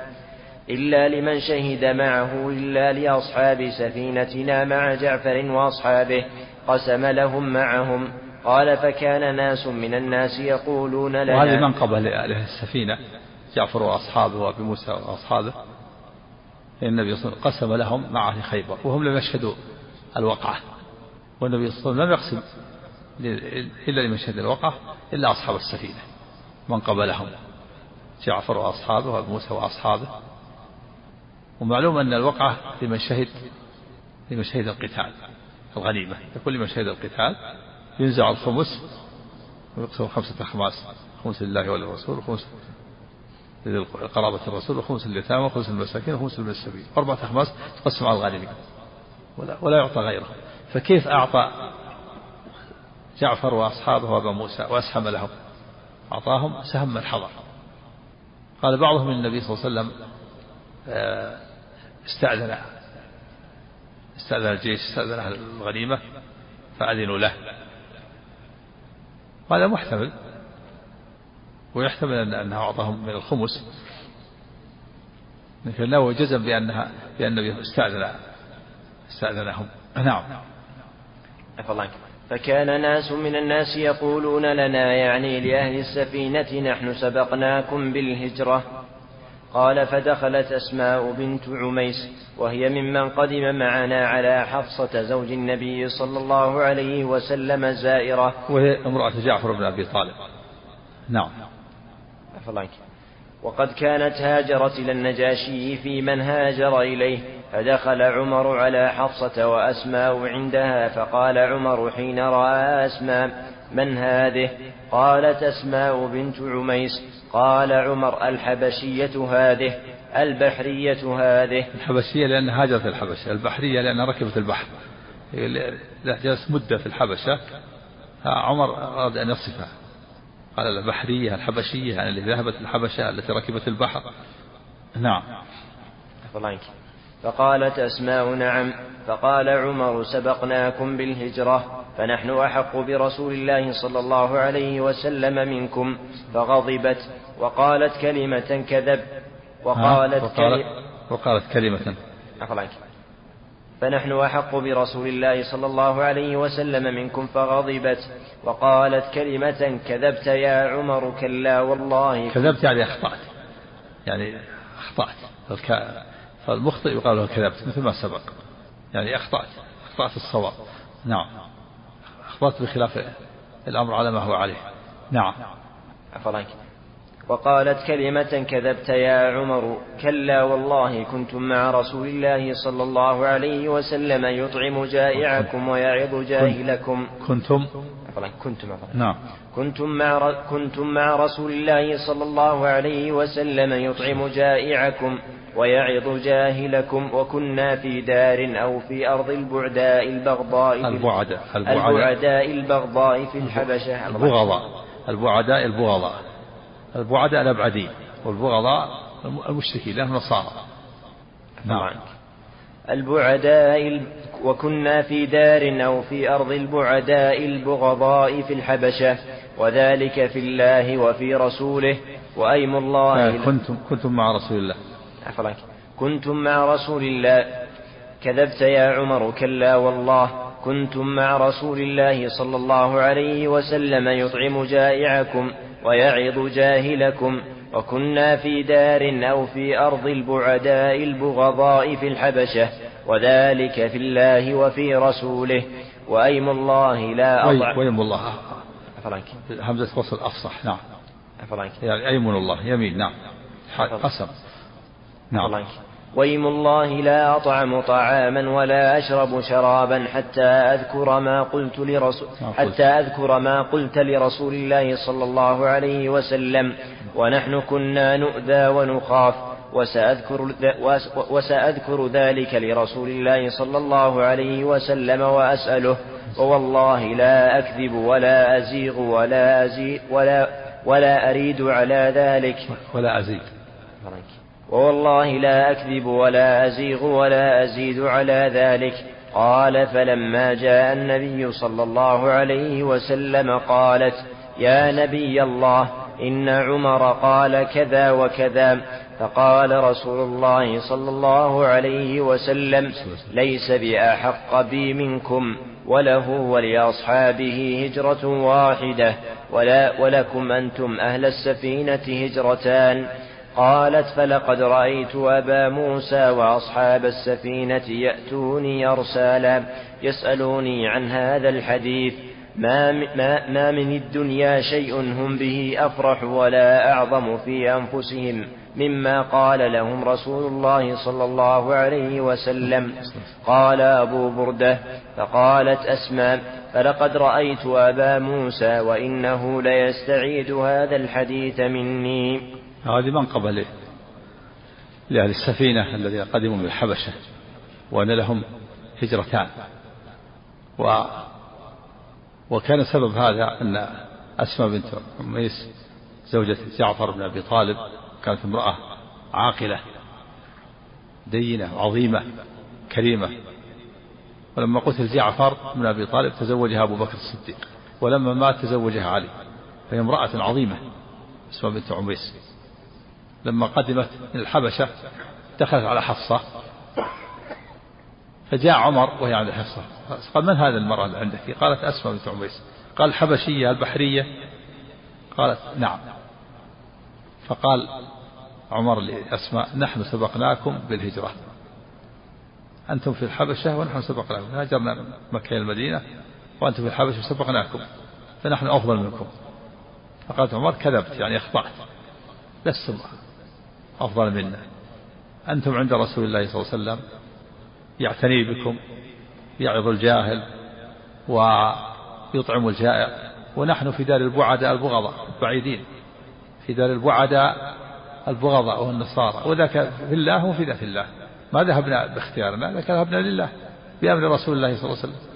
إلا 0.70 1.08
لمن 1.08 1.40
شهد 1.40 1.84
معه 1.84 2.48
إلا 2.48 2.92
لأصحاب 2.92 3.70
سفينتنا 3.78 4.64
مع 4.64 4.94
جعفر 4.94 5.50
وأصحابه 5.50 6.24
قسم 6.68 7.06
لهم 7.06 7.52
معهم. 7.52 8.08
قال 8.44 8.76
فكان 8.76 9.36
ناس 9.36 9.66
من 9.66 9.94
الناس 9.94 10.40
يقولون 10.40 11.16
لنا 11.16 11.36
وهذه 11.36 11.56
منقبة 11.56 11.98
لأهل 11.98 12.32
السفينة 12.32 12.98
جعفر 13.56 13.82
وأصحابه 13.82 14.36
وأبي 14.36 14.62
موسى 14.62 14.90
وأصحابه. 14.90 15.52
النبي 16.82 17.16
صلى 17.16 17.24
الله 17.24 17.38
عليه 17.38 17.46
وسلم 17.46 17.52
قسم 17.52 17.74
لهم 17.74 18.12
مع 18.12 18.28
أهل 18.28 18.42
خيبر 18.42 18.78
وهم 18.84 19.04
لم 19.04 19.16
يشهدوا 19.16 19.54
الوقعة. 20.16 20.60
والنبي 21.40 21.70
صلى 21.70 21.92
الله 21.92 22.02
عليه 22.02 22.14
وسلم 22.14 22.38
لم 22.38 22.40
يقسم 22.40 22.42
إلا 23.88 24.00
لمن 24.00 24.18
شهد 24.18 24.38
الوقعة 24.38 24.74
إلا 25.12 25.30
أصحاب 25.30 25.56
السفينة 25.56 26.00
من 26.68 26.80
قبلهم. 26.80 27.28
جعفر 28.24 28.58
وأصحابه 28.58 29.10
وأبو 29.10 29.32
موسى 29.32 29.54
وأصحابه. 29.54 30.08
ومعلوم 31.60 31.98
أن 31.98 32.12
الوقعة 32.14 32.56
لمن 32.82 32.98
شهد 32.98 33.28
لمن 34.30 34.42
شهد 34.42 34.68
القتال 34.68 35.12
الغنيمة. 35.76 36.16
يقول 36.36 36.54
لمن 36.54 36.66
شهد 36.66 36.86
القتال 36.86 37.36
ينزع 38.00 38.30
الخمس 38.30 38.82
ويقسم 39.76 40.08
خمسة 40.08 40.42
أخماس 40.42 40.72
خمس 41.24 41.42
لله 41.42 41.70
وللرسول 41.70 42.18
وخمس 42.18 42.46
قرابة 44.14 44.46
الرسول 44.46 44.78
وخمس 44.78 45.06
لليتامى 45.06 45.44
وخمس 45.44 45.68
للمساكين 45.68 46.14
وخمس 46.14 46.38
للسبيل 46.38 46.84
أربعة 46.96 47.14
أخماس 47.14 47.52
تقسم 47.76 48.06
على 48.06 48.16
الغانمين 48.18 48.48
ولا, 49.38 49.56
ولا 49.60 49.76
يعطى 49.76 50.00
غيره. 50.00 50.26
فكيف 50.72 51.08
أعطى 51.08 51.50
جعفر 53.18 53.54
وأصحابه 53.54 54.10
وأبا 54.10 54.32
موسى 54.32 54.62
وأسهم 54.62 55.08
لهم؟ 55.08 55.28
أعطاهم 56.12 56.62
سهم 56.62 56.94
من 56.94 57.00
حضر. 57.00 57.30
قال 58.62 58.78
بعضهم 58.78 59.10
النبي 59.10 59.40
صلى 59.40 59.56
الله 59.56 59.80
عليه 59.80 59.90
وسلم 59.90 60.06
آه، 60.88 61.38
استأذن 62.06 62.58
استأذن 64.16 64.46
الجيش 64.46 64.80
استأذن 64.80 65.18
أهل 65.18 65.34
الغنيمة 65.34 65.98
فأذنوا 66.78 67.18
له. 67.18 67.32
هذا 69.50 69.66
محتمل. 69.66 70.12
ويحتمل 71.74 72.14
أن 72.14 72.34
أنها 72.34 72.58
أعطاهم 72.58 73.02
من 73.02 73.10
الخمس. 73.10 73.64
لكن 75.66 75.84
له 75.84 76.12
جزم 76.12 76.44
بأنها 76.44 76.90
بأن 77.18 77.38
النبي 77.38 77.60
استأذن 77.60 78.08
استأذنهم. 79.10 79.66
نعم. 79.96 80.22
فكان 82.30 82.80
ناس 82.80 83.12
من 83.12 83.36
الناس 83.36 83.76
يقولون 83.76 84.46
لنا 84.46 84.92
يعني 84.94 85.40
لأهل 85.40 85.78
السفينة 85.78 86.70
نحن 86.72 86.94
سبقناكم 86.94 87.92
بالهجرة. 87.92 88.82
قال 89.54 89.86
فدخلت 89.86 90.52
أسماء 90.52 91.12
بنت 91.12 91.48
عميس 91.48 92.08
وهي 92.38 92.68
ممن 92.68 93.08
قدم 93.08 93.58
معنا 93.58 94.06
على 94.06 94.46
حفصة 94.46 95.02
زوج 95.02 95.32
النبي 95.32 95.88
صلى 95.88 96.18
الله 96.18 96.60
عليه 96.60 97.04
وسلم 97.04 97.70
زائرة 97.70 98.34
وهي 98.50 98.86
امرأة 98.86 99.12
جعفر 99.24 99.52
بن 99.52 99.62
أبي 99.64 99.84
طالب. 99.84 100.14
نعم. 101.08 101.30
وقد 103.42 103.72
كانت 103.72 104.14
هاجرت 104.14 104.78
إلى 104.78 104.92
النجاشي 104.92 105.76
في 105.76 106.02
من 106.02 106.20
هاجر 106.20 106.80
إليه 106.80 107.18
فدخل 107.52 108.02
عمر 108.02 108.58
على 108.58 108.88
حفصة 108.88 109.48
وأسماء 109.48 110.26
عندها 110.26 110.88
فقال 110.88 111.38
عمر 111.38 111.90
حين 111.90 112.18
رأى 112.18 112.86
أسماء 112.86 113.52
من 113.72 113.98
هذه؟ 113.98 114.50
قالت 114.90 115.42
أسماء 115.42 116.06
بنت 116.06 116.40
عميس 116.40 117.02
قال 117.32 117.72
عمر 117.72 118.28
الحبشية 118.28 119.24
هذه 119.24 119.74
البحرية 120.16 121.16
هذه. 121.18 121.66
الحبشية 121.74 122.26
لأن 122.26 122.48
هاجرت 122.48 122.86
الحبشة 122.86 123.32
البحرية 123.32 123.80
لأنها 123.80 124.04
ركبت 124.04 124.36
البحر. 124.36 124.66
جلس 126.04 126.50
مدة 126.50 126.76
في 126.78 126.86
الحبشة 126.86 127.40
عمر 128.24 128.76
أراد 128.76 129.16
أن 129.16 129.30
يصفها. 129.30 129.81
قال 130.56 130.66
البحرية 130.66 131.34
الحبشية 131.34 131.94
يعني 131.94 132.08
اللي 132.08 132.34
ذهبت 132.34 132.54
الحبشة 132.60 133.08
التي 133.08 133.32
ركبت 133.32 133.68
البحر. 133.68 134.02
نعم. 134.96 135.22
فقالت 137.22 137.78
أسماء 137.78 138.34
نعم. 138.34 138.72
فقال 139.06 139.48
عمر 139.48 140.02
سبقناكم 140.02 140.96
بالهجرة 140.96 141.84
فنحن 141.98 142.30
أحق 142.30 142.76
برسول 142.76 143.32
الله 143.32 143.72
صلى 143.82 143.98
الله 143.98 144.38
عليه 144.38 144.80
وسلم 144.80 145.48
منكم. 145.48 145.98
فغضبت 146.34 147.10
وقالت 147.38 148.00
كلمة 148.00 148.64
كذب. 148.68 149.00
وقالت, 149.64 150.22
وقالت, 150.22 150.66
وقالت 151.10 151.52
كلمة. 151.52 151.94
فنحن 153.82 154.12
أحق 154.12 154.56
برسول 154.56 155.08
الله 155.08 155.50
صلى 155.50 155.66
الله 155.66 156.02
عليه 156.02 156.36
وسلم 156.36 156.94
منكم 156.94 157.26
فغضبت 157.26 157.98
وقالت 158.44 159.14
كلمة 159.14 159.80
كذبت 159.88 160.26
يا 160.26 160.68
عمر 160.68 161.14
كلا 161.20 161.60
والله. 161.60 162.30
كذبت 162.30 162.62
يعني 162.62 162.82
أخطأت. 162.82 163.18
يعني 164.06 164.38
أخطأت. 164.78 165.16
فالمخطئ 166.46 166.88
يقال 166.88 167.16
له 167.16 167.26
كذبت 167.26 167.68
مثل 167.68 167.80
ما 167.80 167.92
سبق. 168.02 168.20
يعني 168.94 169.16
أخطأت. 169.16 169.48
أخطأت 169.90 170.16
الصواب. 170.16 170.52
نعم. 171.04 171.26
أخطأت 172.28 172.62
بخلاف 172.62 173.14
الأمر 173.68 173.94
على 173.94 174.10
ما 174.10 174.18
هو 174.18 174.34
عليه. 174.34 174.56
نعم. 175.10 175.34
عفوا 176.12 176.42
وقالت 177.28 177.78
كلمة 177.86 178.44
كذبت 178.50 178.88
يا 178.88 179.38
عمر 179.38 179.76
كلا 180.02 180.42
والله 180.42 181.04
كنتم 181.04 181.42
مع 181.42 181.70
رسول 181.70 182.08
الله 182.08 182.52
صلى 182.64 182.82
الله 182.82 183.26
عليه 183.26 183.68
وسلم 183.68 184.24
يطعم 184.24 184.84
جائعكم 184.84 185.68
ويعظ 185.68 186.14
جاهلكم. 186.14 187.06
كنتم؟ 187.28 187.66
كنتم 188.44 188.68
نعم. 188.94 189.16
كنتم 189.56 189.88
مع 189.88 190.32
كنتم 190.50 190.86
مع 190.86 191.16
رسول 191.16 191.52
الله 191.52 192.06
صلى 192.06 192.22
الله 192.24 192.66
عليه 192.66 193.12
وسلم 193.12 193.72
يطعم 193.72 194.26
جائعكم 194.26 195.18
ويعظ 195.56 196.22
جاهلكم 196.24 197.14
وكنا 197.14 197.76
في 197.76 198.00
دار 198.00 198.62
أو 198.62 198.80
في 198.80 199.08
أرض 199.08 199.30
البعداء 199.30 200.08
البغضاء 200.08 200.88
البعداء 200.88 201.40
البعداء 201.56 202.50
البغضاء 202.50 203.24
في 203.24 203.38
الحبشة. 203.38 204.06
البغضاء. 204.06 204.62
البعداء 205.08 205.64
البغضاء. 205.66 206.31
البعداء 206.96 207.42
الأبعدين 207.42 207.88
والبغضاء 208.24 208.88
المشركين 209.48 209.96
لهم 209.96 210.14
نصارى. 210.14 210.50
نعم. 211.64 211.90
البعداء 212.90 214.02
وكنا 214.44 215.02
في 215.02 215.26
دار 215.26 215.84
أو 215.84 216.02
في 216.02 216.30
أرض 216.30 216.52
البعداء 216.52 217.44
البغضاء 217.44 218.42
في 218.42 218.54
الحبشة 218.54 219.18
وذلك 219.58 220.26
في 220.26 220.38
الله 220.38 220.98
وفي 220.98 221.34
رسوله 221.34 221.96
وأيم 222.36 222.76
الله 222.76 223.28
آه، 223.28 223.44
كنتم 223.44 223.76
كنتم 223.90 224.12
مع 224.12 224.36
رسول 224.36 224.58
الله. 224.58 224.74
عفوا 225.26 225.50
كنتم 225.98 226.36
مع 226.36 226.74
رسول 226.74 227.02
الله. 227.02 227.46
كذبت 228.22 228.60
يا 228.60 228.90
عمر 228.98 229.30
كلا 229.30 229.76
والله. 229.76 230.30
كنتم 230.64 231.06
مع 231.06 231.36
رسول 231.36 231.78
الله 231.80 232.28
صلى 232.28 232.56
الله 232.56 233.00
عليه 233.00 233.48
وسلم 233.48 234.08
يطعم 234.08 234.64
جائعكم. 234.64 235.52
ويعظ 235.84 236.46
جاهلكم 236.48 237.40
وكنا 237.74 238.36
في 238.36 238.62
دار 238.62 239.30
أو 239.30 239.46
في 239.46 239.78
أرض 239.78 240.06
البعداء 240.06 240.96
البغضاء 240.96 241.96
في 241.96 242.08
الحبشة 242.08 242.68
وذلك 243.06 243.86
في 243.86 243.96
الله 243.96 244.54
وفي 244.54 244.94
رسوله 244.94 245.62
وأيم 246.08 246.48
الله 246.48 247.14
لا 247.14 247.50
أضع 247.50 247.78
ويم 247.78 248.00
الله. 248.00 248.32
همزة 249.50 249.98
وصل 249.98 250.20
أفصح. 250.20 250.64
نعم. 250.64 250.78
يعني 251.82 252.08
أيمن 252.08 252.36
الله. 252.36 252.66
يمين. 252.66 252.98
نعم. 252.98 253.12
قسم. 253.78 254.26
نعم. 255.30 255.64
ويم 256.16 256.46
الله 256.46 256.86
لا 256.86 257.36
أطعم 257.36 257.80
طعاما 257.80 258.50
ولا 258.50 258.98
أشرب 258.98 259.40
شرابا 259.40 260.04
حتى 260.14 260.44
أذكر 260.44 261.20
ما 261.20 261.42
قلت 261.42 261.78
لرسول 261.78 262.28
حتى 262.56 262.84
أذكر 262.84 263.38
ما 263.38 263.62
قلت 263.62 263.98
لرسول 263.98 264.54
الله 264.54 264.96
صلى 265.06 265.24
الله 265.24 265.66
عليه 265.66 266.08
وسلم. 266.08 266.72
ونحن 267.16 267.60
كنا 267.60 268.16
نؤذى 268.16 268.66
ونخاف 268.66 269.34
وسأذكر, 269.72 270.48
وسأذكر 271.30 272.06
ذلك 272.06 272.54
لرسول 272.54 273.08
الله 273.08 273.50
صلى 273.50 273.78
الله 273.78 274.22
عليه 274.22 274.64
وسلم 274.64 275.20
وأسأله. 275.20 275.96
ووالله 276.38 277.04
لا 277.04 277.58
أكذب 277.58 277.94
ولا 277.94 278.56
أزيغ 278.56 279.00
ولا 279.00 279.64
أزيغ 279.64 280.00
ولا 280.10 280.48
ولا 280.86 281.30
أريد 281.30 281.62
على 281.62 282.12
ذلك. 282.14 282.56
ولا 282.94 283.18
أزيد. 283.18 283.42
ووالله 284.72 285.26
لا 285.26 285.70
أكذب 285.70 286.06
ولا 286.06 286.66
أزيغ 286.66 287.04
ولا 287.04 287.64
أزيد 287.64 288.00
على 288.00 288.50
ذلك. 288.54 288.94
قال 289.34 289.86
فلما 289.86 290.54
جاء 290.54 290.92
النبي 290.92 291.52
صلى 291.52 291.82
الله 291.82 292.30
عليه 292.30 292.82
وسلم 292.82 293.58
قالت 293.58 294.14
يا 294.58 294.92
نبي 294.92 295.42
الله 295.42 295.88
إن 296.22 296.48
عمر 296.48 297.12
قال 297.12 297.66
كذا 297.74 298.10
وكذا. 298.10 298.80
فقال 299.18 299.84
رسول 299.84 300.20
الله 300.20 300.80
صلى 300.88 301.10
الله 301.10 301.66
عليه 301.66 302.20
وسلم 302.20 302.92
ليس 303.32 303.70
بأحق 303.70 304.60
بي 304.60 304.94
منكم 304.94 305.56
وله 305.86 306.30
ولأصحابه 306.30 307.84
هجرة 307.84 308.26
واحدة 308.26 309.14
ولا 309.50 310.00
ولكم 310.00 310.52
أنتم 310.52 311.00
أهل 311.00 311.24
السفينة 311.24 312.24
هجرتان. 312.24 313.06
قالت 313.56 314.06
فلقد 314.16 314.62
رأيت 314.62 315.16
أبا 315.16 315.68
موسى 315.68 316.30
وأصحاب 316.30 317.04
السفينة 317.04 317.90
يأتوني 317.90 318.86
أرسالا 318.86 319.62
يسألوني 320.02 320.88
عن 320.88 321.10
هذا 321.10 321.48
الحديث. 321.48 322.14
ما, 322.56 322.92
ما, 322.92 323.50
ما 323.50 323.70
من 323.70 323.96
الدنيا 323.96 324.60
شيء 324.60 324.94
هم 324.94 325.36
به 325.36 325.76
أفرح 325.78 326.24
ولا 326.24 326.92
أعظم 326.92 327.38
في 327.38 327.72
أنفسهم 327.72 328.44
مما 328.76 329.22
قال 329.22 329.72
لهم 329.72 330.04
رسول 330.04 330.46
الله 330.46 331.04
صلى 331.04 331.24
الله 331.24 331.74
عليه 331.74 332.20
وسلم. 332.20 332.92
قال 333.46 333.80
أبو 333.80 334.30
بردة 334.30 334.78
فقالت 335.16 335.86
أسماء 335.86 336.40
فلقد 336.72 337.16
رأيت 337.16 337.66
أبا 337.66 338.18
موسى 338.18 338.80
وإنه 338.80 339.62
ليستعيد 339.62 340.52
هذا 340.52 340.96
الحديث 340.96 341.60
مني. 341.60 342.61
هذه 342.84 343.10
منقبة 343.10 343.50
لأهل 345.10 345.30
السفينة 345.30 345.94
الذين 345.94 346.24
قدموا 346.24 346.56
من 346.56 346.64
الحبشة 346.64 347.12
وأن 347.92 348.10
لهم 348.10 348.42
هجرتان. 349.02 349.48
و 350.78 351.04
وكان 352.50 352.84
سبب 352.84 353.10
هذا 353.16 353.60
أن 353.60 353.88
أسماء 354.38 354.68
بنت 354.68 354.84
عميس 355.20 355.68
زوجة 356.26 356.56
جعفر 356.78 357.10
بن 357.10 357.22
أبي 357.22 357.42
طالب 357.42 357.76
كانت 358.24 358.44
امرأة 358.44 358.76
عاقلة 359.34 359.80
دينة 361.26 361.80
عظيمة 361.80 362.24
كريمة. 362.92 363.30
ولما 364.56 364.80
قتل 364.80 365.06
جعفر 365.06 365.56
بن 365.74 365.86
أبي 365.86 366.06
طالب 366.06 366.32
تزوجها 366.40 366.82
أبو 366.82 366.96
بكر 366.96 367.14
الصديق 367.14 367.68
ولما 368.00 368.34
مات 368.34 368.62
تزوجها 368.62 369.08
علي 369.10 369.28
فهي 369.90 370.00
امرأة 370.00 370.42
عظيمة 370.42 370.76
اسمها 371.50 371.72
بنت 371.72 371.92
عميس. 371.92 372.51
لما 373.44 373.66
قدمت 373.66 374.08
من 374.34 374.40
الحبشة 374.40 374.88
دخلت 375.60 375.84
على 375.84 376.02
حفصة 376.02 376.40
فجاء 378.50 378.74
عمر 378.74 379.22
وهي 379.22 379.34
عند 379.34 379.50
حفصة. 379.50 379.82
قال 380.34 380.44
من 380.44 380.56
هذه 380.56 380.76
المرأة 380.76 381.06
اللي 381.06 381.18
عندك 381.18 381.50
قالت 381.60 381.84
أسماء 381.84 382.14
بنت 382.14 382.28
عميس. 382.28 382.62
قال 382.96 383.08
الحبشية 383.08 383.70
البحرية. 383.70 384.26
قالت 385.36 385.58
نعم. 385.76 385.98
فقال 387.46 387.88
عمر 388.70 389.00
لأسماء 389.00 389.78
نحن 389.78 390.04
سبقناكم 390.04 390.78
بالهجرة. 390.88 391.32
أنتم 392.90 393.12
في 393.12 393.22
الحبشة 393.22 393.78
ونحن 393.78 394.02
سبقناكم. 394.02 394.54
هاجرنا 394.54 395.04
مكة 395.32 395.48
إلى 395.48 395.58
المدينة 395.58 396.02
وأنتم 396.60 396.82
في 396.82 396.88
الحبشة 396.88 397.28
سبقناكم 397.28 397.78
فنحن 398.42 398.66
أفضل 398.66 398.96
منكم. 398.96 399.26
فقالت 400.28 400.54
عمر 400.54 400.72
كذبت 400.72 401.12
يعني 401.12 401.36
أخطأت. 401.36 401.72
لستم 402.66 402.98
أفضل 404.04 404.30
منا. 404.30 404.58
أنتم 405.48 405.74
عند 405.74 405.92
رسول 405.92 406.24
الله 406.24 406.46
صلى 406.46 406.62
الله 406.62 406.72
عليه 406.72 406.82
وسلم 406.82 406.98
يعتني 408.00 408.44
بكم 408.44 408.76
يعظ 409.60 409.88
الجاهل 409.88 410.42
ويطعم 411.28 412.68
الجائع. 412.68 413.32
ونحن 413.56 413.90
في 413.90 414.04
دار 414.04 414.20
البعداء 414.20 414.72
البغضاء 414.72 415.14
البعيدين 415.36 415.84
في 416.66 416.72
دار 416.72 416.92
البعداء 416.92 417.74
البغضاء 418.28 418.84
والنصارى 418.84 419.48
وذاك 419.50 419.70
في 420.08 420.14
الله 420.14 420.44
وفي 420.44 420.64
ذات 420.64 420.82
الله. 420.82 421.06
ما 421.52 421.62
ذهبنا 421.64 422.06
باختيارنا 422.06 422.66
لكن 422.66 422.94
ذهبنا 422.94 423.16
لله. 423.16 423.48
بأمر 424.02 424.22
رسول 424.22 424.56
الله 424.56 424.76
صلى 424.76 424.84
الله 424.84 424.98
عليه 424.98 425.08
وسلم. 425.08 425.28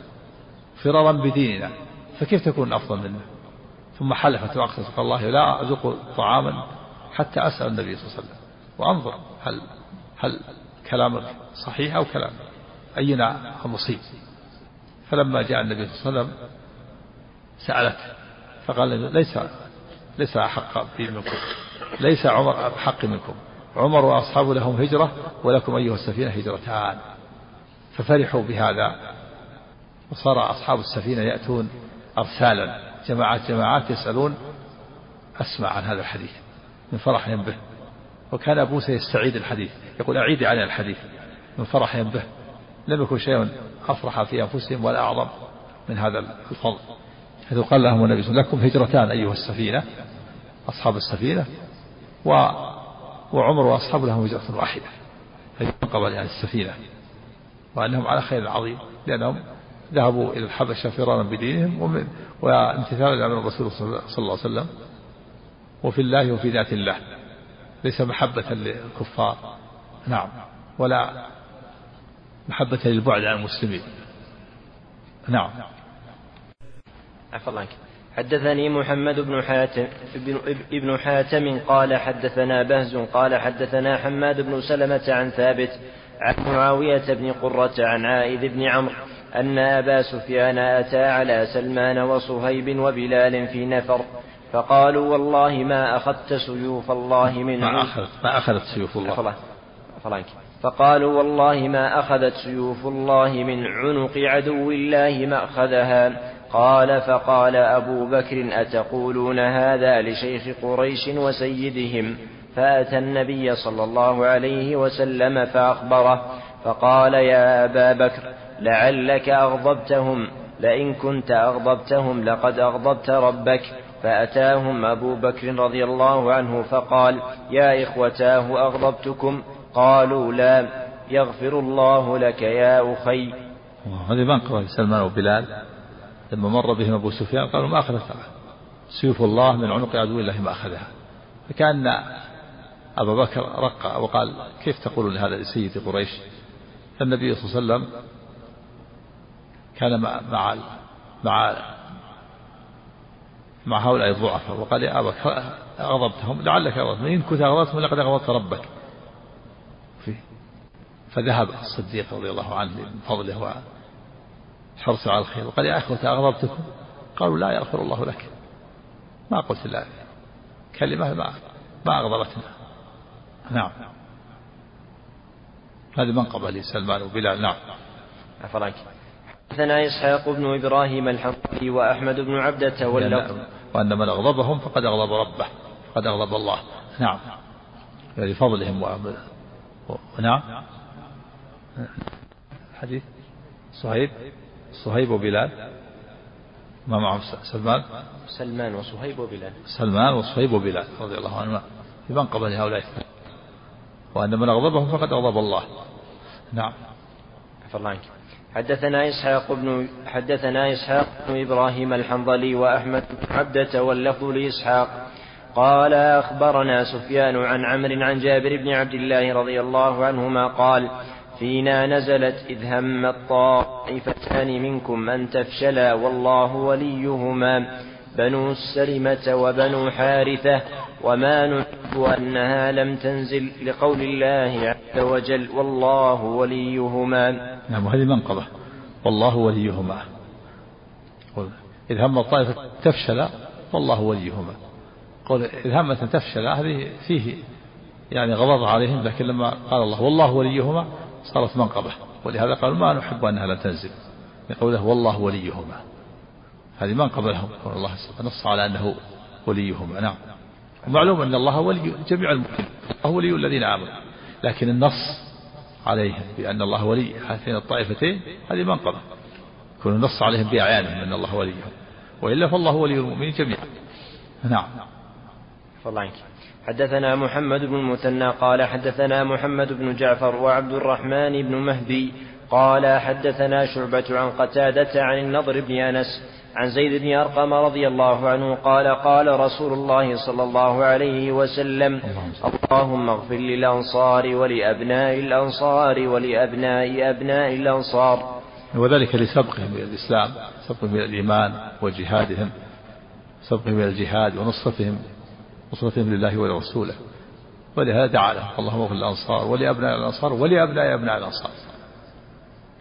فرارا 0.83 1.13
بديننا. 1.13 1.71
فكيف 2.21 2.45
تكون 2.45 2.73
أفضل 2.73 2.99
منا؟ 2.99 3.21
ثم 3.99 4.15
حلفت 4.15 4.57
وأقسمت 4.57 4.99
الله 4.99 5.31
لا 5.31 5.63
أذوق 5.63 5.97
طعاما 6.17 6.67
حتى 7.15 7.41
أسأل 7.41 7.67
النبي 7.67 7.97
صلى 7.97 8.05
الله 8.05 8.17
عليه 8.17 8.27
وسلم. 8.27 8.36
وأنظر 8.79 9.15
هل 9.43 9.61
هل 10.19 10.41
كلام 10.91 11.23
صحيح 11.67 11.97
أو 11.97 12.05
كلام 12.05 12.33
أينا 12.99 13.55
المصيب 13.65 13.99
فلما 15.11 15.43
جاء 15.43 15.61
النبي 15.61 15.87
صلى 15.87 16.09
الله 16.09 16.21
عليه 16.21 16.31
وسلم 16.31 16.49
سألت 17.67 17.99
فقال 18.67 18.89
ليس 19.13 19.39
ليس 20.19 20.37
أحق 20.37 21.01
منكم 21.01 21.37
ليس 22.01 22.27
عمر 22.27 22.67
أحق 22.77 23.05
منكم. 23.05 23.35
عمر 23.77 24.05
وأصحابه 24.05 24.55
لهم 24.55 24.77
هجرة 24.77 25.13
ولكم 25.45 25.75
أيها 25.75 25.95
السفينة 25.95 26.31
هجرتان. 26.31 26.99
ففرحوا 27.97 28.43
بهذا 28.43 29.15
وصار 30.13 30.51
أصحاب 30.51 30.81
السفينة 30.81 31.23
يأتون 31.23 31.69
أرسالا 32.19 32.81
جماعات 33.09 33.49
جماعات 33.49 33.91
يسألون 33.91 34.35
أسمع 35.41 35.69
عن 35.69 35.83
هذا 35.83 36.01
الحديث 36.01 36.33
من 36.93 36.99
فرحهم 36.99 37.43
به. 37.43 37.57
وكان 38.33 38.59
أبو 38.59 38.75
موسى 38.75 38.93
يستعيد 38.93 39.37
الحديث. 39.37 39.71
يقول 40.01 40.17
أعيدي 40.17 40.47
علينا 40.47 40.65
الحديث. 40.65 40.99
من 41.59 41.65
فرحهم 41.65 42.11
به. 42.11 42.23
لم 42.89 43.03
يكن 43.03 43.19
شيء 43.19 43.49
أفرح 43.89 44.23
في 44.23 44.43
أنفسهم 44.43 44.85
ولا 44.85 45.01
أعظم 45.01 45.27
من 45.89 45.99
هذا 45.99 46.19
الفضل. 46.51 46.79
حيث 47.49 47.59
قال 47.59 47.83
لهم 47.83 48.05
النبي 48.05 48.23
صلى 48.23 48.31
الله 48.31 48.43
عليه 48.43 48.49
وسلم 48.49 48.61
لكم 48.61 48.67
هجرتان 48.67 49.11
أيها 49.11 49.33
السفينة 49.33 49.83
أصحاب 50.69 50.97
السفينة 50.97 51.47
و 52.25 52.31
وعمر 53.33 53.67
وأصحابه 53.67 54.07
لهم 54.07 54.25
هجرة 54.25 54.57
واحدة. 54.57 54.85
هي 55.59 55.67
قبل 55.93 56.13
يعني 56.13 56.29
السفينة. 56.29 56.75
وأنهم 57.77 58.07
على 58.07 58.21
خير 58.21 58.49
عظيم 58.49 58.79
لأنهم 59.07 59.37
ذهبوا 59.95 60.33
إلى 60.33 60.45
الحبشة 60.45 60.91
فرارا 60.91 61.23
بدينهم 61.23 62.07
وامتثالا 62.43 63.15
لأمر 63.15 63.39
الرسول 63.39 63.71
صلى 63.71 63.87
الله 64.19 64.33
عليه 64.33 64.33
وسلم. 64.33 64.67
وفي 65.83 66.01
الله 66.01 66.33
وفي 66.33 66.51
ذات 66.51 66.73
الله. 66.73 66.97
ليس 67.85 68.01
محبة 68.01 68.51
للكفار. 68.51 69.57
نعم. 70.07 70.29
ولا 70.79 71.27
محبة 72.49 72.81
للبعد 72.85 73.25
عن 73.25 73.37
المسلمين. 73.37 73.83
نعم. 75.29 75.51
عفى 77.33 77.49
الله 77.49 77.61
عنك. 77.61 77.69
حدثني 78.17 78.69
محمد 78.69 79.21
بن 79.21 79.43
حاتم 79.43 79.87
ابن 80.73 80.99
حاتم 80.99 81.59
قال 81.59 81.97
حدثنا 81.97 82.63
بهز 82.63 82.97
قال 82.97 83.37
حدثنا 83.37 83.97
حماد 83.97 84.41
بن 84.41 84.61
سلمة 84.61 85.03
عن 85.09 85.31
ثابت 85.31 85.71
عن 86.21 86.35
معاوية 86.47 87.15
بن 87.15 87.33
قرة 87.33 87.75
عن 87.79 88.05
عائذ 88.05 88.49
بن 88.49 88.63
عمرو 88.63 88.95
أن 89.35 89.59
أبا 89.59 90.03
سفيان 90.03 90.59
أتى 90.59 91.05
على 91.05 91.47
سلمان 91.55 91.99
وصهيب 91.99 92.79
وبلال 92.79 93.49
في 93.49 93.67
نفر 93.67 94.01
فقالوا 94.57 95.13
والله 95.13 95.65
ما 95.65 95.97
أخذت 95.97 96.35
سيوف 96.47 96.91
الله 96.91 97.33
من 97.33 97.61
ما 97.61 97.83
أخذت 97.83 98.09
ما 98.25 98.39
أخذت 98.39 98.63
سيوف 98.75 98.97
الله. 98.97 99.35
فقالوا 100.63 101.19
والله 101.19 101.69
ما 101.69 102.01
أخذت 102.01 102.33
سيوف 102.45 102.87
الله 102.87 103.29
من 103.29 103.67
عنق 103.67 104.11
عدو 104.17 104.71
الله 104.71 105.27
ما 105.27 105.45
أخذها 105.45 106.13
قال 106.53 107.01
فقال 107.01 107.57
أبو 107.57 108.07
بكر 108.07 108.61
أتقولون 108.61 109.39
هذا 109.39 110.03
لشيخ 110.03 110.57
قريش 110.63 111.09
وسيدهم؟ 111.09 112.17
فأتى 112.57 112.99
النبي 112.99 113.55
صلى 113.55 113.85
الله 113.85 114.27
عليه 114.27 114.77
وسلم 114.77 115.45
فأخبره. 115.45 116.25
فقال 116.65 117.15
يا 117.15 117.65
أبا 117.65 117.93
بكر 117.93 118.23
لعلك 118.61 119.29
أغضبتهم. 119.29 120.29
لئن 120.61 120.95
كنت 120.95 121.31
أغضبتهم 121.31 122.25
لقد 122.25 122.59
أغضبت 122.59 123.11
ربك. 123.11 123.63
فأتاهم 124.07 124.85
أبو 124.85 125.15
بكر 125.15 125.55
رضي 125.55 125.85
الله 125.85 126.33
عنه 126.33 126.63
فقال 126.63 127.23
يا 127.51 127.83
إخوتاه 127.83 128.67
أغضبتكم؟ 128.67 129.43
قالوا 129.75 130.33
لا 130.33 130.69
يغفر 131.11 131.59
الله 131.59 132.19
لك 132.19 132.43
يا 132.43 132.93
أخي. 132.93 133.33
هذه 134.09 134.25
منقبة 134.25 134.67
سلمان 134.67 135.03
وبلال 135.03 135.45
لما 136.33 136.49
مر 136.49 136.73
بهم 136.73 136.95
أبو 136.95 137.11
سفيان 137.11 137.47
قالوا 137.47 137.69
ما 137.69 137.79
أخذت 137.79 138.03
سيوف 139.01 139.23
الله 139.23 139.57
من 139.57 139.71
عنق 139.71 139.97
عدو 139.97 140.21
الله 140.21 140.41
ما 140.41 140.51
أخذها. 140.51 140.87
فكان 141.49 141.87
أبا 142.99 143.15
بكر 143.15 143.41
رق 143.41 143.97
وقال 143.97 144.35
كيف 144.65 144.85
تقولون 144.85 145.17
هذا 145.17 145.37
لسيد 145.37 145.79
قريش؟ 145.87 146.09
فالنبي 146.99 147.35
صلى 147.35 147.61
الله 147.61 147.75
عليه 147.75 147.85
وسلم 147.85 148.01
كان 149.77 150.01
مع 150.01 150.55
مع 151.25 151.57
مع, 153.67 153.79
هؤلاء 153.79 154.11
الضعفاء. 154.11 154.61
وقال 154.61 154.83
يا 154.83 155.01
أبا 155.01 155.15
أغضبتهم 155.81 156.43
لعلك 156.43 156.79
أغضبتهم. 156.79 157.07
إن 157.07 157.23
كنت 157.23 157.41
أغضبتهم 157.41 157.81
لقد 157.81 157.99
أغضبت 157.99 158.31
ربك. 158.31 158.69
فذهب 161.11 161.49
الصديق 161.51 162.15
رضي 162.15 162.31
الله 162.31 162.55
عنه 162.55 162.71
من 162.77 163.01
فضله 163.09 163.39
وحرصه 164.79 165.11
على 165.11 165.21
الخير. 165.21 165.47
وقال 165.47 165.67
يا 165.67 165.79
أخوة 165.79 165.97
أغضبتكم؟ 165.97 166.65
قالوا 167.17 167.39
لا 167.39 167.53
يغفر 167.53 167.83
الله 167.83 168.05
لك. 168.05 168.31
ما 169.31 169.41
قلت 169.41 169.67
إلا 169.67 169.87
كلمة 170.79 171.15
ما 171.15 171.35
ما 171.87 172.01
أغضبتنا. 172.01 172.43
نعم. 173.51 173.71
هذه 175.99 176.13
منقبة 176.13 176.51
لسلمان 176.51 177.03
وبلال. 177.03 177.43
نعم. 177.43 177.57
عفوا 178.45 178.71
حدثنا 179.51 179.87
إسحاق 179.87 180.29
بن 180.29 180.55
إبراهيم 180.55 181.09
الحنظلي 181.09 181.71
وأحمد 181.71 182.21
بن 182.21 182.35
عبدة 182.39 182.89
واللفظ. 182.89 183.37
وأن 183.75 183.99
من 183.99 184.09
أغضبهم 184.09 184.59
فقد 184.59 184.85
أغضب 184.85 185.13
ربه 185.13 185.47
فقد 185.95 186.07
أغضب 186.07 186.35
الله. 186.35 186.59
نعم. 186.99 187.19
لفضلهم 188.17 188.83
ونعم 190.19 190.43
حديث 192.75 193.03
صهيب 193.73 194.11
صهيب 194.85 195.11
وبلال. 195.11 195.51
ما 196.87 196.99
معهم 196.99 197.21
سلمان؟ 197.53 197.83
سلمان 198.39 198.75
وصهيب 198.75 199.19
وبلال. 199.19 199.53
سلمان 199.79 200.15
وصهيب 200.15 200.53
وبلال 200.53 200.87
رضي 201.01 201.19
الله 201.19 201.41
عنهما. 201.41 201.63
في 202.07 202.13
منقبة 202.13 202.49
لهؤلاء 202.49 202.85
وأن 204.15 204.39
من 204.39 204.49
أغضبهم 204.49 204.99
فقد 204.99 205.13
أغضب 205.13 205.39
الله. 205.39 205.65
نعم. 206.53 206.73
الله 207.75 207.91
عنك. 207.91 208.16
حدثنا 208.57 209.09
إسحاق 209.09 209.53
بن 209.53 209.89
حدثنا 210.07 210.73
إسحاق 210.73 211.07
بن 211.29 211.41
إبراهيم 211.41 211.93
الحنظلي 211.93 212.55
وأحمد 212.55 213.05
عبدة 213.31 213.83
واللفظ 213.83 214.25
لإسحاق. 214.25 214.89
قال 215.57 215.95
أخبرنا 215.95 216.85
سفيان 216.85 217.37
عن 217.37 217.65
عمرو 217.65 218.03
عن 218.03 218.19
جابر 218.21 218.57
بن 218.57 218.69
عبد 218.69 218.95
الله 218.95 219.33
رضي 219.35 219.61
الله 219.61 220.05
عنهما 220.05 220.47
قال 220.47 220.91
فينا 221.39 221.87
نزلت 221.87 222.45
إذ 222.51 222.65
هم 222.65 223.07
الطائفتان 223.07 224.63
منكم 224.63 225.11
أن 225.11 225.31
تفشلا 225.31 225.95
والله 225.95 226.57
وليهما. 226.57 227.67
بنو 228.19 228.51
السلمة 228.51 229.35
وبنو 229.35 229.91
حارثة 229.91 230.63
وما 231.03 231.47
نحب 231.47 232.03
أنها 232.03 232.73
لم 232.73 232.97
تنزل 232.97 233.51
لقول 233.65 234.01
الله 234.01 234.69
عز 234.69 235.01
وجل 235.01 235.49
والله 235.51 236.23
وليهما. 236.23 237.31
نعم 237.71 237.87
وهذه 237.87 238.05
منقبة. 238.05 238.47
والله 239.05 239.37
وليهما. 239.37 240.03
إذ 241.91 242.01
هم 242.01 242.19
الطائفة 242.19 242.55
تفشل 242.83 243.29
والله 243.73 244.01
وليهما. 244.01 244.55
قول 245.27 245.43
إذ 245.43 245.73
همت 245.73 246.05
تفشل 246.05 246.47
هذه 246.47 246.89
فيه 247.07 247.35
يعني 248.11 248.35
غضب 248.35 248.65
عليهم 248.65 249.03
لكن 249.03 249.25
لما 249.25 249.51
قال 249.51 249.83
الله 249.83 250.03
والله 250.03 250.33
وليهما 250.33 250.87
صارت 251.25 251.57
منقبة. 251.57 251.91
ولهذا 252.25 252.55
قالوا 252.55 252.77
ما 252.77 252.93
نحب 252.93 253.25
أنها 253.25 253.47
لا 253.47 253.55
تنزل 253.55 253.91
لقوله 254.51 254.87
والله 254.87 255.21
وليهما. 255.21 255.81
هذه 256.79 256.95
منقبة 256.95 257.33
لهم 257.33 257.49
الله 257.77 257.91
نص 258.21 258.47
على 258.47 258.67
أنه 258.67 258.95
وليهما 259.47 260.01
نعم. 260.01 260.15
ومعلوم 260.89 261.23
أن 261.23 261.35
الله 261.35 261.61
ولي 261.61 261.95
جميع 262.09 262.33
المؤمنين. 262.33 262.67
الله 263.05 263.17
ولي 263.17 263.31
الذين 263.31 263.63
آمنوا. 263.63 263.95
لكن 264.45 264.69
النص 264.69 265.27
عليهم 265.87 266.23
بأن 266.39 266.63
الله 266.63 266.85
ولي. 266.85 267.19
هاتين 267.19 267.57
الطائفتين 267.57 268.21
هذه 268.51 268.65
منقبة 268.65 268.99
يكون 269.81 269.95
النص 269.95 270.23
عليهم 270.23 270.51
بأعيانهم 270.51 271.03
أن 271.03 271.13
الله 271.13 271.35
وليهم. 271.35 271.57
وإلا 272.23 272.49
فالله 272.49 272.73
ولي 272.73 272.95
المؤمنين 272.95 273.33
جميعا. 273.33 273.65
نعم. 274.45 274.67
الله 275.87 276.01
عنك. 276.01 276.13
حدثنا 276.67 277.17
محمد 277.17 277.61
بن 277.61 277.75
المثنى 277.75 278.29
قال 278.29 278.63
حدثنا 278.63 279.25
محمد 279.25 279.73
بن 279.73 279.97
جعفر 279.97 280.37
وعبد 280.37 280.73
الرحمن 280.73 281.43
بن 281.43 281.55
مهدي 281.55 282.13
قال 282.51 283.01
حدثنا 283.01 283.67
شعبة 283.67 284.05
عن 284.11 284.31
قتادة 284.31 285.03
عن 285.03 285.19
النضر 285.19 285.61
بن 285.61 285.75
أنس 285.75 286.07
عن 286.57 286.71
زيد 286.71 287.03
بن 287.03 287.15
أرقم 287.15 287.53
رضي 287.55 287.89
الله 287.89 288.29
عنه 288.29 288.55
قال 288.55 288.87
قال 288.87 289.41
رسول 289.41 289.73
الله 289.73 290.27
صلى 290.27 290.43
الله 290.43 290.85
عليه 290.85 291.33
وسلم 291.33 292.01
اللهم 292.45 293.09
اغفر 293.09 293.35
للأنصار 293.35 294.27
ولأبناء 294.27 295.19
الأنصار 295.19 296.09
ولأبناء 296.09 297.11
أبناء 297.11 297.55
الأنصار. 297.55 298.41
وذلك 298.75 299.15
لسبقهم 299.15 299.75
إلى 299.75 299.83
الإسلام 299.83 300.31
سبقهم 300.69 300.95
إلى 300.95 301.05
الإيمان 301.05 301.53
وجهادهم 301.83 302.51
سبقهم 303.49 303.79
إلى 303.79 303.89
الجهاد 303.89 304.37
ونصرتهم 304.37 304.99
نصرتهم 305.73 306.15
لله 306.15 306.39
ولرسوله. 306.39 306.95
ولهذا 307.77 308.07
دعا 308.07 308.35
لهم 308.35 308.49
اللهم 308.59 308.81
اغفر 308.81 308.95
للأنصار 308.95 309.47
ولأبناء 309.47 309.99
الأنصار 309.99 310.33
ولأبناء 310.33 310.95
أبناء 310.95 311.19
الأنصار. 311.19 311.51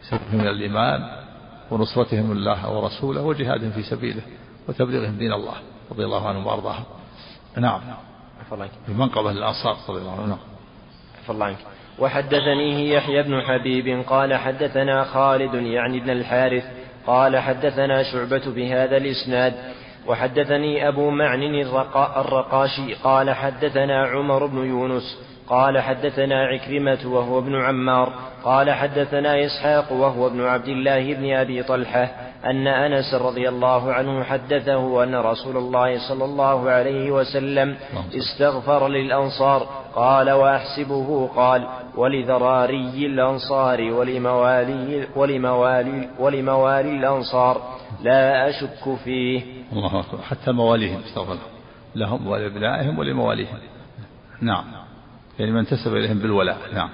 سبقهم 0.09 0.41
إلى 0.41 0.49
الإيمان 0.49 1.25
ونصرتهم 1.71 2.31
الله 2.31 2.71
ورسوله 2.71 3.21
وجهادهم 3.21 3.71
في 3.71 3.83
سبيله 3.83 4.21
وتبليغهم 4.67 5.17
دين 5.17 5.33
الله 5.33 5.53
رضي 5.91 6.05
الله 6.05 6.27
عنهم 6.27 6.47
وأرضاهم. 6.47 6.83
نعم. 7.57 7.81
في 8.85 8.93
منقبة 8.93 9.31
الأنصار 9.31 9.77
رضي 9.89 9.99
الله 10.01 10.21
عنهم. 10.21 10.37
الله 11.29 11.45
عنك. 11.45 11.57
وحدثنيه 11.99 12.93
يحيى 12.95 13.23
بن 13.23 13.41
حبيب 13.41 14.03
قال 14.07 14.33
حدثنا 14.33 15.03
خالد 15.03 15.53
يعني 15.53 15.97
ابن 15.97 16.09
الحارث 16.09 16.63
قال 17.07 17.37
حدثنا 17.37 18.03
شعبة 18.03 18.51
بهذا 18.51 18.97
الإسناد. 18.97 19.53
وحدثني 20.07 20.87
أبو 20.87 21.09
معن 21.09 21.43
الرقاشي 22.17 22.93
قال 22.93 23.31
حدثنا 23.31 24.05
عمر 24.05 24.45
بن 24.45 24.57
يونس 24.57 25.34
قال 25.49 25.81
حدثنا 25.81 26.45
عكرمة 26.45 26.99
وهو 27.05 27.39
ابن 27.39 27.55
عمار 27.55 28.13
قال 28.43 28.71
حدثنا 28.71 29.45
إسحاق 29.45 29.91
وهو 29.91 30.27
ابن 30.27 30.41
عبد 30.41 30.67
الله 30.67 31.13
بن 31.13 31.33
أبي 31.33 31.63
طلحة 31.63 32.11
أن 32.45 32.67
أنس 32.67 33.13
رضي 33.13 33.49
الله 33.49 33.93
عنه 33.93 34.23
حدثه 34.23 35.03
أن 35.03 35.15
رسول 35.15 35.57
الله 35.57 36.09
صلى 36.09 36.25
الله 36.25 36.69
عليه 36.69 37.11
وسلم 37.11 37.75
استغفر 38.15 38.87
للأنصار 38.87 39.67
قال 39.95 40.31
وأحسبه 40.31 41.29
قال 41.35 41.67
ولذراري 41.97 43.05
الأنصار 43.05 43.81
ولموالي, 43.81 45.07
ولموالي, 45.15 46.09
ولموالي 46.19 46.95
الأنصار 46.97 47.61
لا 48.03 48.49
أشك 48.49 48.95
فيه. 49.03 49.41
الله 49.73 49.99
أكبر. 49.99 50.21
حتى 50.21 50.51
مواليهم 50.51 50.99
استغفر 51.07 51.37
لهم 51.95 52.27
ولأبنائهم 52.27 52.99
ولمواليهم. 52.99 53.57
نعم. 54.41 54.65
يعني 55.39 55.51
من 55.51 55.57
انتسب 55.57 55.95
إليهم 55.95 56.19
بالولاء. 56.19 56.57
نعم. 56.73 56.89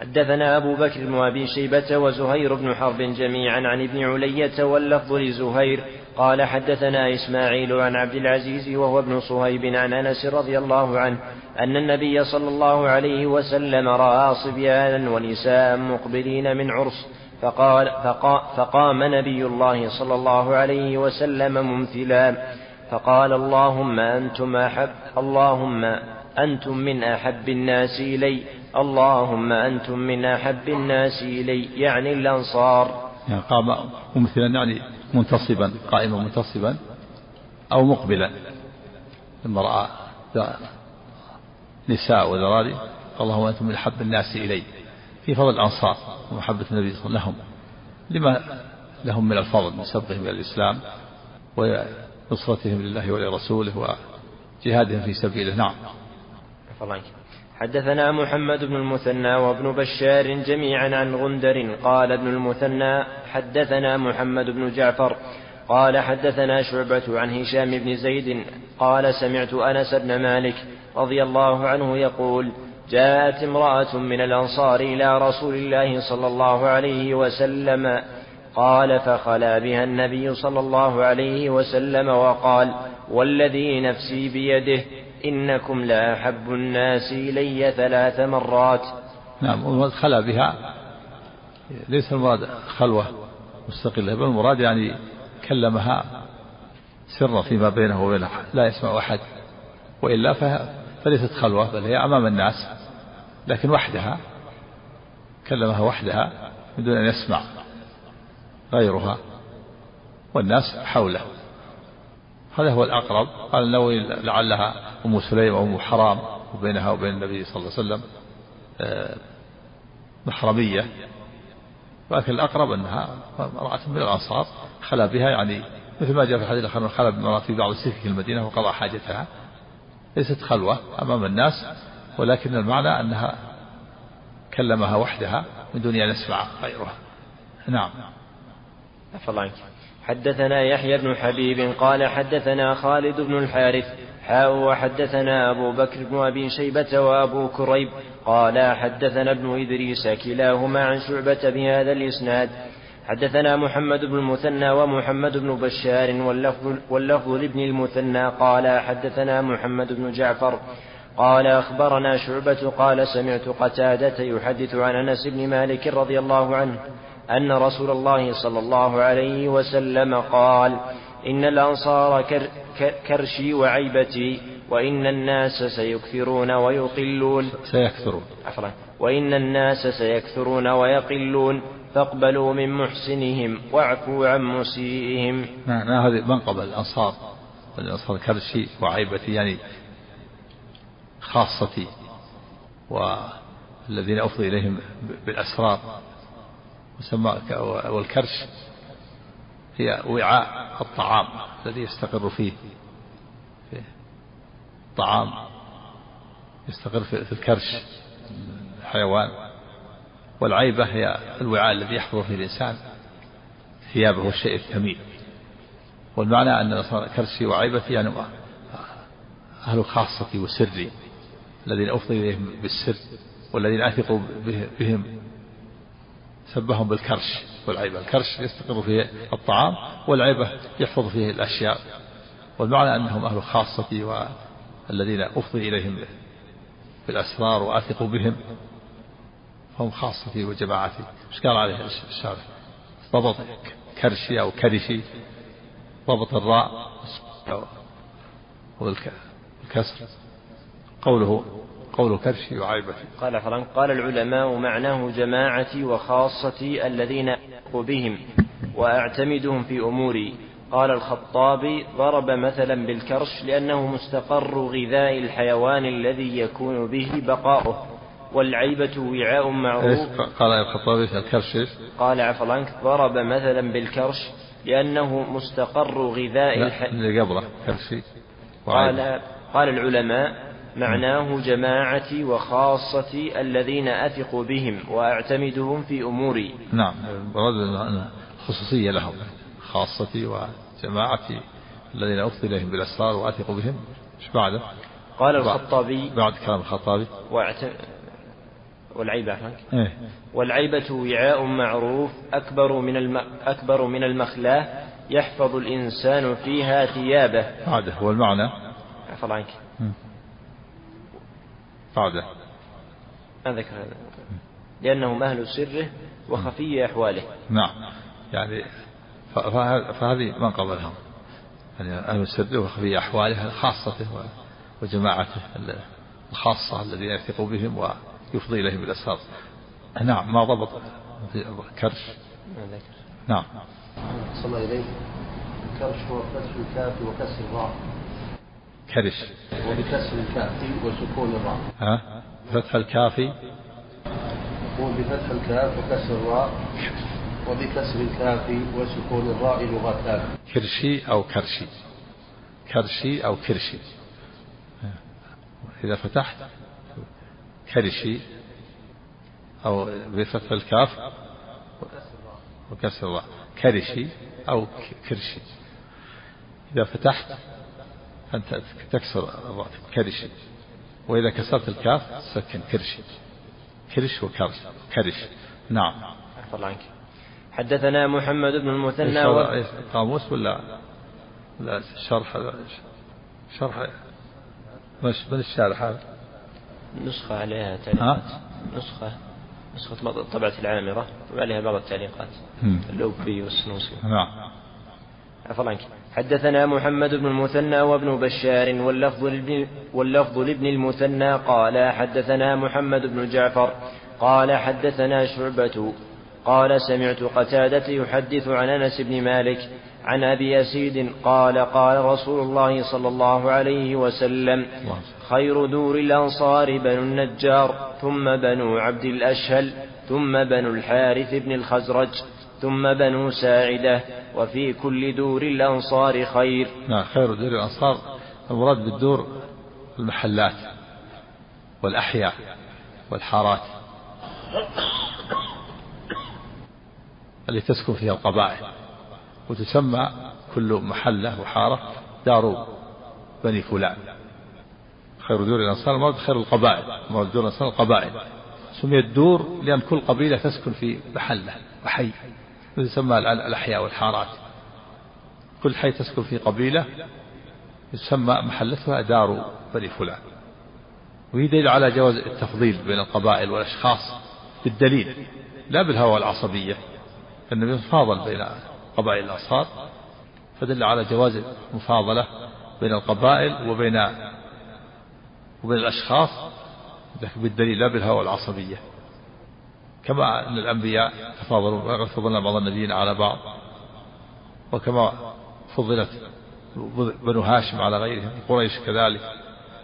حدثنا 0.00 0.56
أبو 0.56 0.74
بكر 0.74 1.04
بن 1.04 1.14
أبي 1.14 1.46
شيبة 1.46 1.98
وزهير 1.98 2.54
بن 2.54 2.74
حرب 2.74 2.98
جميعا 2.98 3.60
عن 3.60 3.82
ابن 3.82 4.04
علية 4.04 4.64
واللفظ 4.64 5.12
لزهير. 5.12 5.80
قال 6.18 6.42
حدثنا 6.42 7.14
إسماعيل 7.14 7.72
عن 7.72 7.96
عبد 7.96 8.14
العزيز 8.14 8.76
وهو 8.76 8.98
ابن 8.98 9.20
صهيب 9.20 9.64
عن 9.64 9.92
أنس 9.92 10.26
رضي 10.26 10.58
الله 10.58 10.98
عنه 10.98 11.18
أن 11.58 11.76
النبي 11.76 12.24
صلى 12.24 12.48
الله 12.48 12.88
عليه 12.88 13.26
وسلم 13.26 13.88
رأى 13.88 14.34
صبيانا 14.34 15.10
ونساء 15.10 15.76
مقبلين 15.76 16.56
من 16.56 16.70
عرس 16.70 17.06
فقال 17.42 17.90
فقام 18.56 19.02
نبي 19.02 19.46
الله 19.46 19.88
صلى 19.98 20.14
الله 20.14 20.54
عليه 20.54 20.98
وسلم 20.98 21.66
ممثلا 21.66 22.36
فقال 22.90 23.32
اللهم 23.32 24.00
أنتم 24.00 24.56
أحب 24.56 24.90
اللهم 25.18 25.84
أنتم 26.44 26.76
من 26.76 27.04
أحب 27.04 27.48
الناس 27.48 28.00
إلي. 28.00 28.42
اللهم 28.76 29.52
أنتم 29.52 29.98
من 29.98 30.24
أحب 30.24 30.68
الناس 30.68 31.22
إلي. 31.22 31.80
يعني 31.80 32.12
الأنصار. 32.12 33.10
يعني 33.28 33.40
قام 33.40 33.90
ممثلا 34.16 34.46
يعني 34.46 34.82
منتصبا 35.14 35.72
قائما 35.90 36.18
منتصبا 36.18 36.76
أو 37.72 37.84
مقبلا. 37.84 38.30
لما 39.44 39.62
رأى 39.62 39.88
نساء 41.88 42.30
وذراري 42.30 42.76
اللهم 43.20 43.46
أنتم 43.46 43.66
من 43.66 43.74
أحب 43.74 44.00
الناس 44.00 44.36
إلي. 44.36 44.62
في 45.24 45.34
فضل 45.34 45.50
الأنصار 45.50 45.96
ومحبة 46.32 46.66
النبي 46.70 46.92
صلى 46.92 47.06
الله 47.06 47.20
عليه 47.20 47.30
وسلم 47.30 47.34
لهم. 47.34 47.34
لما 48.10 48.60
لهم 49.04 49.28
من 49.28 49.38
الفضل 49.38 49.76
من 49.76 49.84
سبقهم 49.84 50.20
إلى 50.20 50.30
الإسلام 50.30 50.78
ونصرتهم 51.56 52.82
لله 52.82 53.12
ولرسوله 53.12 53.96
وجهادهم 54.64 55.00
في 55.00 55.14
سبيله. 55.14 55.54
نعم. 55.54 55.74
حدثنا 57.60 58.12
محمد 58.12 58.64
بن 58.64 58.76
المثنى 58.76 59.34
وابن 59.34 59.72
بشار 59.72 60.26
جميعا 60.26 60.96
عن 60.96 61.14
غندر 61.14 61.74
قال 61.82 62.12
ابن 62.12 62.26
المثنى 62.26 63.04
حدثنا 63.32 63.96
محمد 63.96 64.46
بن 64.46 64.72
جعفر 64.72 65.16
قال 65.68 65.98
حدثنا 65.98 66.62
شعبة 66.62 67.20
عن 67.20 67.40
هشام 67.40 67.70
بن 67.70 67.96
زيد 67.96 68.42
قال 68.78 69.14
سمعت 69.14 69.54
أنس 69.54 69.94
بن 69.94 70.22
مالك 70.22 70.54
رضي 70.96 71.22
الله 71.22 71.68
عنه 71.68 71.96
يقول 71.96 72.52
جاءت 72.90 73.42
امرأة 73.42 73.96
من 73.96 74.20
الأنصار 74.20 74.80
إلى 74.80 75.18
رسول 75.18 75.54
الله 75.54 76.00
صلى 76.00 76.26
الله 76.26 76.66
عليه 76.66 77.14
وسلم 77.14 78.02
قال 78.54 79.00
فخلا 79.00 79.58
بها 79.58 79.84
النبي 79.84 80.34
صلى 80.34 80.60
الله 80.60 81.04
عليه 81.04 81.50
وسلم 81.50 82.08
وقال 82.08 82.74
والذي 83.10 83.80
نفسي 83.80 84.28
بيده 84.28 84.84
إنكم 85.24 85.84
لأحب 85.84 86.52
الناس 86.52 87.12
إلي 87.12 87.72
ثلاث 87.72 88.20
مرات. 88.20 88.82
نعم 89.40 89.90
خلا 89.90 90.20
بها 90.20 90.74
ليس 91.88 92.12
المراد 92.12 92.48
خلوة 92.76 93.06
مستقلة 93.68 94.14
بل 94.14 94.22
المراد 94.22 94.60
يعني 94.60 94.94
كلمها 95.48 96.04
سرا 97.18 97.42
فيما 97.42 97.68
بينه 97.68 98.04
وبينها 98.04 98.44
لا 98.54 98.66
يسمع 98.66 98.98
أحد 98.98 99.20
وإلا 100.02 100.32
فليست 101.04 101.32
خلوة 101.32 101.72
بل 101.72 101.84
هي 101.84 101.96
أمام 101.96 102.26
الناس 102.26 102.68
لكن 103.48 103.70
وحدها 103.70 104.18
كلمها 105.48 105.80
وحدها 105.80 106.50
من 106.78 106.84
دون 106.84 106.96
أن 106.96 107.04
يسمع 107.04 107.42
غيرها 108.72 109.18
والناس 110.34 110.64
حوله. 110.84 111.20
هذا 112.58 112.70
هو 112.70 112.84
الأقرب. 112.84 113.26
قال 113.52 113.62
النووي 113.62 114.00
لعلها 114.00 114.74
أم 115.06 115.20
سليم 115.20 115.54
أو 115.54 115.62
أم 115.62 115.78
حرام 115.78 116.18
وبينها 116.54 116.90
وبين 116.90 117.14
النبي 117.14 117.44
صلى 117.44 117.56
الله 117.56 117.72
عليه 117.78 117.80
وسلم 117.80 118.02
آه، 118.80 119.16
محرمية. 120.26 120.86
ولكن 122.10 122.32
الأقرب 122.32 122.72
أنها 122.72 123.08
امرأة 123.40 123.80
من 123.88 123.96
الأنصار 123.96 124.46
خلا 124.82 125.06
بها 125.06 125.30
يعني 125.30 125.62
مثل 126.00 126.14
ما 126.14 126.24
جاء 126.24 126.38
في 126.38 126.44
الحديث 126.44 126.64
الآخر 126.64 126.88
خلا 126.88 127.10
بامرأة 127.10 127.40
في 127.40 127.54
بعض 127.54 127.72
سكك 127.74 128.06
المدينة 128.06 128.46
وقضى 128.46 128.72
حاجتها. 128.72 129.26
ليست 130.16 130.40
خلوة 130.40 130.78
أمام 131.02 131.24
الناس 131.24 131.66
ولكن 132.18 132.54
المعنى 132.54 133.00
أنها 133.00 133.34
كلمها 134.54 134.96
وحدها 134.96 135.44
من 135.74 135.80
دون 135.80 135.94
أن 135.94 136.08
يسمع 136.08 136.46
غيرها. 136.62 136.94
نعم. 137.68 137.90
الله 139.28 139.50
حدثنا 140.04 140.62
يحيى 140.62 140.98
بن 140.98 141.14
حبيب 141.14 141.72
قال 141.80 142.06
حدثنا 142.06 142.74
خالد 142.74 143.20
بن 143.20 143.38
الحارث 143.38 143.84
حاء 144.28 144.56
وحدثنا 144.56 145.50
أبو 145.50 145.72
بكر 145.72 146.04
بن 146.10 146.16
أبي 146.16 146.50
شيبة 146.50 147.00
وأبو 147.00 147.48
كريب 147.48 147.88
قال 148.26 148.76
حدثنا 148.76 149.30
ابن 149.30 149.60
إدريس 149.60 150.08
كلاهما 150.08 150.84
عن 150.84 151.00
شعبة 151.00 151.50
بهذا 151.50 151.92
الإسناد. 151.92 152.48
حدثنا 153.08 153.56
محمد 153.56 154.00
بن 154.00 154.18
المثنى 154.18 154.70
ومحمد 154.70 155.36
بن 155.36 155.56
بشار 155.56 156.22
واللفظ, 156.22 156.74
واللفظ 156.90 157.28
لابن 157.28 157.60
المثنى 157.60 158.28
قال 158.28 158.80
حدثنا 158.80 159.42
محمد 159.42 159.92
بن 159.92 160.12
جعفر 160.12 160.58
قال 161.16 161.46
أخبرنا 161.46 162.16
شعبة 162.16 162.72
قال 162.78 163.08
سمعت 163.08 163.48
قتادة 163.60 164.24
يحدث 164.24 164.74
عن 164.74 164.94
أنس 164.94 165.26
بن 165.26 165.48
مالك 165.48 165.86
رضي 165.86 166.18
الله 166.18 166.56
عنه 166.56 166.78
أن 167.30 167.52
رسول 167.52 167.90
الله 167.90 168.32
صلى 168.42 168.58
الله 168.58 169.00
عليه 169.00 169.48
وسلم 169.48 170.14
قال 170.14 170.76
إن 171.26 171.44
الأنصار 171.44 172.22
كرشي 173.08 173.54
وعيبتي 173.54 174.40
وإن 174.70 175.06
الناس 175.06 175.62
سيكثرون 175.76 176.50
ويقلون. 176.50 177.50
سيكثرون. 177.72 178.22
عفوا 178.46 178.68
وإن 179.00 179.34
الناس 179.34 179.86
سيكثرون 179.98 180.66
ويقلون. 180.66 181.62
فاقبلوا 181.94 182.54
من 182.54 182.70
محسنهم 182.70 183.58
واعفوا 183.72 184.28
عن 184.28 184.42
مسيئهم. 184.42 185.46
نعم 185.66 185.88
هذه؟ 185.88 186.26
منقبة 186.26 186.64
الأنصار. 186.64 187.14
الأنصار 187.78 188.16
كرشي 188.16 188.68
وعيبتي 188.82 189.34
يعني 189.34 189.56
خاصتي 191.20 191.86
والذين 192.90 194.18
أفضي 194.18 194.48
إليهم 194.48 194.78
بالأسرار. 195.26 195.78
والكرش. 197.90 198.44
هي 199.78 200.02
وعاء 200.06 200.76
الطعام 200.82 201.26
الذي 201.66 201.80
يستقر 201.80 202.30
فيه 202.30 202.52
الطعام 204.90 205.32
يستقر 206.68 207.00
في 207.00 207.32
الكرش 207.32 207.76
الحيوان. 208.80 209.28
والعيبة 210.40 210.84
هي 210.84 211.18
الوعاء 211.40 211.72
الذي 211.72 211.94
يحفظ 211.94 212.18
فيه 212.18 212.34
الإنسان 212.34 212.76
ثيابه 213.92 214.22
والشيء 214.22 214.54
الثمين 214.54 214.98
والمعنى 216.16 216.60
أن 216.60 216.82
كرشي 217.16 217.46
وعيبتي 217.46 217.92
يعني 217.92 218.10
أهل 219.66 219.84
خاصتي 219.84 220.38
وسري 220.38 220.90
الذين 221.66 221.90
أفضي 221.90 222.20
إليهم 222.20 222.60
بالسر 222.62 222.96
والذين 223.52 223.80
أثق 223.82 224.20
بهم 224.80 225.20
سبهم 226.54 226.88
بالكرش. 226.88 227.44
والعيبة 227.68 228.00
الكرش 228.00 228.40
يستقر 228.40 228.82
فيه 228.82 229.10
الطعام 229.32 229.74
والعيبة 230.08 230.50
يحفظ 230.80 231.08
فيه 231.08 231.30
الأشياء. 231.30 231.78
والمعنى 232.58 232.96
أنهم 232.96 233.24
أهل 233.24 233.42
خاصتي 233.42 234.04
والذين 234.88 235.20
أفضي 235.20 235.68
إليهم 235.68 235.98
بالأسرار 237.06 237.62
وأثق 237.62 238.02
بهم. 238.02 238.36
هم 239.78 239.90
خاصتي 239.90 240.44
وجماعتي 240.44 241.04
إيش 241.32 241.40
قال 241.40 241.56
عليه 241.56 241.86
الشارع 242.08 242.38
ضبط 243.12 243.36
كرشي 244.02 244.40
أو 244.40 244.50
كرشي 244.50 245.00
ضبط 246.06 246.34
الراء 246.34 246.70
والكسر. 248.80 250.06
قوله 251.02 251.44
قول 251.92 252.18
كرشي 252.18 252.58
وعيبتي. 252.58 253.04
قال 253.20 253.40
فرنك 253.40 253.66
قال 253.76 253.90
العلماء 253.90 254.58
معناه 254.58 255.10
جماعتي 255.10 255.84
وخاصتي 255.84 256.86
الذين 256.86 257.36
بهم 257.76 258.18
وأعتمدهم 258.76 259.62
في 259.62 259.80
أموري. 259.80 260.34
قال 260.72 260.90
الخطابي 260.90 261.86
ضرب 261.96 262.30
مثلا 262.30 262.86
بالكرش 262.86 263.44
لأنه 263.46 263.86
مستقر 263.86 264.58
غذاء 264.58 265.18
الحيوان 265.18 265.84
الذي 265.84 266.38
يكون 266.38 266.86
به 266.86 267.22
بقاؤه 267.26 267.86
والعيبة 268.32 268.98
وعاء 268.98 269.48
معروف. 269.48 270.20
قال 270.38 270.50
الخطابي 270.52 271.18
الكرش؟ 271.18 271.56
قال 271.98 272.20
عفلانك 272.20 272.74
ضرب 272.84 273.18
مثلا 273.18 273.72
بالكرش 273.72 274.30
لأنه 274.66 275.32
مستقر 275.32 275.98
غذاء 276.06 276.62
الحيوان 276.62 276.94
اللي 276.94 277.20
قبله 277.20 277.42
كرشي. 277.66 278.02
قال 278.66 279.20
قال 279.54 279.68
العلماء 279.68 280.47
معناه 280.78 281.40
جماعتي 281.40 282.24
وخاصتي 282.24 283.40
الذين 283.40 283.88
أثق 283.88 284.34
بهم 284.36 284.78
وأعتمدهم 284.90 285.82
في 285.82 286.02
أموري. 286.02 286.54
نعم 286.72 286.94
خصوصية 288.46 288.90
لهم. 288.90 289.12
خاصتي 289.60 290.26
وجماعتي 290.26 291.40
الذين 291.94 292.18
أفضي 292.18 292.46
إليهم 292.46 292.70
بالأسرار 292.70 293.16
وأثق 293.16 293.50
بهم. 293.50 293.74
إيش 294.20 294.30
بعده؟ 294.34 294.60
قال 295.18 295.36
الخطابي. 295.36 296.10
بعد 296.16 296.32
كلام 296.46 296.60
الخطابي. 296.60 297.06
واعتم... 297.30 297.68
والعيبة 298.96 299.36
إيه. 299.72 299.92
والعيبة 300.34 300.92
وعاء 300.92 301.44
معروف 301.44 302.10
أكبر 302.32 302.80
من 302.80 302.96
الم... 302.96 303.20
أكبر 303.46 303.86
من 303.86 304.04
المخلاة 304.04 304.66
يحفظ 305.10 305.56
الإنسان 305.56 306.34
فيها 306.34 306.86
ثيابه. 306.86 307.46
بعده 307.66 307.92
هو 307.94 308.10
المعنى. 308.10 308.50
عفوا 309.12 309.34
عنك 309.34 309.46
بعده 311.98 312.24
ما 313.46 313.52
ذكر 313.52 313.76
هذا. 313.76 313.96
لأنهم 314.82 315.22
أهل 315.22 315.46
سره 315.48 315.88
وخفي 316.28 316.84
أحواله. 316.84 317.22
نعم. 317.50 317.70
يعني 318.32 318.64
فهذه 320.00 320.38
من 320.38 320.50
قبلهم 320.50 320.92
يعني 321.80 321.92
أهل 321.98 322.20
السر 322.20 322.58
وخفي 322.58 322.98
أحواله 322.98 323.50
خاصته 323.50 324.06
وجماعته 324.82 325.40
ال- 325.56 325.78
الخاصة 326.30 326.82
الذين 326.82 327.10
يثق 327.10 327.40
بهم 327.40 327.78
ويفضي 327.78 328.60
إليهم 328.60 328.80
بالأسرار 328.80 329.18
نعم. 330.02 330.32
ما 330.32 330.44
ضبط 330.44 330.68
في 331.32 331.44
كرش؟ 331.80 332.06
ما 332.56 332.62
ذكر. 332.66 332.82
نعم. 333.28 333.44
صلى 334.42 334.64
إليه 334.64 334.84
الكرش 335.74 336.00
هو 336.10 336.22
فتح 336.22 336.50
الكاف 336.68 337.02
وكسر 337.02 337.44
الراء. 337.50 337.70
كرش. 338.94 339.24
وبكسر 339.68 340.18
الكاف 340.18 340.84
وسكون 340.84 341.30
الراء. 341.34 341.60
ها؟ 341.78 342.22
فتح 342.52 342.74
الكافي. 342.74 343.32
يقول 344.78 344.92
بفتح 344.92 345.30
الكاف 345.30 345.78
وكسر 345.78 346.14
الراء. 346.14 346.50
وبكسر 347.48 348.00
الكاف 348.00 348.50
وسكون 348.74 349.30
الراء 349.30 349.64
لغتان. 349.64 350.36
كرشي 350.54 351.08
أو 351.10 351.22
كرشي. 351.22 351.66
كرشي 352.72 353.24
أو 353.24 353.36
كرشي. 353.36 353.78
إذا 355.84 355.94
فتحت 355.94 356.36
كرشي 357.74 358.20
أو 359.66 359.84
بفتح 359.84 360.52
الكاف 360.52 360.98
وكسر 362.72 363.08
الراء. 363.08 363.24
كرشي 363.62 364.06
أو 364.48 364.66
كرشي. 365.08 365.40
إذا 366.74 366.84
فتحت 366.84 367.38
أنت 368.34 368.62
تكسر 368.90 369.28
الراء 369.50 369.68
كرشي 369.94 370.28
وإذا 371.08 371.30
كسرت 371.30 371.68
الكاف 371.68 372.02
سكن 372.34 372.60
كرشي 372.72 373.02
كرش 373.94 374.22
وكرش. 374.22 374.54
كرش. 374.94 375.24
نعم. 375.70 375.94
الله 376.54 376.66
عنك. 376.66 376.80
حدثنا 377.52 378.06
محمد 378.06 378.52
بن 378.52 378.68
المثنى؟ 378.68 379.26
و... 379.26 379.64
قاموس 379.92 380.32
ولا؟ 380.32 380.60
لا 381.60 381.82
شرح 382.08 382.36
شرح. 383.58 383.86
مش 385.04 385.26
من 385.30 385.38
الشارح 385.38 385.82
هذا؟ 385.82 386.00
نسخة 387.04 387.38
عليها 387.38 387.76
تعليقات. 387.76 388.40
نسخة. 388.76 389.12
نسخة 389.74 390.22
طبعة 390.22 390.52
العامرة. 390.58 391.06
وعليها 391.34 391.60
بعض 391.60 391.74
التعليقات. 391.74 392.28
اللوبي 392.62 393.42
والسنوسي. 393.42 393.96
نعم. 394.02 394.50
عفوا 395.50 395.70
عنك 395.70 395.80
حدثنا 396.16 396.66
محمد 396.66 397.14
بن 397.14 397.26
المثنى 397.26 397.80
وابن 397.80 398.16
بشار 398.16 398.74
واللفظ 398.82 399.24
لابن, 399.24 399.66
واللفظ 399.94 400.38
لابن 400.38 400.66
المثنى 400.66 401.32
قال 401.34 401.92
حدثنا 401.92 402.56
محمد 402.56 403.06
بن 403.06 403.28
جعفر 403.28 403.72
قال 404.20 404.52
حدثنا 404.52 405.26
شعبة 405.26 405.92
قال 406.44 406.80
سمعت 406.80 407.22
قتادة 407.22 407.88
يحدث 407.88 408.48
عن 408.48 408.68
أنس 408.68 409.00
بن 409.00 409.22
مالك 409.22 409.58
عن 410.04 410.24
أبي 410.24 410.52
يسيد 410.52 411.12
قال 411.24 411.58
قال 411.58 412.04
رسول 412.04 412.40
الله 412.40 412.92
صلى 412.92 413.08
الله 413.08 413.50
عليه 413.50 413.96
وسلم. 413.96 414.66
خير 415.28 415.66
دور 415.66 415.98
الأنصار 415.98 416.78
بنو 416.78 417.02
النجار 417.02 417.92
ثم 418.00 418.36
بنو 418.36 418.78
عبد 418.78 419.04
الأشهل 419.04 419.70
ثم 420.08 420.44
بنو 420.44 420.70
الحارث 420.70 421.34
بن 421.34 421.52
الخزرج 421.52 422.08
ثم 422.60 422.94
بنو 422.94 423.30
ساعدة 423.30 424.00
وفي 424.34 424.72
كل 424.72 425.14
دور 425.16 425.42
الأنصار 425.42 426.24
خير. 426.24 426.68
نعم 426.88 427.04
خير 427.04 427.34
دور 427.34 427.48
الأنصار. 427.48 427.98
المراد 428.50 428.76
بالدور 428.76 429.26
المحلات 429.98 430.54
والأحياء 431.82 432.34
والحارات 433.10 433.60
التي 437.48 437.66
تسكن 437.72 437.94
فيها 437.94 438.12
القبائل 438.12 438.66
وتسمى 439.50 440.10
كل 440.54 440.72
محلة 440.72 441.40
وحارة 441.40 441.92
دار 442.26 442.66
بني 443.44 443.62
فلان. 443.62 443.96
خير 445.18 445.36
دور 445.36 445.60
الأنصار 445.60 445.94
المراد 445.94 446.14
خير 446.14 446.36
القبائل. 446.36 446.84
المراد 447.10 447.32
دور 447.32 447.42
الأنصار 447.42 447.68
القبائل. 447.68 448.10
سميت 448.82 449.06
دور 449.06 449.60
لأن 449.62 449.80
كل 449.80 450.00
قبيلة 450.00 450.36
تسكن 450.36 450.72
في 450.72 450.98
محلة 451.14 451.54
وحي. 451.84 452.10
يسمى 452.82 453.18
الأحياء 453.18 453.82
والحارات. 453.82 454.28
كل 455.62 455.74
حي 455.74 455.92
تسكن 455.92 456.22
في 456.22 456.38
قبيلة 456.38 456.84
يسمى 457.92 458.34
محلتها 458.34 459.00
دار 459.00 459.50
بني 459.74 459.88
فلان. 459.88 460.18
وهي 461.34 461.46
دليل 461.46 461.68
على 461.68 461.90
جواز 461.90 462.16
التفضيل 462.16 462.82
بين 462.86 462.98
القبائل 462.98 463.50
والأشخاص 463.50 464.12
بالدليل 464.64 465.26
لا 465.70 465.82
بالهوى 465.82 466.12
والعصبية 466.12 466.76
النبي 467.52 467.78
فاضل 467.78 468.24
بين 468.24 468.46
قبائل 468.96 469.24
الأنصار 469.24 469.66
فدل 470.60 470.84
على 470.84 471.04
جواز 471.04 471.42
المفاضلة 471.70 472.26
بين 472.80 472.92
القبائل 472.92 473.68
وبين 473.70 473.96
وبين 475.64 475.78
الأشخاص 475.78 476.30
لكن 477.22 477.40
بالدليل 477.42 477.78
لا 477.78 477.88
بالهوى 477.88 478.18
والعصبية 478.18 478.76
كما 480.08 480.48
أن 480.48 480.58
الأنبياء 480.58 481.12
تفاضلوا 481.40 481.82
وقد 481.82 482.06
فضلنا 482.06 482.40
بعض 482.40 482.56
النبيين 482.56 482.92
على 482.92 483.14
بعض. 483.14 483.38
وكما 484.72 485.12
فضلت 485.76 486.08
بنو 487.22 487.40
هاشم 487.40 487.80
على 487.80 487.98
غيرهم 487.98 488.30
قريش 488.48 488.78
كذلك. 488.78 489.20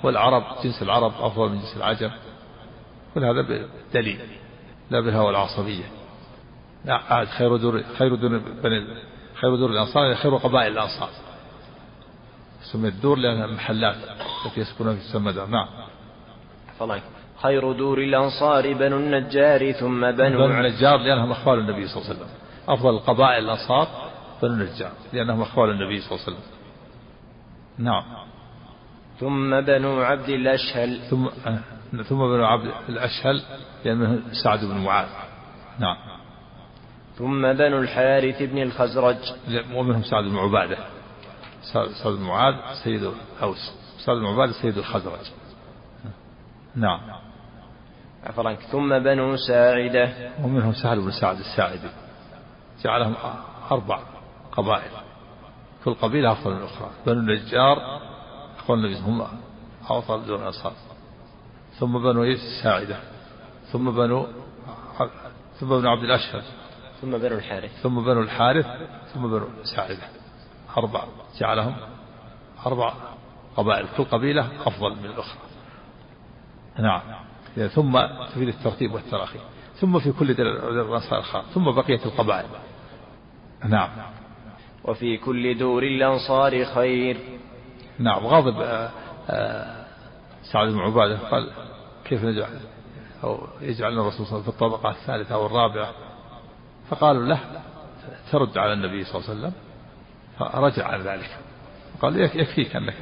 والعرب 0.02 0.44
جنس 0.64 0.82
العرب 0.82 1.12
أفضل 1.20 1.48
من 1.48 1.58
جنس 1.58 1.76
العجم. 1.76 2.10
كل 3.14 3.24
هذا 3.24 3.42
بالدليل 3.42 4.20
لا 4.90 5.00
بالهوى 5.00 5.30
العصبية. 5.30 5.84
لا 6.84 7.24
خير 7.24 7.56
دور 7.56 7.82
خير 7.98 8.14
دور 8.14 8.38
بني 8.38 8.86
خير 9.34 9.56
دور 9.56 9.70
الأنصار 9.70 10.14
خير 10.14 10.36
قبائل 10.36 10.72
الأنصار. 10.72 11.10
سميت 12.72 12.94
دور 12.94 13.18
لأنها 13.18 13.46
محلات 13.46 13.96
التي 14.46 14.60
يسكنون 14.60 14.96
في 14.96 15.32
دار 15.32 15.46
نعم. 15.46 15.68
فضلك. 16.78 17.02
خير 17.42 17.72
دور 17.72 17.98
الأنصار 17.98 18.72
بنو 18.72 18.96
النجار 18.96 19.72
ثم 19.72 20.10
بنو 20.10 20.38
بنو 20.38 20.60
النجار 20.60 20.96
لأنهم 20.96 21.30
أخوال 21.30 21.58
النبي 21.58 21.86
صلى 21.86 21.96
الله 21.96 22.10
عليه 22.10 22.20
وسلم. 22.20 22.28
أفضل 22.68 22.90
القبائل 22.90 23.44
الأنصار 23.44 23.88
بنو 24.42 24.52
النجار 24.52 24.92
لأنهم 25.12 25.42
أخوال 25.42 25.70
النبي 25.70 26.00
صلى 26.00 26.12
الله 26.12 26.24
عليه 26.26 26.36
وسلم. 26.36 26.50
نعم. 27.78 28.02
ثم 29.20 29.60
بنو 29.60 30.02
عبد 30.02 30.28
الأشهل. 30.28 31.00
ثم 31.10 31.28
ثم 32.02 32.18
بنو 32.18 32.44
عبد 32.44 32.72
الأشهل 32.88 33.42
لأن 33.84 33.98
منهم 33.98 34.22
سعد 34.44 34.64
بن 34.64 34.76
معاذ. 34.76 35.08
نعم. 35.78 35.96
ثم 37.18 37.52
بنو 37.52 37.78
الحارث 37.78 38.42
بن 38.42 38.62
الخزرج. 38.62 39.16
ومنهم 39.74 40.02
سعد 40.02 40.24
بن 40.24 40.36
عبادة. 40.36 40.76
سعد 41.72 42.12
بن 42.12 42.22
معاذ 42.22 42.54
سيد 42.84 43.12
الأوس 43.38 43.72
سعد 44.04 44.16
بن 44.16 44.26
عبادة 44.26 44.52
سيد 44.52 44.78
الخزرج. 44.78 45.26
نعم. 46.76 47.00
عفوا. 48.24 48.48
عنك 48.48 48.60
ثم 48.60 48.98
بنو 48.98 49.36
ساعدة. 49.36 50.32
ومنهم 50.42 50.72
سهل 50.72 51.00
بن 51.00 51.10
سعد 51.10 51.36
الساعدي. 51.36 51.90
جعلهم 52.84 53.14
أربع 53.70 54.00
قبائل. 54.52 54.90
كل 55.84 55.94
قبيلة 55.94 56.32
أفضل 56.32 56.50
من 56.50 56.58
الأخرى. 56.58 56.90
بنو 57.06 57.20
النجار 57.20 58.00
أخوان 58.58 58.78
النبي 58.78 59.00
هم 59.00 59.26
أفضل 59.88 60.26
دون 60.26 60.40
الأنصار 60.40 60.72
ثم 61.78 61.98
بنو 61.98 62.22
إيه 62.22 62.34
الساعدة. 62.34 62.96
ثم 63.72 63.90
بنو 63.90 64.26
ثم 65.60 65.68
بنو 65.68 65.90
عبد 65.90 66.02
الأشهر 66.02 66.42
ثم 67.00 67.18
بنو 67.18 67.36
الحارث. 67.36 67.82
ثم 67.82 68.04
بنو 68.04 68.20
الحارث 68.20 68.66
ثم 69.14 69.22
بنو 69.22 69.48
ساعدة. 69.76 70.08
أربع. 70.76 71.04
جعلهم 71.40 71.76
أربع 72.66 72.92
قبائل. 73.56 73.86
كل 73.96 74.04
قبيلة 74.04 74.48
أفضل 74.66 74.96
من 74.96 75.04
الأخرى. 75.04 75.53
نعم. 76.78 77.00
ثم 77.68 78.00
تفيد 78.30 78.48
الترتيب 78.48 78.92
والتراخي. 78.94 79.38
ثم 79.74 79.98
في 79.98 80.12
كل 80.12 80.34
دير 80.34 80.46
الأنصار 80.70 81.18
الخاص 81.18 81.44
ثم 81.44 81.70
بقية 81.70 82.04
القبائل. 82.04 82.48
نعم. 83.64 83.88
وفي 84.84 85.16
كل 85.16 85.58
دور 85.58 85.82
الأنصار 85.82 86.64
خير. 86.64 87.16
نعم. 87.98 88.26
غاضب 88.26 88.60
آه، 88.60 88.90
آه، 89.30 89.84
سعد 90.52 90.68
بن 90.68 90.78
عبادة 90.78 91.18
قال 91.18 91.50
كيف 92.04 92.24
نجعل 92.24 92.60
أو 93.24 93.46
يجعلنا 93.60 94.00
الرسول 94.00 94.26
صلى 94.26 94.38
الله 94.38 94.42
عليه 94.42 94.42
وسلم 94.42 94.42
في 94.42 94.48
الطبقة 94.48 94.90
الثالثة 94.90 95.34
أو 95.34 95.46
الرابعة. 95.46 95.92
فقالوا 96.90 97.26
له 97.26 97.40
ترد 98.32 98.58
على 98.58 98.72
النبي 98.72 99.04
صلى 99.04 99.14
الله 99.20 99.30
عليه 99.30 99.38
وسلم. 99.40 99.52
فرجع 100.38 100.88
عن 100.88 101.00
ذلك. 101.00 101.38
قال 102.02 102.20
يك- 102.20 102.36
يكفيك 102.36 102.76
أنك 102.76 102.94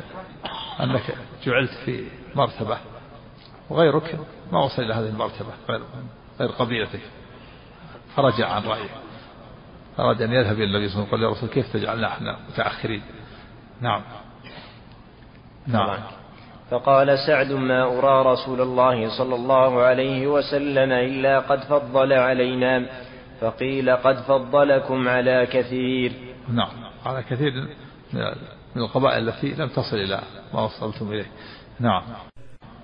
أنك 0.81 1.14
جعلت 1.45 1.70
في 1.85 2.05
مرتبة 2.35 2.79
وغيرك 3.71 4.19
ما 4.53 4.65
وصل 4.65 4.83
إلى 4.83 4.95
هذه 4.95 5.09
المرتبة 5.09 5.49
غير, 5.69 5.81
غير 6.41 6.51
قبيلته 6.51 7.01
فرجع 8.17 8.49
عن 8.49 8.63
رأيه. 8.63 8.91
أراد 9.99 10.23
أن 10.23 10.33
يذهب 10.33 10.57
إلى 10.57 10.65
النبي 10.65 10.89
صلى 10.89 11.03
الله 11.03 11.09
عليه 11.09 11.09
وسلم 11.09 11.11
قال 11.11 11.23
يا 11.23 11.29
رسول 11.29 11.49
كيف 11.49 11.73
تجعلنا 11.73 12.07
إحنا 12.07 12.37
متأخرين؟ 12.49 13.03
نعم. 13.81 14.03
نعم. 15.67 15.99
فقال 16.71 17.19
سعد 17.27 17.53
ما 17.53 17.83
أرى 17.83 18.33
رسول 18.33 18.61
الله 18.61 19.19
صلى 19.19 19.35
الله 19.35 19.83
عليه 19.83 20.27
وسلم 20.27 20.93
إلا 20.93 21.39
قد 21.39 21.61
فضل 21.61 22.13
علينا. 22.13 22.87
فقيل 23.41 23.97
قد 23.97 24.17
فضلكم 24.17 25.09
على 25.09 25.47
كثير. 25.47 26.13
نعم. 26.49 26.71
على 27.07 27.23
كثير 27.23 27.53
من 28.75 28.83
القبائل 28.83 29.29
التي 29.29 29.55
لم 29.55 29.69
تصل 29.69 29.97
إلى 29.97 30.21
ما 30.55 30.61
وصلتم 30.61 31.13
إليه. 31.13 31.27
نعم. 31.81 32.03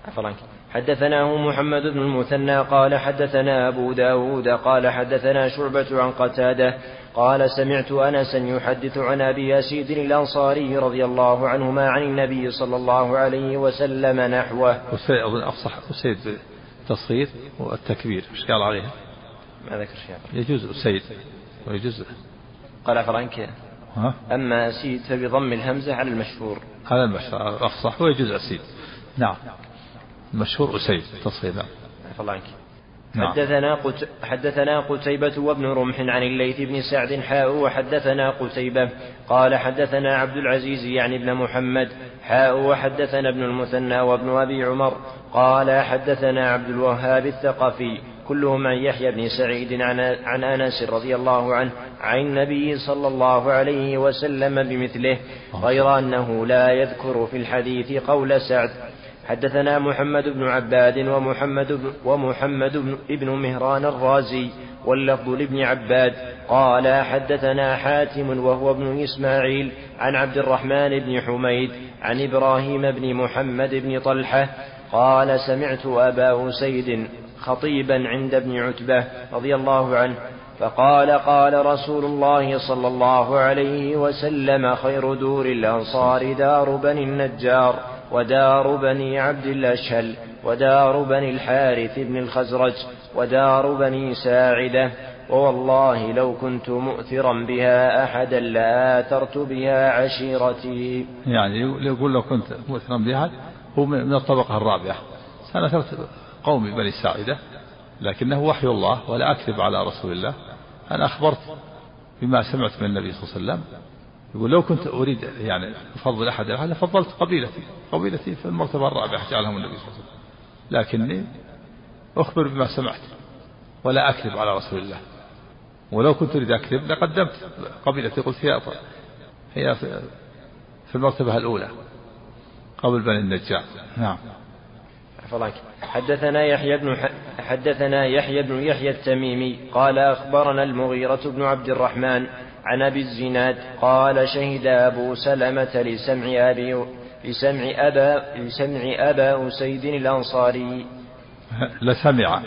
عفوا. 0.09 0.31
حدثناه 0.71 1.37
محمد 1.37 1.83
بن 1.83 1.99
المثنى 1.99 2.59
قال 2.61 2.95
حدثنا 2.95 3.69
أبو 3.69 3.93
داود 3.93 4.49
قال 4.49 4.89
حدثنا 4.89 5.49
شعبة 5.49 6.03
عن 6.03 6.11
قتادة 6.11 6.75
قال 7.15 7.51
سمعت 7.51 7.93
أنسا 7.93 8.39
يحدث 8.39 8.99
عن 8.99 9.21
أبي 9.21 9.49
يسيد 9.49 9.91
الأنصاري 9.91 10.77
رضي 10.77 11.05
الله 11.05 11.49
عنهما 11.49 11.89
عن 11.89 12.03
النبي 12.03 12.51
صلى 12.51 12.77
الله 12.77 13.19
عليه 13.19 13.57
وسلم 13.57 14.21
نحوه. 14.35 14.81
أظن 15.11 15.43
أفصح 15.43 15.73
أسيد 15.91 16.17
بالتصغير 16.25 17.29
والتكبير. 17.59 18.25
إيش 18.35 18.45
قال 18.45 18.63
عليها؟ 18.63 18.91
ما 19.71 19.79
ذكر 19.79 19.95
شيء 20.07 20.41
يجوز 20.41 20.65
أسيد 20.65 21.03
ويجوز. 21.67 22.05
قال 22.85 22.99
عنك 22.99 23.49
أما 24.33 24.69
أسيد 24.69 25.01
فبضم 25.01 25.53
الهمزة 25.53 25.95
على 25.95 26.11
المشهور. 26.11 26.59
هذا 26.87 27.05
المشهور. 27.05 27.67
أفصح 27.67 28.03
ويجوز 28.03 28.31
أسيد. 28.31 28.61
نعم. 29.19 29.37
المشهور 30.35 30.77
أسيد 30.77 31.03
تصغير 31.25 31.55
نعم 31.55 31.67
عفوا 32.11 32.33
عنك. 32.33 32.43
نعم. 33.15 33.33
حدثنا 33.33 33.75
قت... 33.75 34.09
حدثنا 34.23 34.81
قتيبة 34.81 35.39
وابن 35.39 35.67
رمح 35.67 36.01
عن 36.01 36.23
الليث 36.23 36.61
بن 36.61 36.83
سعد 36.91 37.21
حاء 37.21 37.57
وحدثنا 37.57 38.31
قتيبة 38.31 38.91
قال 39.29 39.57
حدثنا 39.57 40.17
عبد 40.17 40.37
العزيز 40.37 40.85
يعني 40.85 41.17
ابن 41.17 41.35
محمد 41.35 41.89
حاء 42.23 42.61
وحدثنا 42.61 43.29
ابن 43.29 43.43
المثنى 43.43 44.01
وابن 44.01 44.29
أبي 44.29 44.65
عمر 44.65 44.97
قال 45.33 45.83
حدثنا 45.83 46.51
عبد 46.51 46.69
الوهاب 46.69 47.27
الثقفي 47.27 48.01
كلهم 48.29 48.67
عن 48.67 48.77
يحيى 48.77 49.11
بن 49.11 49.29
سعيد 49.29 49.81
عن, 49.81 50.01
عن 50.01 50.45
أنس 50.45 50.83
رضي 50.91 51.15
الله 51.15 51.55
عنه 51.55 51.71
عن 52.01 52.19
النبي 52.19 52.79
صلى 52.79 53.09
الله 53.09 53.53
عليه 53.53 53.99
وسلم 53.99 54.63
بمثله 54.63 55.19
غير 55.55 55.99
أنه 55.99 56.47
لا 56.47 56.73
يذكر 56.73 57.27
في 57.27 57.37
الحديث 57.37 57.93
قول 57.93 58.41
سعد. 58.41 58.71
حدثنا 59.29 59.79
محمد 59.79 60.29
بن 60.29 60.49
عباد 60.49 60.99
ومحمد 60.99 61.73
بن 61.73 61.93
ومحمد 62.05 62.77
بن 62.77 62.99
ابن 63.11 63.31
مهران 63.31 63.85
الرازي 63.85 64.49
واللفظ 64.85 65.29
لابن 65.29 65.61
عباد. 65.61 66.13
قال 66.49 67.05
حدثنا 67.05 67.77
حاتم 67.77 68.45
وهو 68.45 68.71
ابن 68.71 69.03
إسماعيل 69.03 69.73
عن 69.99 70.15
عبد 70.17 70.39
الرحمن 70.39 70.99
بن 70.99 71.21
حميد 71.21 71.71
عن 72.03 72.21
إبراهيم 72.21 72.91
بن 72.91 73.15
محمد 73.15 73.75
بن 73.75 73.99
طلحة 73.99 74.49
قال 74.93 75.41
سمعت 75.41 75.87
أبا 75.87 76.49
أسيد 76.49 77.09
خطيبا 77.41 78.09
عند 78.09 78.35
ابن 78.35 78.59
عتبة 78.59 79.05
رضي 79.33 79.55
الله 79.55 79.97
عنه 79.97 80.15
فقال 80.59 81.11
قال 81.11 81.67
رسول 81.67 82.05
الله 82.05 82.59
صلى 82.69 82.89
الله 82.89 83.39
عليه 83.39 83.97
وسلم 83.97 84.75
خير 84.75 85.15
دور 85.15 85.47
الأنصار 85.47 86.33
دار 86.33 86.77
بني 86.77 87.05
النجار. 87.05 87.98
ودار 88.13 88.77
بني 88.77 89.19
عبد 89.19 89.47
الأشهل 89.47 90.15
ودار 90.45 91.03
بني 91.03 91.31
الحارث 91.31 91.99
بن 91.99 92.17
الخزرج 92.17 92.75
ودار 93.15 93.75
بني 93.75 94.15
ساعدة. 94.15 94.91
ووالله 95.31 96.13
لو 96.13 96.35
كنت 96.41 96.71
مؤثرا 96.71 97.47
بها 97.47 98.05
أحدا 98.05 98.41
لآثرت 98.41 99.39
بها 99.39 99.91
عشيرتي. 99.91 101.07
يعني 101.27 101.61
يقول 101.87 102.13
لو 102.13 102.23
كنت 102.23 102.45
مؤثرا 102.69 102.97
بها 102.97 103.31
هو 103.79 103.87
من 103.87 104.15
الطبقة 104.15 104.57
الرابعة. 104.57 104.97
أنا 105.55 105.69
ثلاث 105.69 105.95
قومي 106.45 106.71
بني 106.71 106.91
ساعدة 107.03 107.39
لكنه 108.01 108.43
وحي 108.43 108.67
الله 108.67 109.11
ولا 109.11 109.31
أكذب 109.31 109.61
على 109.61 109.83
رسول 109.87 110.13
الله. 110.13 110.35
أنا 110.91 111.05
أخبرت 111.05 111.39
بما 112.23 112.53
سمعت 112.53 112.73
من 112.81 112.87
النبي 112.87 113.13
صلى 113.13 113.23
الله 113.23 113.53
عليه 113.53 113.63
وسلم 113.63 113.79
يقول 114.35 114.51
لو 114.51 114.63
كنت 114.63 114.87
أريد 114.87 115.23
يعني 115.23 115.75
أفضل 115.95 116.29
أحد 116.29 116.51
هذا 116.51 116.75
فضلت 116.75 117.09
قبيلتي 117.09 117.63
قبيلتي 117.93 118.35
في 118.35 118.45
المرتبة 118.45 118.89
الرابعة 118.89 119.31
جعلهم 119.31 119.57
النبي 119.57 119.77
صلى 119.77 119.87
الله 119.89 119.95
عليه 119.95 120.05
وسلم. 120.05 120.19
لكني 120.71 121.25
أخبر 122.17 122.49
بما 122.49 122.77
سمعت 122.77 123.01
ولا 123.85 124.11
أكذب 124.11 124.39
على 124.39 124.57
رسول 124.57 124.79
الله. 124.79 124.99
ولو 125.93 126.15
كنت 126.15 126.37
أريد 126.37 126.51
أكذب 126.51 126.87
لقدمت 126.87 127.51
قبيلتي 127.87 128.21
قلت 128.21 128.45
هي 128.45 128.61
هي 129.55 129.75
في 130.89 130.95
المرتبة 130.95 131.37
الأولى 131.37 131.69
قبل 132.79 133.01
بني 133.01 133.19
النجار. 133.19 133.63
نعم. 133.97 134.19
حدثنا 135.83 136.45
يحيى 136.45 136.77
بن 136.77 136.97
حدثنا 137.39 138.07
يحيى 138.07 138.43
بن 138.43 138.63
يحيى 138.63 138.91
التميمي 138.91 139.59
قال 139.73 139.99
أخبرنا 139.99 140.63
المغيرة 140.63 141.21
بن 141.25 141.43
عبد 141.43 141.69
الرحمن 141.69 142.27
عن 142.69 142.83
أبي 142.83 143.01
الزناد 143.01 143.57
قال 143.81 144.29
شهد 144.29 144.67
أبو 144.67 145.15
سلمة 145.15 145.83
لسمع 145.83 146.51
أبي 146.51 146.85
لسمع 147.25 147.73
أبا 147.89 148.23
لسمع 148.37 149.11
أبا 149.11 149.49
أسيد 149.49 149.85
الأنصاري. 149.85 150.87
لسمع. 151.83 152.43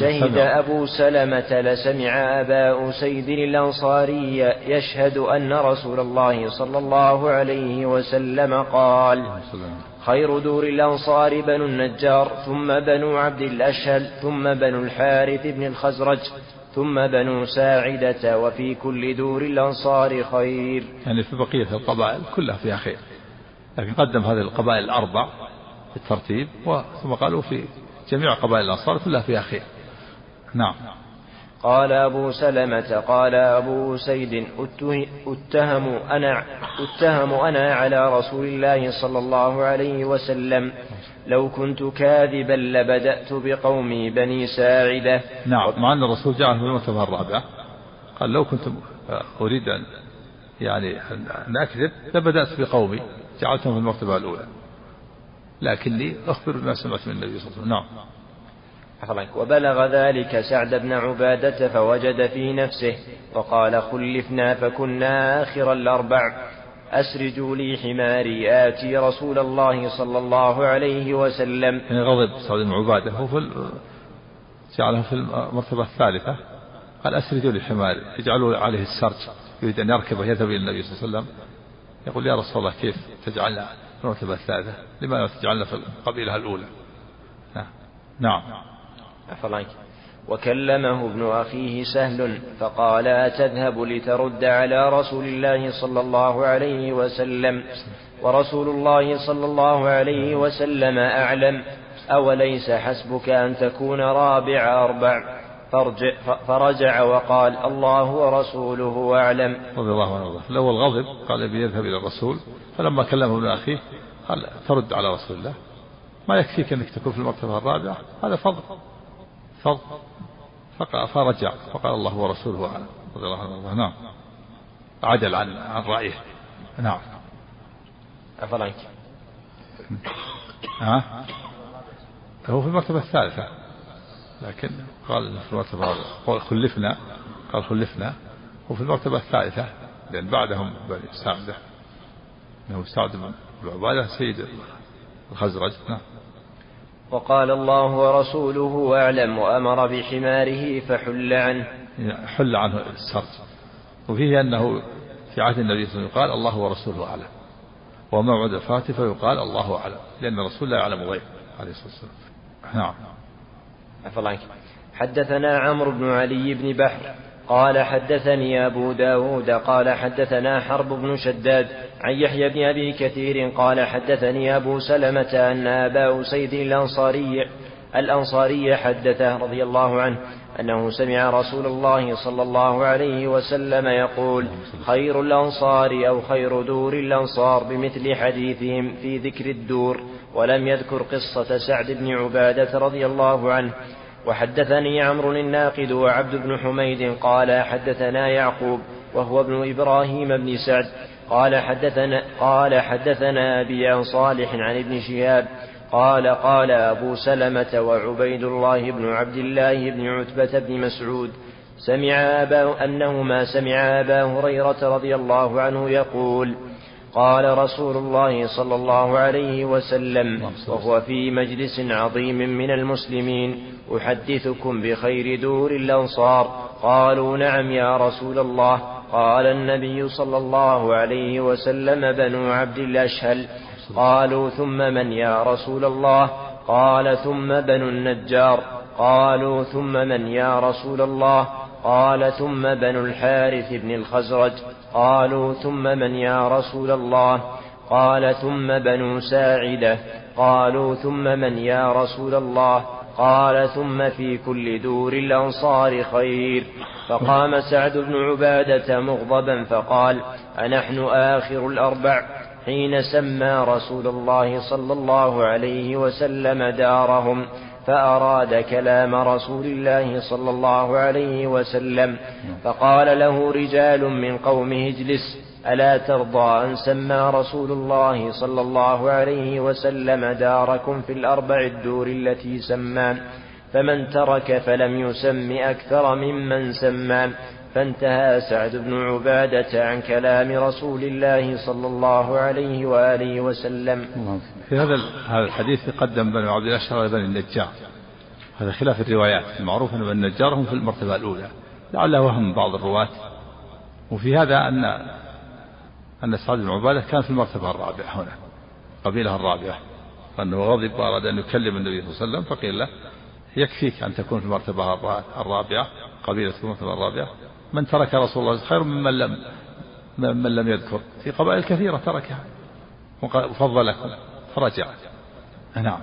شهد 0.00 0.38
أبو 0.38 0.86
سلمة 0.86 1.60
لسمع 1.60 2.40
أبا 2.40 2.88
أسيد 2.88 3.28
الأنصاري 3.28 4.38
يشهد 4.66 5.18
أن 5.18 5.52
رسول 5.52 6.00
الله 6.00 6.50
صلى 6.50 6.78
الله 6.78 7.30
عليه 7.30 7.86
وسلم 7.86 8.62
قال 8.62 9.24
خير 10.06 10.38
دور 10.38 10.64
الأنصار 10.64 11.40
بنو 11.40 11.64
النجار 11.64 12.28
ثم 12.46 12.80
بنو 12.80 13.16
عبد 13.16 13.40
الأشهل 13.40 14.06
ثم 14.22 14.54
بنو 14.54 14.82
الحارث 14.82 15.46
بن 15.46 15.66
الخزرج 15.66 16.18
ثم 16.74 17.06
بنو 17.06 17.44
ساعدة 17.44 18.38
وفي 18.38 18.74
كل 18.74 19.16
دور 19.16 19.42
الأنصار 19.42 20.24
خير. 20.24 20.84
يعني 21.06 21.22
في 21.22 21.36
بقية 21.36 21.76
القبائل 21.76 22.20
كلها 22.36 22.56
فيها 22.56 22.76
خير. 22.76 22.98
لكن 23.78 23.92
قدم 23.92 24.20
هذه 24.20 24.40
القبائل 24.40 24.84
الأربع 24.84 25.28
بالترتيب 25.94 26.48
ثم 27.02 27.14
قالوا 27.14 27.42
في 27.42 27.64
جميع 28.10 28.34
قبائل 28.34 28.64
الأنصار 28.64 28.98
كلها 28.98 29.22
فيها 29.22 29.42
خير. 29.42 29.62
نعم. 30.54 30.74
قال 31.64 31.92
أبو 31.92 32.30
سلمة 32.30 32.96
قال 32.96 33.34
أبو 33.34 33.96
سيد 33.96 34.46
أتهم 35.26 35.86
أنا 35.88 36.44
أتهم 36.84 37.32
أنا 37.32 37.74
على 37.74 38.18
رسول 38.18 38.46
الله 38.46 38.90
صلى 39.02 39.18
الله 39.18 39.62
عليه 39.62 40.04
وسلم. 40.04 40.72
لو 41.26 41.48
كنت 41.48 41.82
كاذبا 41.82 42.52
لبدأت 42.52 43.32
بقومي 43.32 44.10
بني 44.10 44.46
ساعدة. 44.46 45.20
نعم 45.46 45.72
مع 45.76 45.92
أن 45.92 46.02
الرسول 46.02 46.34
جعله 46.34 46.58
في 46.58 46.64
المرتبة 46.64 47.02
الرابعة 47.02 47.42
قال 48.20 48.30
لو 48.30 48.44
كنت 48.44 48.68
أريد 49.40 49.68
أن 49.68 49.84
يعني 50.60 51.00
أن 51.48 51.56
أكذب 51.56 51.90
لبدأت 52.14 52.60
بقومي 52.60 53.00
جعلتهم 53.40 53.72
في 53.72 53.78
المرتبة 53.78 54.16
الأولى. 54.16 54.46
لكني 55.62 56.16
أخبر 56.26 56.52
بما 56.52 56.74
سمعت 56.74 57.08
من 57.08 57.12
النبي 57.12 57.38
صلى 57.38 57.48
الله 57.48 57.56
عليه 57.56 57.62
وسلم. 57.62 57.68
نعم. 57.68 57.84
وبلغ 59.36 59.86
ذلك 59.86 60.40
سعد 60.50 60.74
بن 60.74 60.92
عبادة 60.92 61.68
فوجد 61.68 62.26
في 62.26 62.52
نفسه 62.52 62.96
وقال 63.34 63.82
خلفنا 63.82 64.54
فكنا 64.54 65.42
آخر 65.42 65.72
الأربع. 65.72 66.20
أسرجوا 66.90 67.56
لي 67.56 67.76
حماري 67.76 68.68
آتي 68.68 68.96
رسول 68.96 69.38
الله 69.38 69.98
صلى 69.98 70.18
الله 70.18 70.66
عليه 70.66 71.14
وسلم. 71.14 71.78
يعني 71.78 72.02
غضب 72.02 72.38
سعد 72.48 72.58
بن 72.58 72.72
عبادة. 72.72 73.10
هو 73.10 73.26
في 73.26 73.70
جعله 74.78 75.02
في 75.02 75.12
المرتبة 75.12 75.82
الثالثة. 75.82 76.36
قال 77.04 77.14
أسرجوا 77.14 77.52
لي 77.52 77.60
حماري. 77.60 78.00
اجعلوا 78.18 78.56
عليه 78.56 78.82
السرج. 78.82 79.28
يريد 79.62 79.80
أن 79.80 79.90
يركبه 79.90 80.24
يذهب 80.24 80.48
إلى 80.48 80.56
النبي 80.56 80.82
صلى 80.82 81.08
الله 81.08 81.18
عليه 81.18 81.28
وسلم. 81.28 81.36
يقول 82.06 82.26
يا 82.26 82.34
رسول 82.34 82.58
الله 82.58 82.72
كيف 82.80 82.96
تجعلنا 83.26 83.66
في 83.98 84.04
المرتبة 84.04 84.34
الثالثة؟ 84.34 84.74
لماذا 85.02 85.26
تجعلنا 85.40 85.64
في 85.64 85.72
القبيلة 85.72 86.36
الأولى؟ 86.36 86.66
نعم. 88.20 88.42
عفوا 89.34 89.60
وكلمه 90.28 91.04
ابن 91.04 91.26
أخيه 91.26 91.84
سهل 91.84 92.38
فقال 92.60 93.06
أتذهب 93.06 93.82
لترد 93.82 94.44
على 94.44 94.88
رسول 94.88 95.24
الله 95.24 95.80
صلى 95.80 96.00
الله 96.00 96.46
عليه 96.46 96.92
وسلم. 96.92 97.64
ورسول 98.22 98.68
الله 98.68 99.26
صلى 99.26 99.44
الله 99.44 99.88
عليه 99.88 100.36
وسلم 100.36 100.98
أعلم 100.98 101.64
أوليس 102.10 102.70
حسبك 102.70 103.28
أن 103.28 103.56
تكون 103.56 104.00
رابع 104.00 104.84
أربع؟ 104.84 105.40
فرجع 105.72 106.14
فرجع 106.46 107.02
وقال 107.02 107.56
الله 107.56 108.10
ورسوله 108.10 109.16
أعلم. 109.18 109.56
رضي 109.76 109.90
الله 109.90 110.16
عنه 110.16 110.40
الأول 110.50 110.74
غضب 110.74 111.06
قال 111.28 111.56
يذهب 111.56 111.84
إلى 111.84 111.96
الرسول. 111.96 112.36
فلما 112.78 113.04
كلمه 113.04 113.38
ابن 113.38 113.46
أخيه 113.46 113.78
قال 114.28 114.46
ترد 114.68 114.92
على 114.92 115.14
رسول 115.14 115.36
الله. 115.36 115.54
ما 116.28 116.38
يكفيك 116.38 116.72
أنك 116.72 116.90
تكون 116.90 117.12
في 117.12 117.18
المرتبة 117.18 117.58
الرابعة؟ 117.58 117.96
هذا 118.22 118.36
فضل. 118.36 118.62
فرجع. 121.14 121.50
فقال 121.72 121.94
الله 121.94 122.14
ورسوله 122.14 122.66
أعلم. 122.66 122.86
رضي 123.16 123.26
الله 123.26 123.40
عنه. 123.40 123.74
نعم. 123.74 123.92
عدل 125.02 125.34
عن 125.34 125.56
عن 125.56 125.82
رأيه. 125.82 126.14
نعم. 126.78 127.00
عفوا 128.42 128.64
عنك 128.64 128.88
ها؟ 130.80 131.24
هو 132.46 132.60
في 132.60 132.68
المرتبة 132.68 132.98
الثالثة. 132.98 133.48
لكن 134.42 134.70
قال 135.08 135.40
في 135.40 135.52
المرتبة 135.52 135.82
الرابعة. 135.82 136.38
خلفنا. 136.38 136.96
قال 137.52 137.64
خلفنا. 137.64 138.14
وفي 138.70 138.80
المرتبة 138.80 139.16
الثالثة. 139.16 139.66
لأن 140.10 140.30
بعدهم 140.30 140.74
بني 140.88 141.12
ساعدة 141.24 141.56
أنه 142.70 142.84
سعد 142.84 143.16
بن 143.16 143.32
عبادة 143.64 144.06
سيد 144.18 144.48
الخزرج. 145.32 145.72
نعم. 145.88 146.00
وقال 147.10 147.50
الله 147.50 147.96
ورسوله 147.96 149.02
أعلم 149.02 149.38
وأمر 149.38 149.86
بحماره 149.86 150.80
فحل 150.80 151.32
عنه. 151.32 151.66
حل 152.26 152.56
عنه 152.56 152.74
السرج 152.76 153.46
وفيه 154.08 154.40
أنه 154.40 154.82
في 155.34 155.40
عهد 155.40 155.58
النبي 155.58 155.86
صلى 155.86 155.94
الله 155.94 156.00
عليه 156.00 156.10
وسلم 156.10 156.20
يقال 156.20 156.30
الله 156.30 156.58
ورسوله 156.58 157.10
أعلم. 157.10 157.28
وموعد 158.12 158.52
الفاتحة 158.52 158.92
فيقال 158.92 159.38
الله 159.38 159.76
أعلم 159.76 159.96
لأن 160.20 160.38
الرسول 160.38 160.70
لا 160.70 160.76
يعلم 160.76 161.00
غيره 161.00 161.22
عليه 161.60 161.70
الصلاة 161.70 161.92
والسلام. 161.92 162.34
نعم. 162.74 162.94
عفوا 164.04 164.28
عنك. 164.28 164.38
حدثنا 164.94 165.58
عمرو 165.58 165.90
بن 165.90 166.10
علي 166.10 166.54
بن 166.54 166.72
بحر 166.72 167.14
قال 167.48 167.78
حدثني 167.78 168.66
أبو 168.66 168.92
داود 168.92 169.50
قال 169.50 169.90
حدثنا 169.90 170.60
حرب 170.60 170.88
بن 170.88 171.16
شداد 171.16 171.68
عن 172.04 172.12
يحيى 172.12 172.48
بن 172.48 172.62
أبي 172.62 172.92
كثير 172.92 173.48
قال 173.56 173.80
حدثني 173.80 174.56
أبو 174.56 174.78
سلمة 174.78 175.50
أن 175.52 175.66
أبا 175.66 176.20
أسيد 176.20 176.54
الأنصاري 176.54 177.46
الأنصاري 177.96 178.76
حدثه 178.76 179.36
رضي 179.36 179.62
الله 179.62 180.00
عنه 180.00 180.16
أنه 180.60 180.90
سمع 180.90 181.30
رسول 181.30 181.66
الله 181.66 182.24
صلى 182.24 182.42
الله 182.42 182.84
عليه 182.84 183.28
وسلم 183.28 183.86
يقول 183.86 184.46
خير 184.86 185.20
الأنصار 185.20 186.08
أو 186.08 186.20
خير 186.20 186.62
دور 186.62 186.92
الأنصار 186.92 187.62
بمثل 187.62 188.14
حديثهم 188.14 188.94
في 189.02 189.18
ذكر 189.18 189.46
الدور 189.50 190.00
ولم 190.34 190.68
يذكر 190.68 191.02
قصة 191.02 191.58
سعد 191.58 191.90
بن 191.90 192.10
عبادة 192.10 192.78
رضي 192.78 193.06
الله 193.06 193.52
عنه. 193.52 193.72
وحدثني 194.26 195.02
عمرو 195.02 195.32
الناقد 195.32 195.92
وعبد 195.92 196.34
بن 196.34 196.58
حميد 196.58 197.14
قال 197.20 197.62
حدثنا 197.62 198.28
يعقوب 198.28 198.80
وهو 199.14 199.40
ابن 199.40 199.70
إبراهيم 199.70 200.28
بن 200.28 200.56
سعد. 200.66 200.86
قال 201.30 201.56
حدثنا 201.56 202.22
قال 202.40 202.80
حدثنا 202.80 203.60
أبي 203.60 203.86
عن 203.86 204.02
صالح 204.02 204.54
عن 204.54 204.76
ابن 204.76 205.00
شهاب 205.00 205.46
قال 205.92 206.26
قال 206.26 206.70
أبو 206.70 207.14
سلمة 207.14 207.80
وعبيد 207.80 208.44
الله 208.44 208.90
بن 208.90 209.12
عبد 209.12 209.36
الله 209.36 209.90
بن 209.90 210.06
عتبة 210.06 210.58
بن 210.58 210.80
مسعود 210.80 211.30
سمع 211.78 212.14
أبا 212.14 212.84
أنهما 212.84 213.44
سمع 213.44 214.00
أبا 214.00 214.22
هريرة 214.22 214.76
رضي 214.96 215.14
الله 215.14 215.60
عنه 215.60 215.90
يقول 215.90 216.54
قال 217.14 217.58
رسول 217.58 217.96
الله 217.96 218.46
صلى 218.56 218.74
الله 218.74 219.18
عليه 219.18 219.64
وسلم 219.64 220.50
وهو 220.68 221.00
في 221.00 221.30
مجلس 221.30 221.80
عظيم 221.80 222.38
من 222.38 222.70
المسلمين 222.70 223.62
أحدثكم 223.96 224.82
بخير 224.82 225.40
دور 225.40 225.70
الأنصار 225.70 226.70
قالوا 226.82 227.36
نعم 227.36 227.70
يا 227.70 227.96
رسول 227.96 228.38
الله 228.38 229.03
قال 229.14 229.46
النبي 229.46 230.08
صلى 230.08 230.36
الله 230.36 230.94
عليه 230.94 231.40
وسلم 231.40 232.12
بنو 232.12 232.52
عبد 232.52 232.78
الأشهل 232.78 233.46
قالوا 233.96 234.50
ثم 234.50 234.78
من 234.78 235.12
يا 235.12 235.42
رسول 235.42 235.84
الله؟ 235.84 236.30
قال 236.68 237.18
ثم 237.18 237.60
بنو 237.60 237.88
النجار. 237.88 238.60
قالوا 238.98 239.62
ثم 239.62 239.92
من 239.92 240.26
يا 240.26 240.60
رسول 240.60 241.00
الله؟ 241.00 241.48
قال 241.84 242.32
ثم 242.32 242.74
بنو 242.74 243.04
الحارث 243.04 243.72
بن 243.72 243.94
الخزرج. 243.94 244.52
قالوا 244.94 245.54
ثم 245.54 245.82
من 245.82 246.14
يا 246.14 246.48
رسول 246.58 246.90
الله؟ 246.90 247.40
قال 247.90 248.34
ثم 248.34 248.78
بنو 248.78 249.20
ساعدة. 249.20 249.98
قالوا 250.36 250.94
ثم 250.94 251.24
من 251.24 251.58
يا 251.58 251.92
رسول 251.92 252.34
الله؟ 252.34 252.84
قال 253.18 253.68
ثم 253.68 254.08
في 254.08 254.38
كل 254.46 254.82
دور 254.82 255.12
الأنصار 255.12 256.02
خير. 256.02 256.64
فقام 257.08 257.60
سعد 257.60 257.98
بن 257.98 258.14
عبادة 258.16 259.00
مغضبا 259.00 259.64
فقال 259.64 260.20
أنحن 260.58 260.98
آخر 261.04 261.66
الأربع 261.66 262.22
حين 262.66 263.02
سمى 263.12 263.64
رسول 263.68 264.06
الله 264.06 264.70
صلى 264.70 264.92
الله 264.92 265.44
عليه 265.44 265.96
وسلم 265.96 266.62
دارهم 266.62 267.46
فأراد 267.86 268.54
كلام 268.54 269.14
رسول 269.14 269.66
الله 269.66 270.20
صلى 270.30 270.50
الله 270.50 270.96
عليه 270.96 271.46
وسلم 271.46 272.16
فقال 272.64 273.18
له 273.18 273.52
رجال 273.52 274.10
من 274.10 274.38
قومه 274.38 274.88
اجلس. 274.88 275.53
ألا 275.72 275.98
ترضى 275.98 276.66
أن 276.66 276.76
سمى 276.76 277.30
رسول 277.34 277.72
الله 277.72 278.32
صلى 278.32 278.60
الله 278.60 279.10
عليه 279.10 279.60
وسلم 279.60 280.24
داركم 280.24 281.02
في 281.02 281.12
الأربع 281.12 281.60
الدور 281.60 282.06
التي 282.06 282.58
سمان 282.58 283.20
فمن 283.72 284.08
ترك 284.08 284.58
فلم 284.58 285.00
يسم 285.00 285.52
أكثر 285.52 286.14
ممن 286.14 286.72
سمان 286.72 287.32
فانتهى 287.74 288.40
سعد 288.50 288.76
بن 288.76 288.94
عبادة 288.94 289.88
عن 289.88 290.00
كلام 290.00 290.52
رسول 290.52 291.02
الله 291.02 291.66
صلى 291.66 291.86
الله 291.86 292.38
عليه 292.38 292.86
وآله 292.86 293.40
وسلم. 293.40 294.06
في 294.68 294.78
هذا 294.78 294.96
هذا 295.28 295.44
الحديث 295.44 295.88
يقدم 295.88 296.32
بني 296.32 296.48
عبد 296.48 296.66
الأشهر 296.66 297.04
وبني 297.04 297.24
النجار. 297.24 297.68
هذا 298.58 298.72
خلاف 298.72 299.00
الروايات. 299.00 299.44
المعروف 299.60 299.94
أن 299.94 300.00
بني 300.00 300.12
النجار 300.12 300.54
هم 300.54 300.64
في 300.64 300.72
المرتبة 300.72 301.16
الأولى. 301.16 301.48
لعله 301.94 302.20
وهم 302.20 302.54
بعض 302.54 302.74
الرواة. 302.74 303.08
وفي 304.10 304.36
هذا 304.36 304.58
أن 304.68 304.84
أن 306.24 306.36
سعد 306.36 306.58
بن 306.58 306.70
عبادة 306.70 307.00
كان 307.00 307.22
في 307.22 307.30
المرتبة 307.30 307.70
الرابعة 307.70 308.22
هنا 308.22 308.32
قبيلة 309.04 309.36
الرابعة. 309.36 309.78
أنه 310.38 310.56
غضب 310.56 310.92
وأراد 310.92 311.26
أن 311.26 311.38
يكلم 311.38 311.76
النبي 311.76 312.02
صلى 312.02 312.10
الله 312.10 312.20
عليه 312.20 312.38
وسلم 312.38 312.56
فقيل 312.56 312.78
له 312.78 312.88
يكفيك 313.56 314.02
أن 314.02 314.14
تكون 314.14 314.40
في 314.40 314.46
المرتبة 314.46 314.94
الرابعة 315.40 315.86
قبيلة 316.24 316.52
في 316.52 316.64
المرتبة 316.64 316.92
الرابعة. 316.92 317.28
من 317.72 317.86
ترك 317.86 318.14
رسول 318.14 318.42
الله 318.42 318.64
خير 318.64 318.82
ممن 318.82 319.18
لم 319.18 319.38
من 320.18 320.54
لم 320.54 320.68
يذكر. 320.68 321.00
في 321.24 321.30
قبائل 321.30 321.64
كثيرة 321.64 321.96
تركها. 321.96 322.44
وفضلكم 323.22 324.10
فرجع. 324.54 324.86
نعم. 325.76 326.00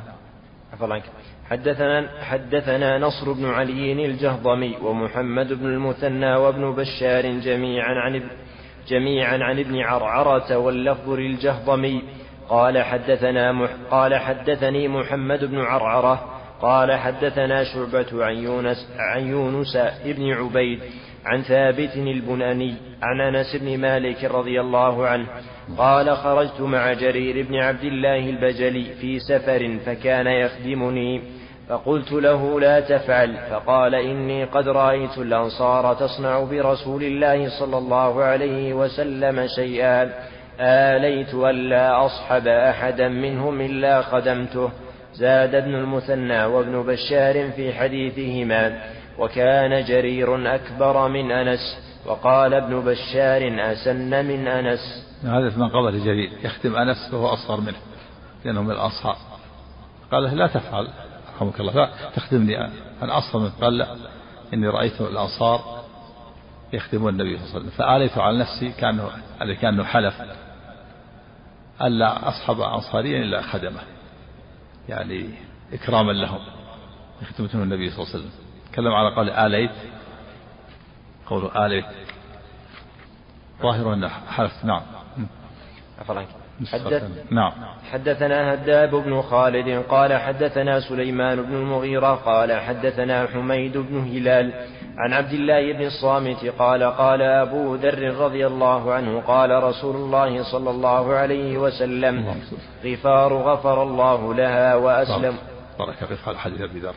عنك. 0.81 1.03
حدثنا 1.49 2.23
حدثنا 2.23 2.97
نصر 2.97 3.31
بن 3.31 3.45
علي 3.45 4.05
الجهضمي 4.05 4.77
ومحمد 4.81 5.53
بن 5.53 5.65
المثنى 5.65 6.35
وابن 6.35 6.71
بشار 6.71 7.39
جميعا 7.39 7.93
عن 7.93 8.29
جميعا 8.87 9.37
عن 9.37 9.59
ابن 9.59 9.79
عرعرة 9.79 10.57
واللفظ 10.57 11.09
للجهضمي. 11.09 12.01
قال 12.49 12.83
حدثنا 12.83 13.51
مح 13.51 13.69
قال 13.91 14.15
حدثني 14.15 14.87
محمد 14.87 15.45
بن 15.45 15.59
عرعرة 15.59 16.41
قال 16.61 16.91
حدثنا 16.91 17.63
شعبة 17.63 18.25
عن 18.25 18.35
يونس 18.35 18.77
عن 18.99 19.27
يونس 19.27 19.75
ابن 20.05 20.31
عبيد 20.31 20.79
عن 21.25 21.41
ثابت 21.41 21.95
البناني 21.95 22.75
عن 23.01 23.21
أنس 23.21 23.55
بن 23.61 23.77
مالك 23.77 24.23
رضي 24.23 24.61
الله 24.61 25.07
عنه. 25.07 25.27
قال 25.77 26.17
خرجت 26.17 26.61
مع 26.61 26.93
جرير 26.93 27.47
بن 27.47 27.55
عبد 27.55 27.83
الله 27.83 28.29
البجلي 28.29 28.83
في 28.83 29.19
سفر 29.19 29.79
فكان 29.85 30.27
يخدمني. 30.27 31.40
فقلت 31.71 32.11
له 32.11 32.59
لا 32.59 32.79
تفعل 32.79 33.37
فقال 33.49 33.95
إني 33.95 34.43
قد 34.43 34.67
رأيت 34.67 35.17
الأنصار 35.17 35.93
تصنع 35.93 36.43
برسول 36.43 37.03
الله 37.03 37.59
صلى 37.59 37.77
الله 37.77 38.23
عليه 38.23 38.73
وسلم 38.73 39.47
شيئا 39.47 40.13
آليت 40.59 41.33
ألا 41.33 42.05
أصحب 42.05 42.47
أحدا 42.47 43.07
منهم 43.07 43.61
إلا 43.61 44.01
خدمته. 44.01 44.69
زاد 45.13 45.55
ابن 45.55 45.75
المثنى 45.75 46.45
وابن 46.45 46.83
بشار 46.83 47.51
في 47.51 47.73
حديثهما 47.73 48.83
وكان 49.19 49.83
جرير 49.83 50.55
أكبر 50.55 51.07
من 51.07 51.31
أنس 51.31 51.77
وقال 52.05 52.53
ابن 52.53 52.79
بشار 52.79 53.71
أسن 53.71 54.25
من 54.25 54.47
أنس. 54.47 54.79
هذا 55.23 55.49
في 55.49 55.59
منقبة 55.59 55.91
جرير 55.91 56.31
يختم 56.43 56.75
أنس 56.75 57.13
وهو 57.13 57.27
أصغر 57.27 57.61
منه 57.61 57.77
لأنه 58.45 58.61
من 58.61 58.71
الأصحاب 58.71 59.15
قال 60.11 60.37
لا 60.37 60.47
تفعل. 60.47 60.87
رحمك 61.41 61.59
الله. 61.59 61.89
تخدمني 62.15 62.65
أنا 63.01 63.21
منه 63.35 63.51
قال 63.61 63.77
لا 63.77 63.95
إني 64.53 64.67
رأيت 64.67 65.01
الأنصار 65.01 65.83
يخدمون 66.73 67.09
النبي 67.13 67.37
صلى 67.37 67.45
الله 67.45 67.55
عليه 67.55 67.65
وسلم. 67.65 67.69
فآليت 67.69 68.17
على 68.17 68.37
نفسي 68.39 68.71
كأنه 68.71 69.09
كأنه 69.61 69.83
حلف. 69.83 70.21
ألا 71.81 72.27
أصحب 72.29 72.61
أنصاريا 72.61 73.23
إلا 73.23 73.41
خدمة. 73.41 73.81
يعني 74.89 75.29
إكراما 75.73 76.11
لهم. 76.11 76.39
يخدمتهم 77.21 77.61
النبي 77.63 77.89
صلى 77.89 78.03
الله 78.03 78.13
عليه 78.13 78.25
وسلم. 78.25 78.31
تكلم 78.71 78.93
على 78.93 79.15
قول 79.15 79.29
آليت. 79.29 79.71
قول 81.25 81.45
آليت. 81.45 81.85
ظاهر 83.61 83.93
أنه 83.93 84.07
حلف. 84.07 84.65
نعم. 84.65 84.81
عفوا. 85.99 86.15
عنك 86.15 86.40
حدث 86.71 87.03
نعم. 87.31 87.51
حدثنا 87.91 88.53
هداب 88.53 88.95
بن 88.95 89.21
خالد 89.21 89.83
قال 89.89 90.13
حدثنا 90.13 90.79
سليمان 90.79 91.41
بن 91.41 91.53
المغيرة 91.53 92.15
قال 92.15 92.53
حدثنا 92.53 93.27
حميد 93.27 93.77
بن 93.77 93.97
هلال 93.99 94.53
عن 94.97 95.13
عبد 95.13 95.33
الله 95.33 95.73
بن 95.73 95.85
الصامت 95.85 96.45
قال 96.59 96.83
قال 96.83 97.21
أبو 97.21 97.75
ذر 97.75 98.15
رضي 98.17 98.47
الله 98.47 98.93
عنه 98.93 99.21
قال 99.21 99.63
رسول 99.63 99.95
الله 99.95 100.51
صلى 100.51 100.69
الله 100.69 101.13
عليه 101.13 101.57
وسلم 101.57 102.35
غفار 102.85 103.33
غفر 103.33 103.83
الله 103.83 104.33
لها 104.33 104.75
وأسلم. 104.75 105.35
بارك 105.79 106.03
غفار 106.03 106.35
حديث 106.35 106.61
أبي 106.61 106.79
ذر. 106.79 106.93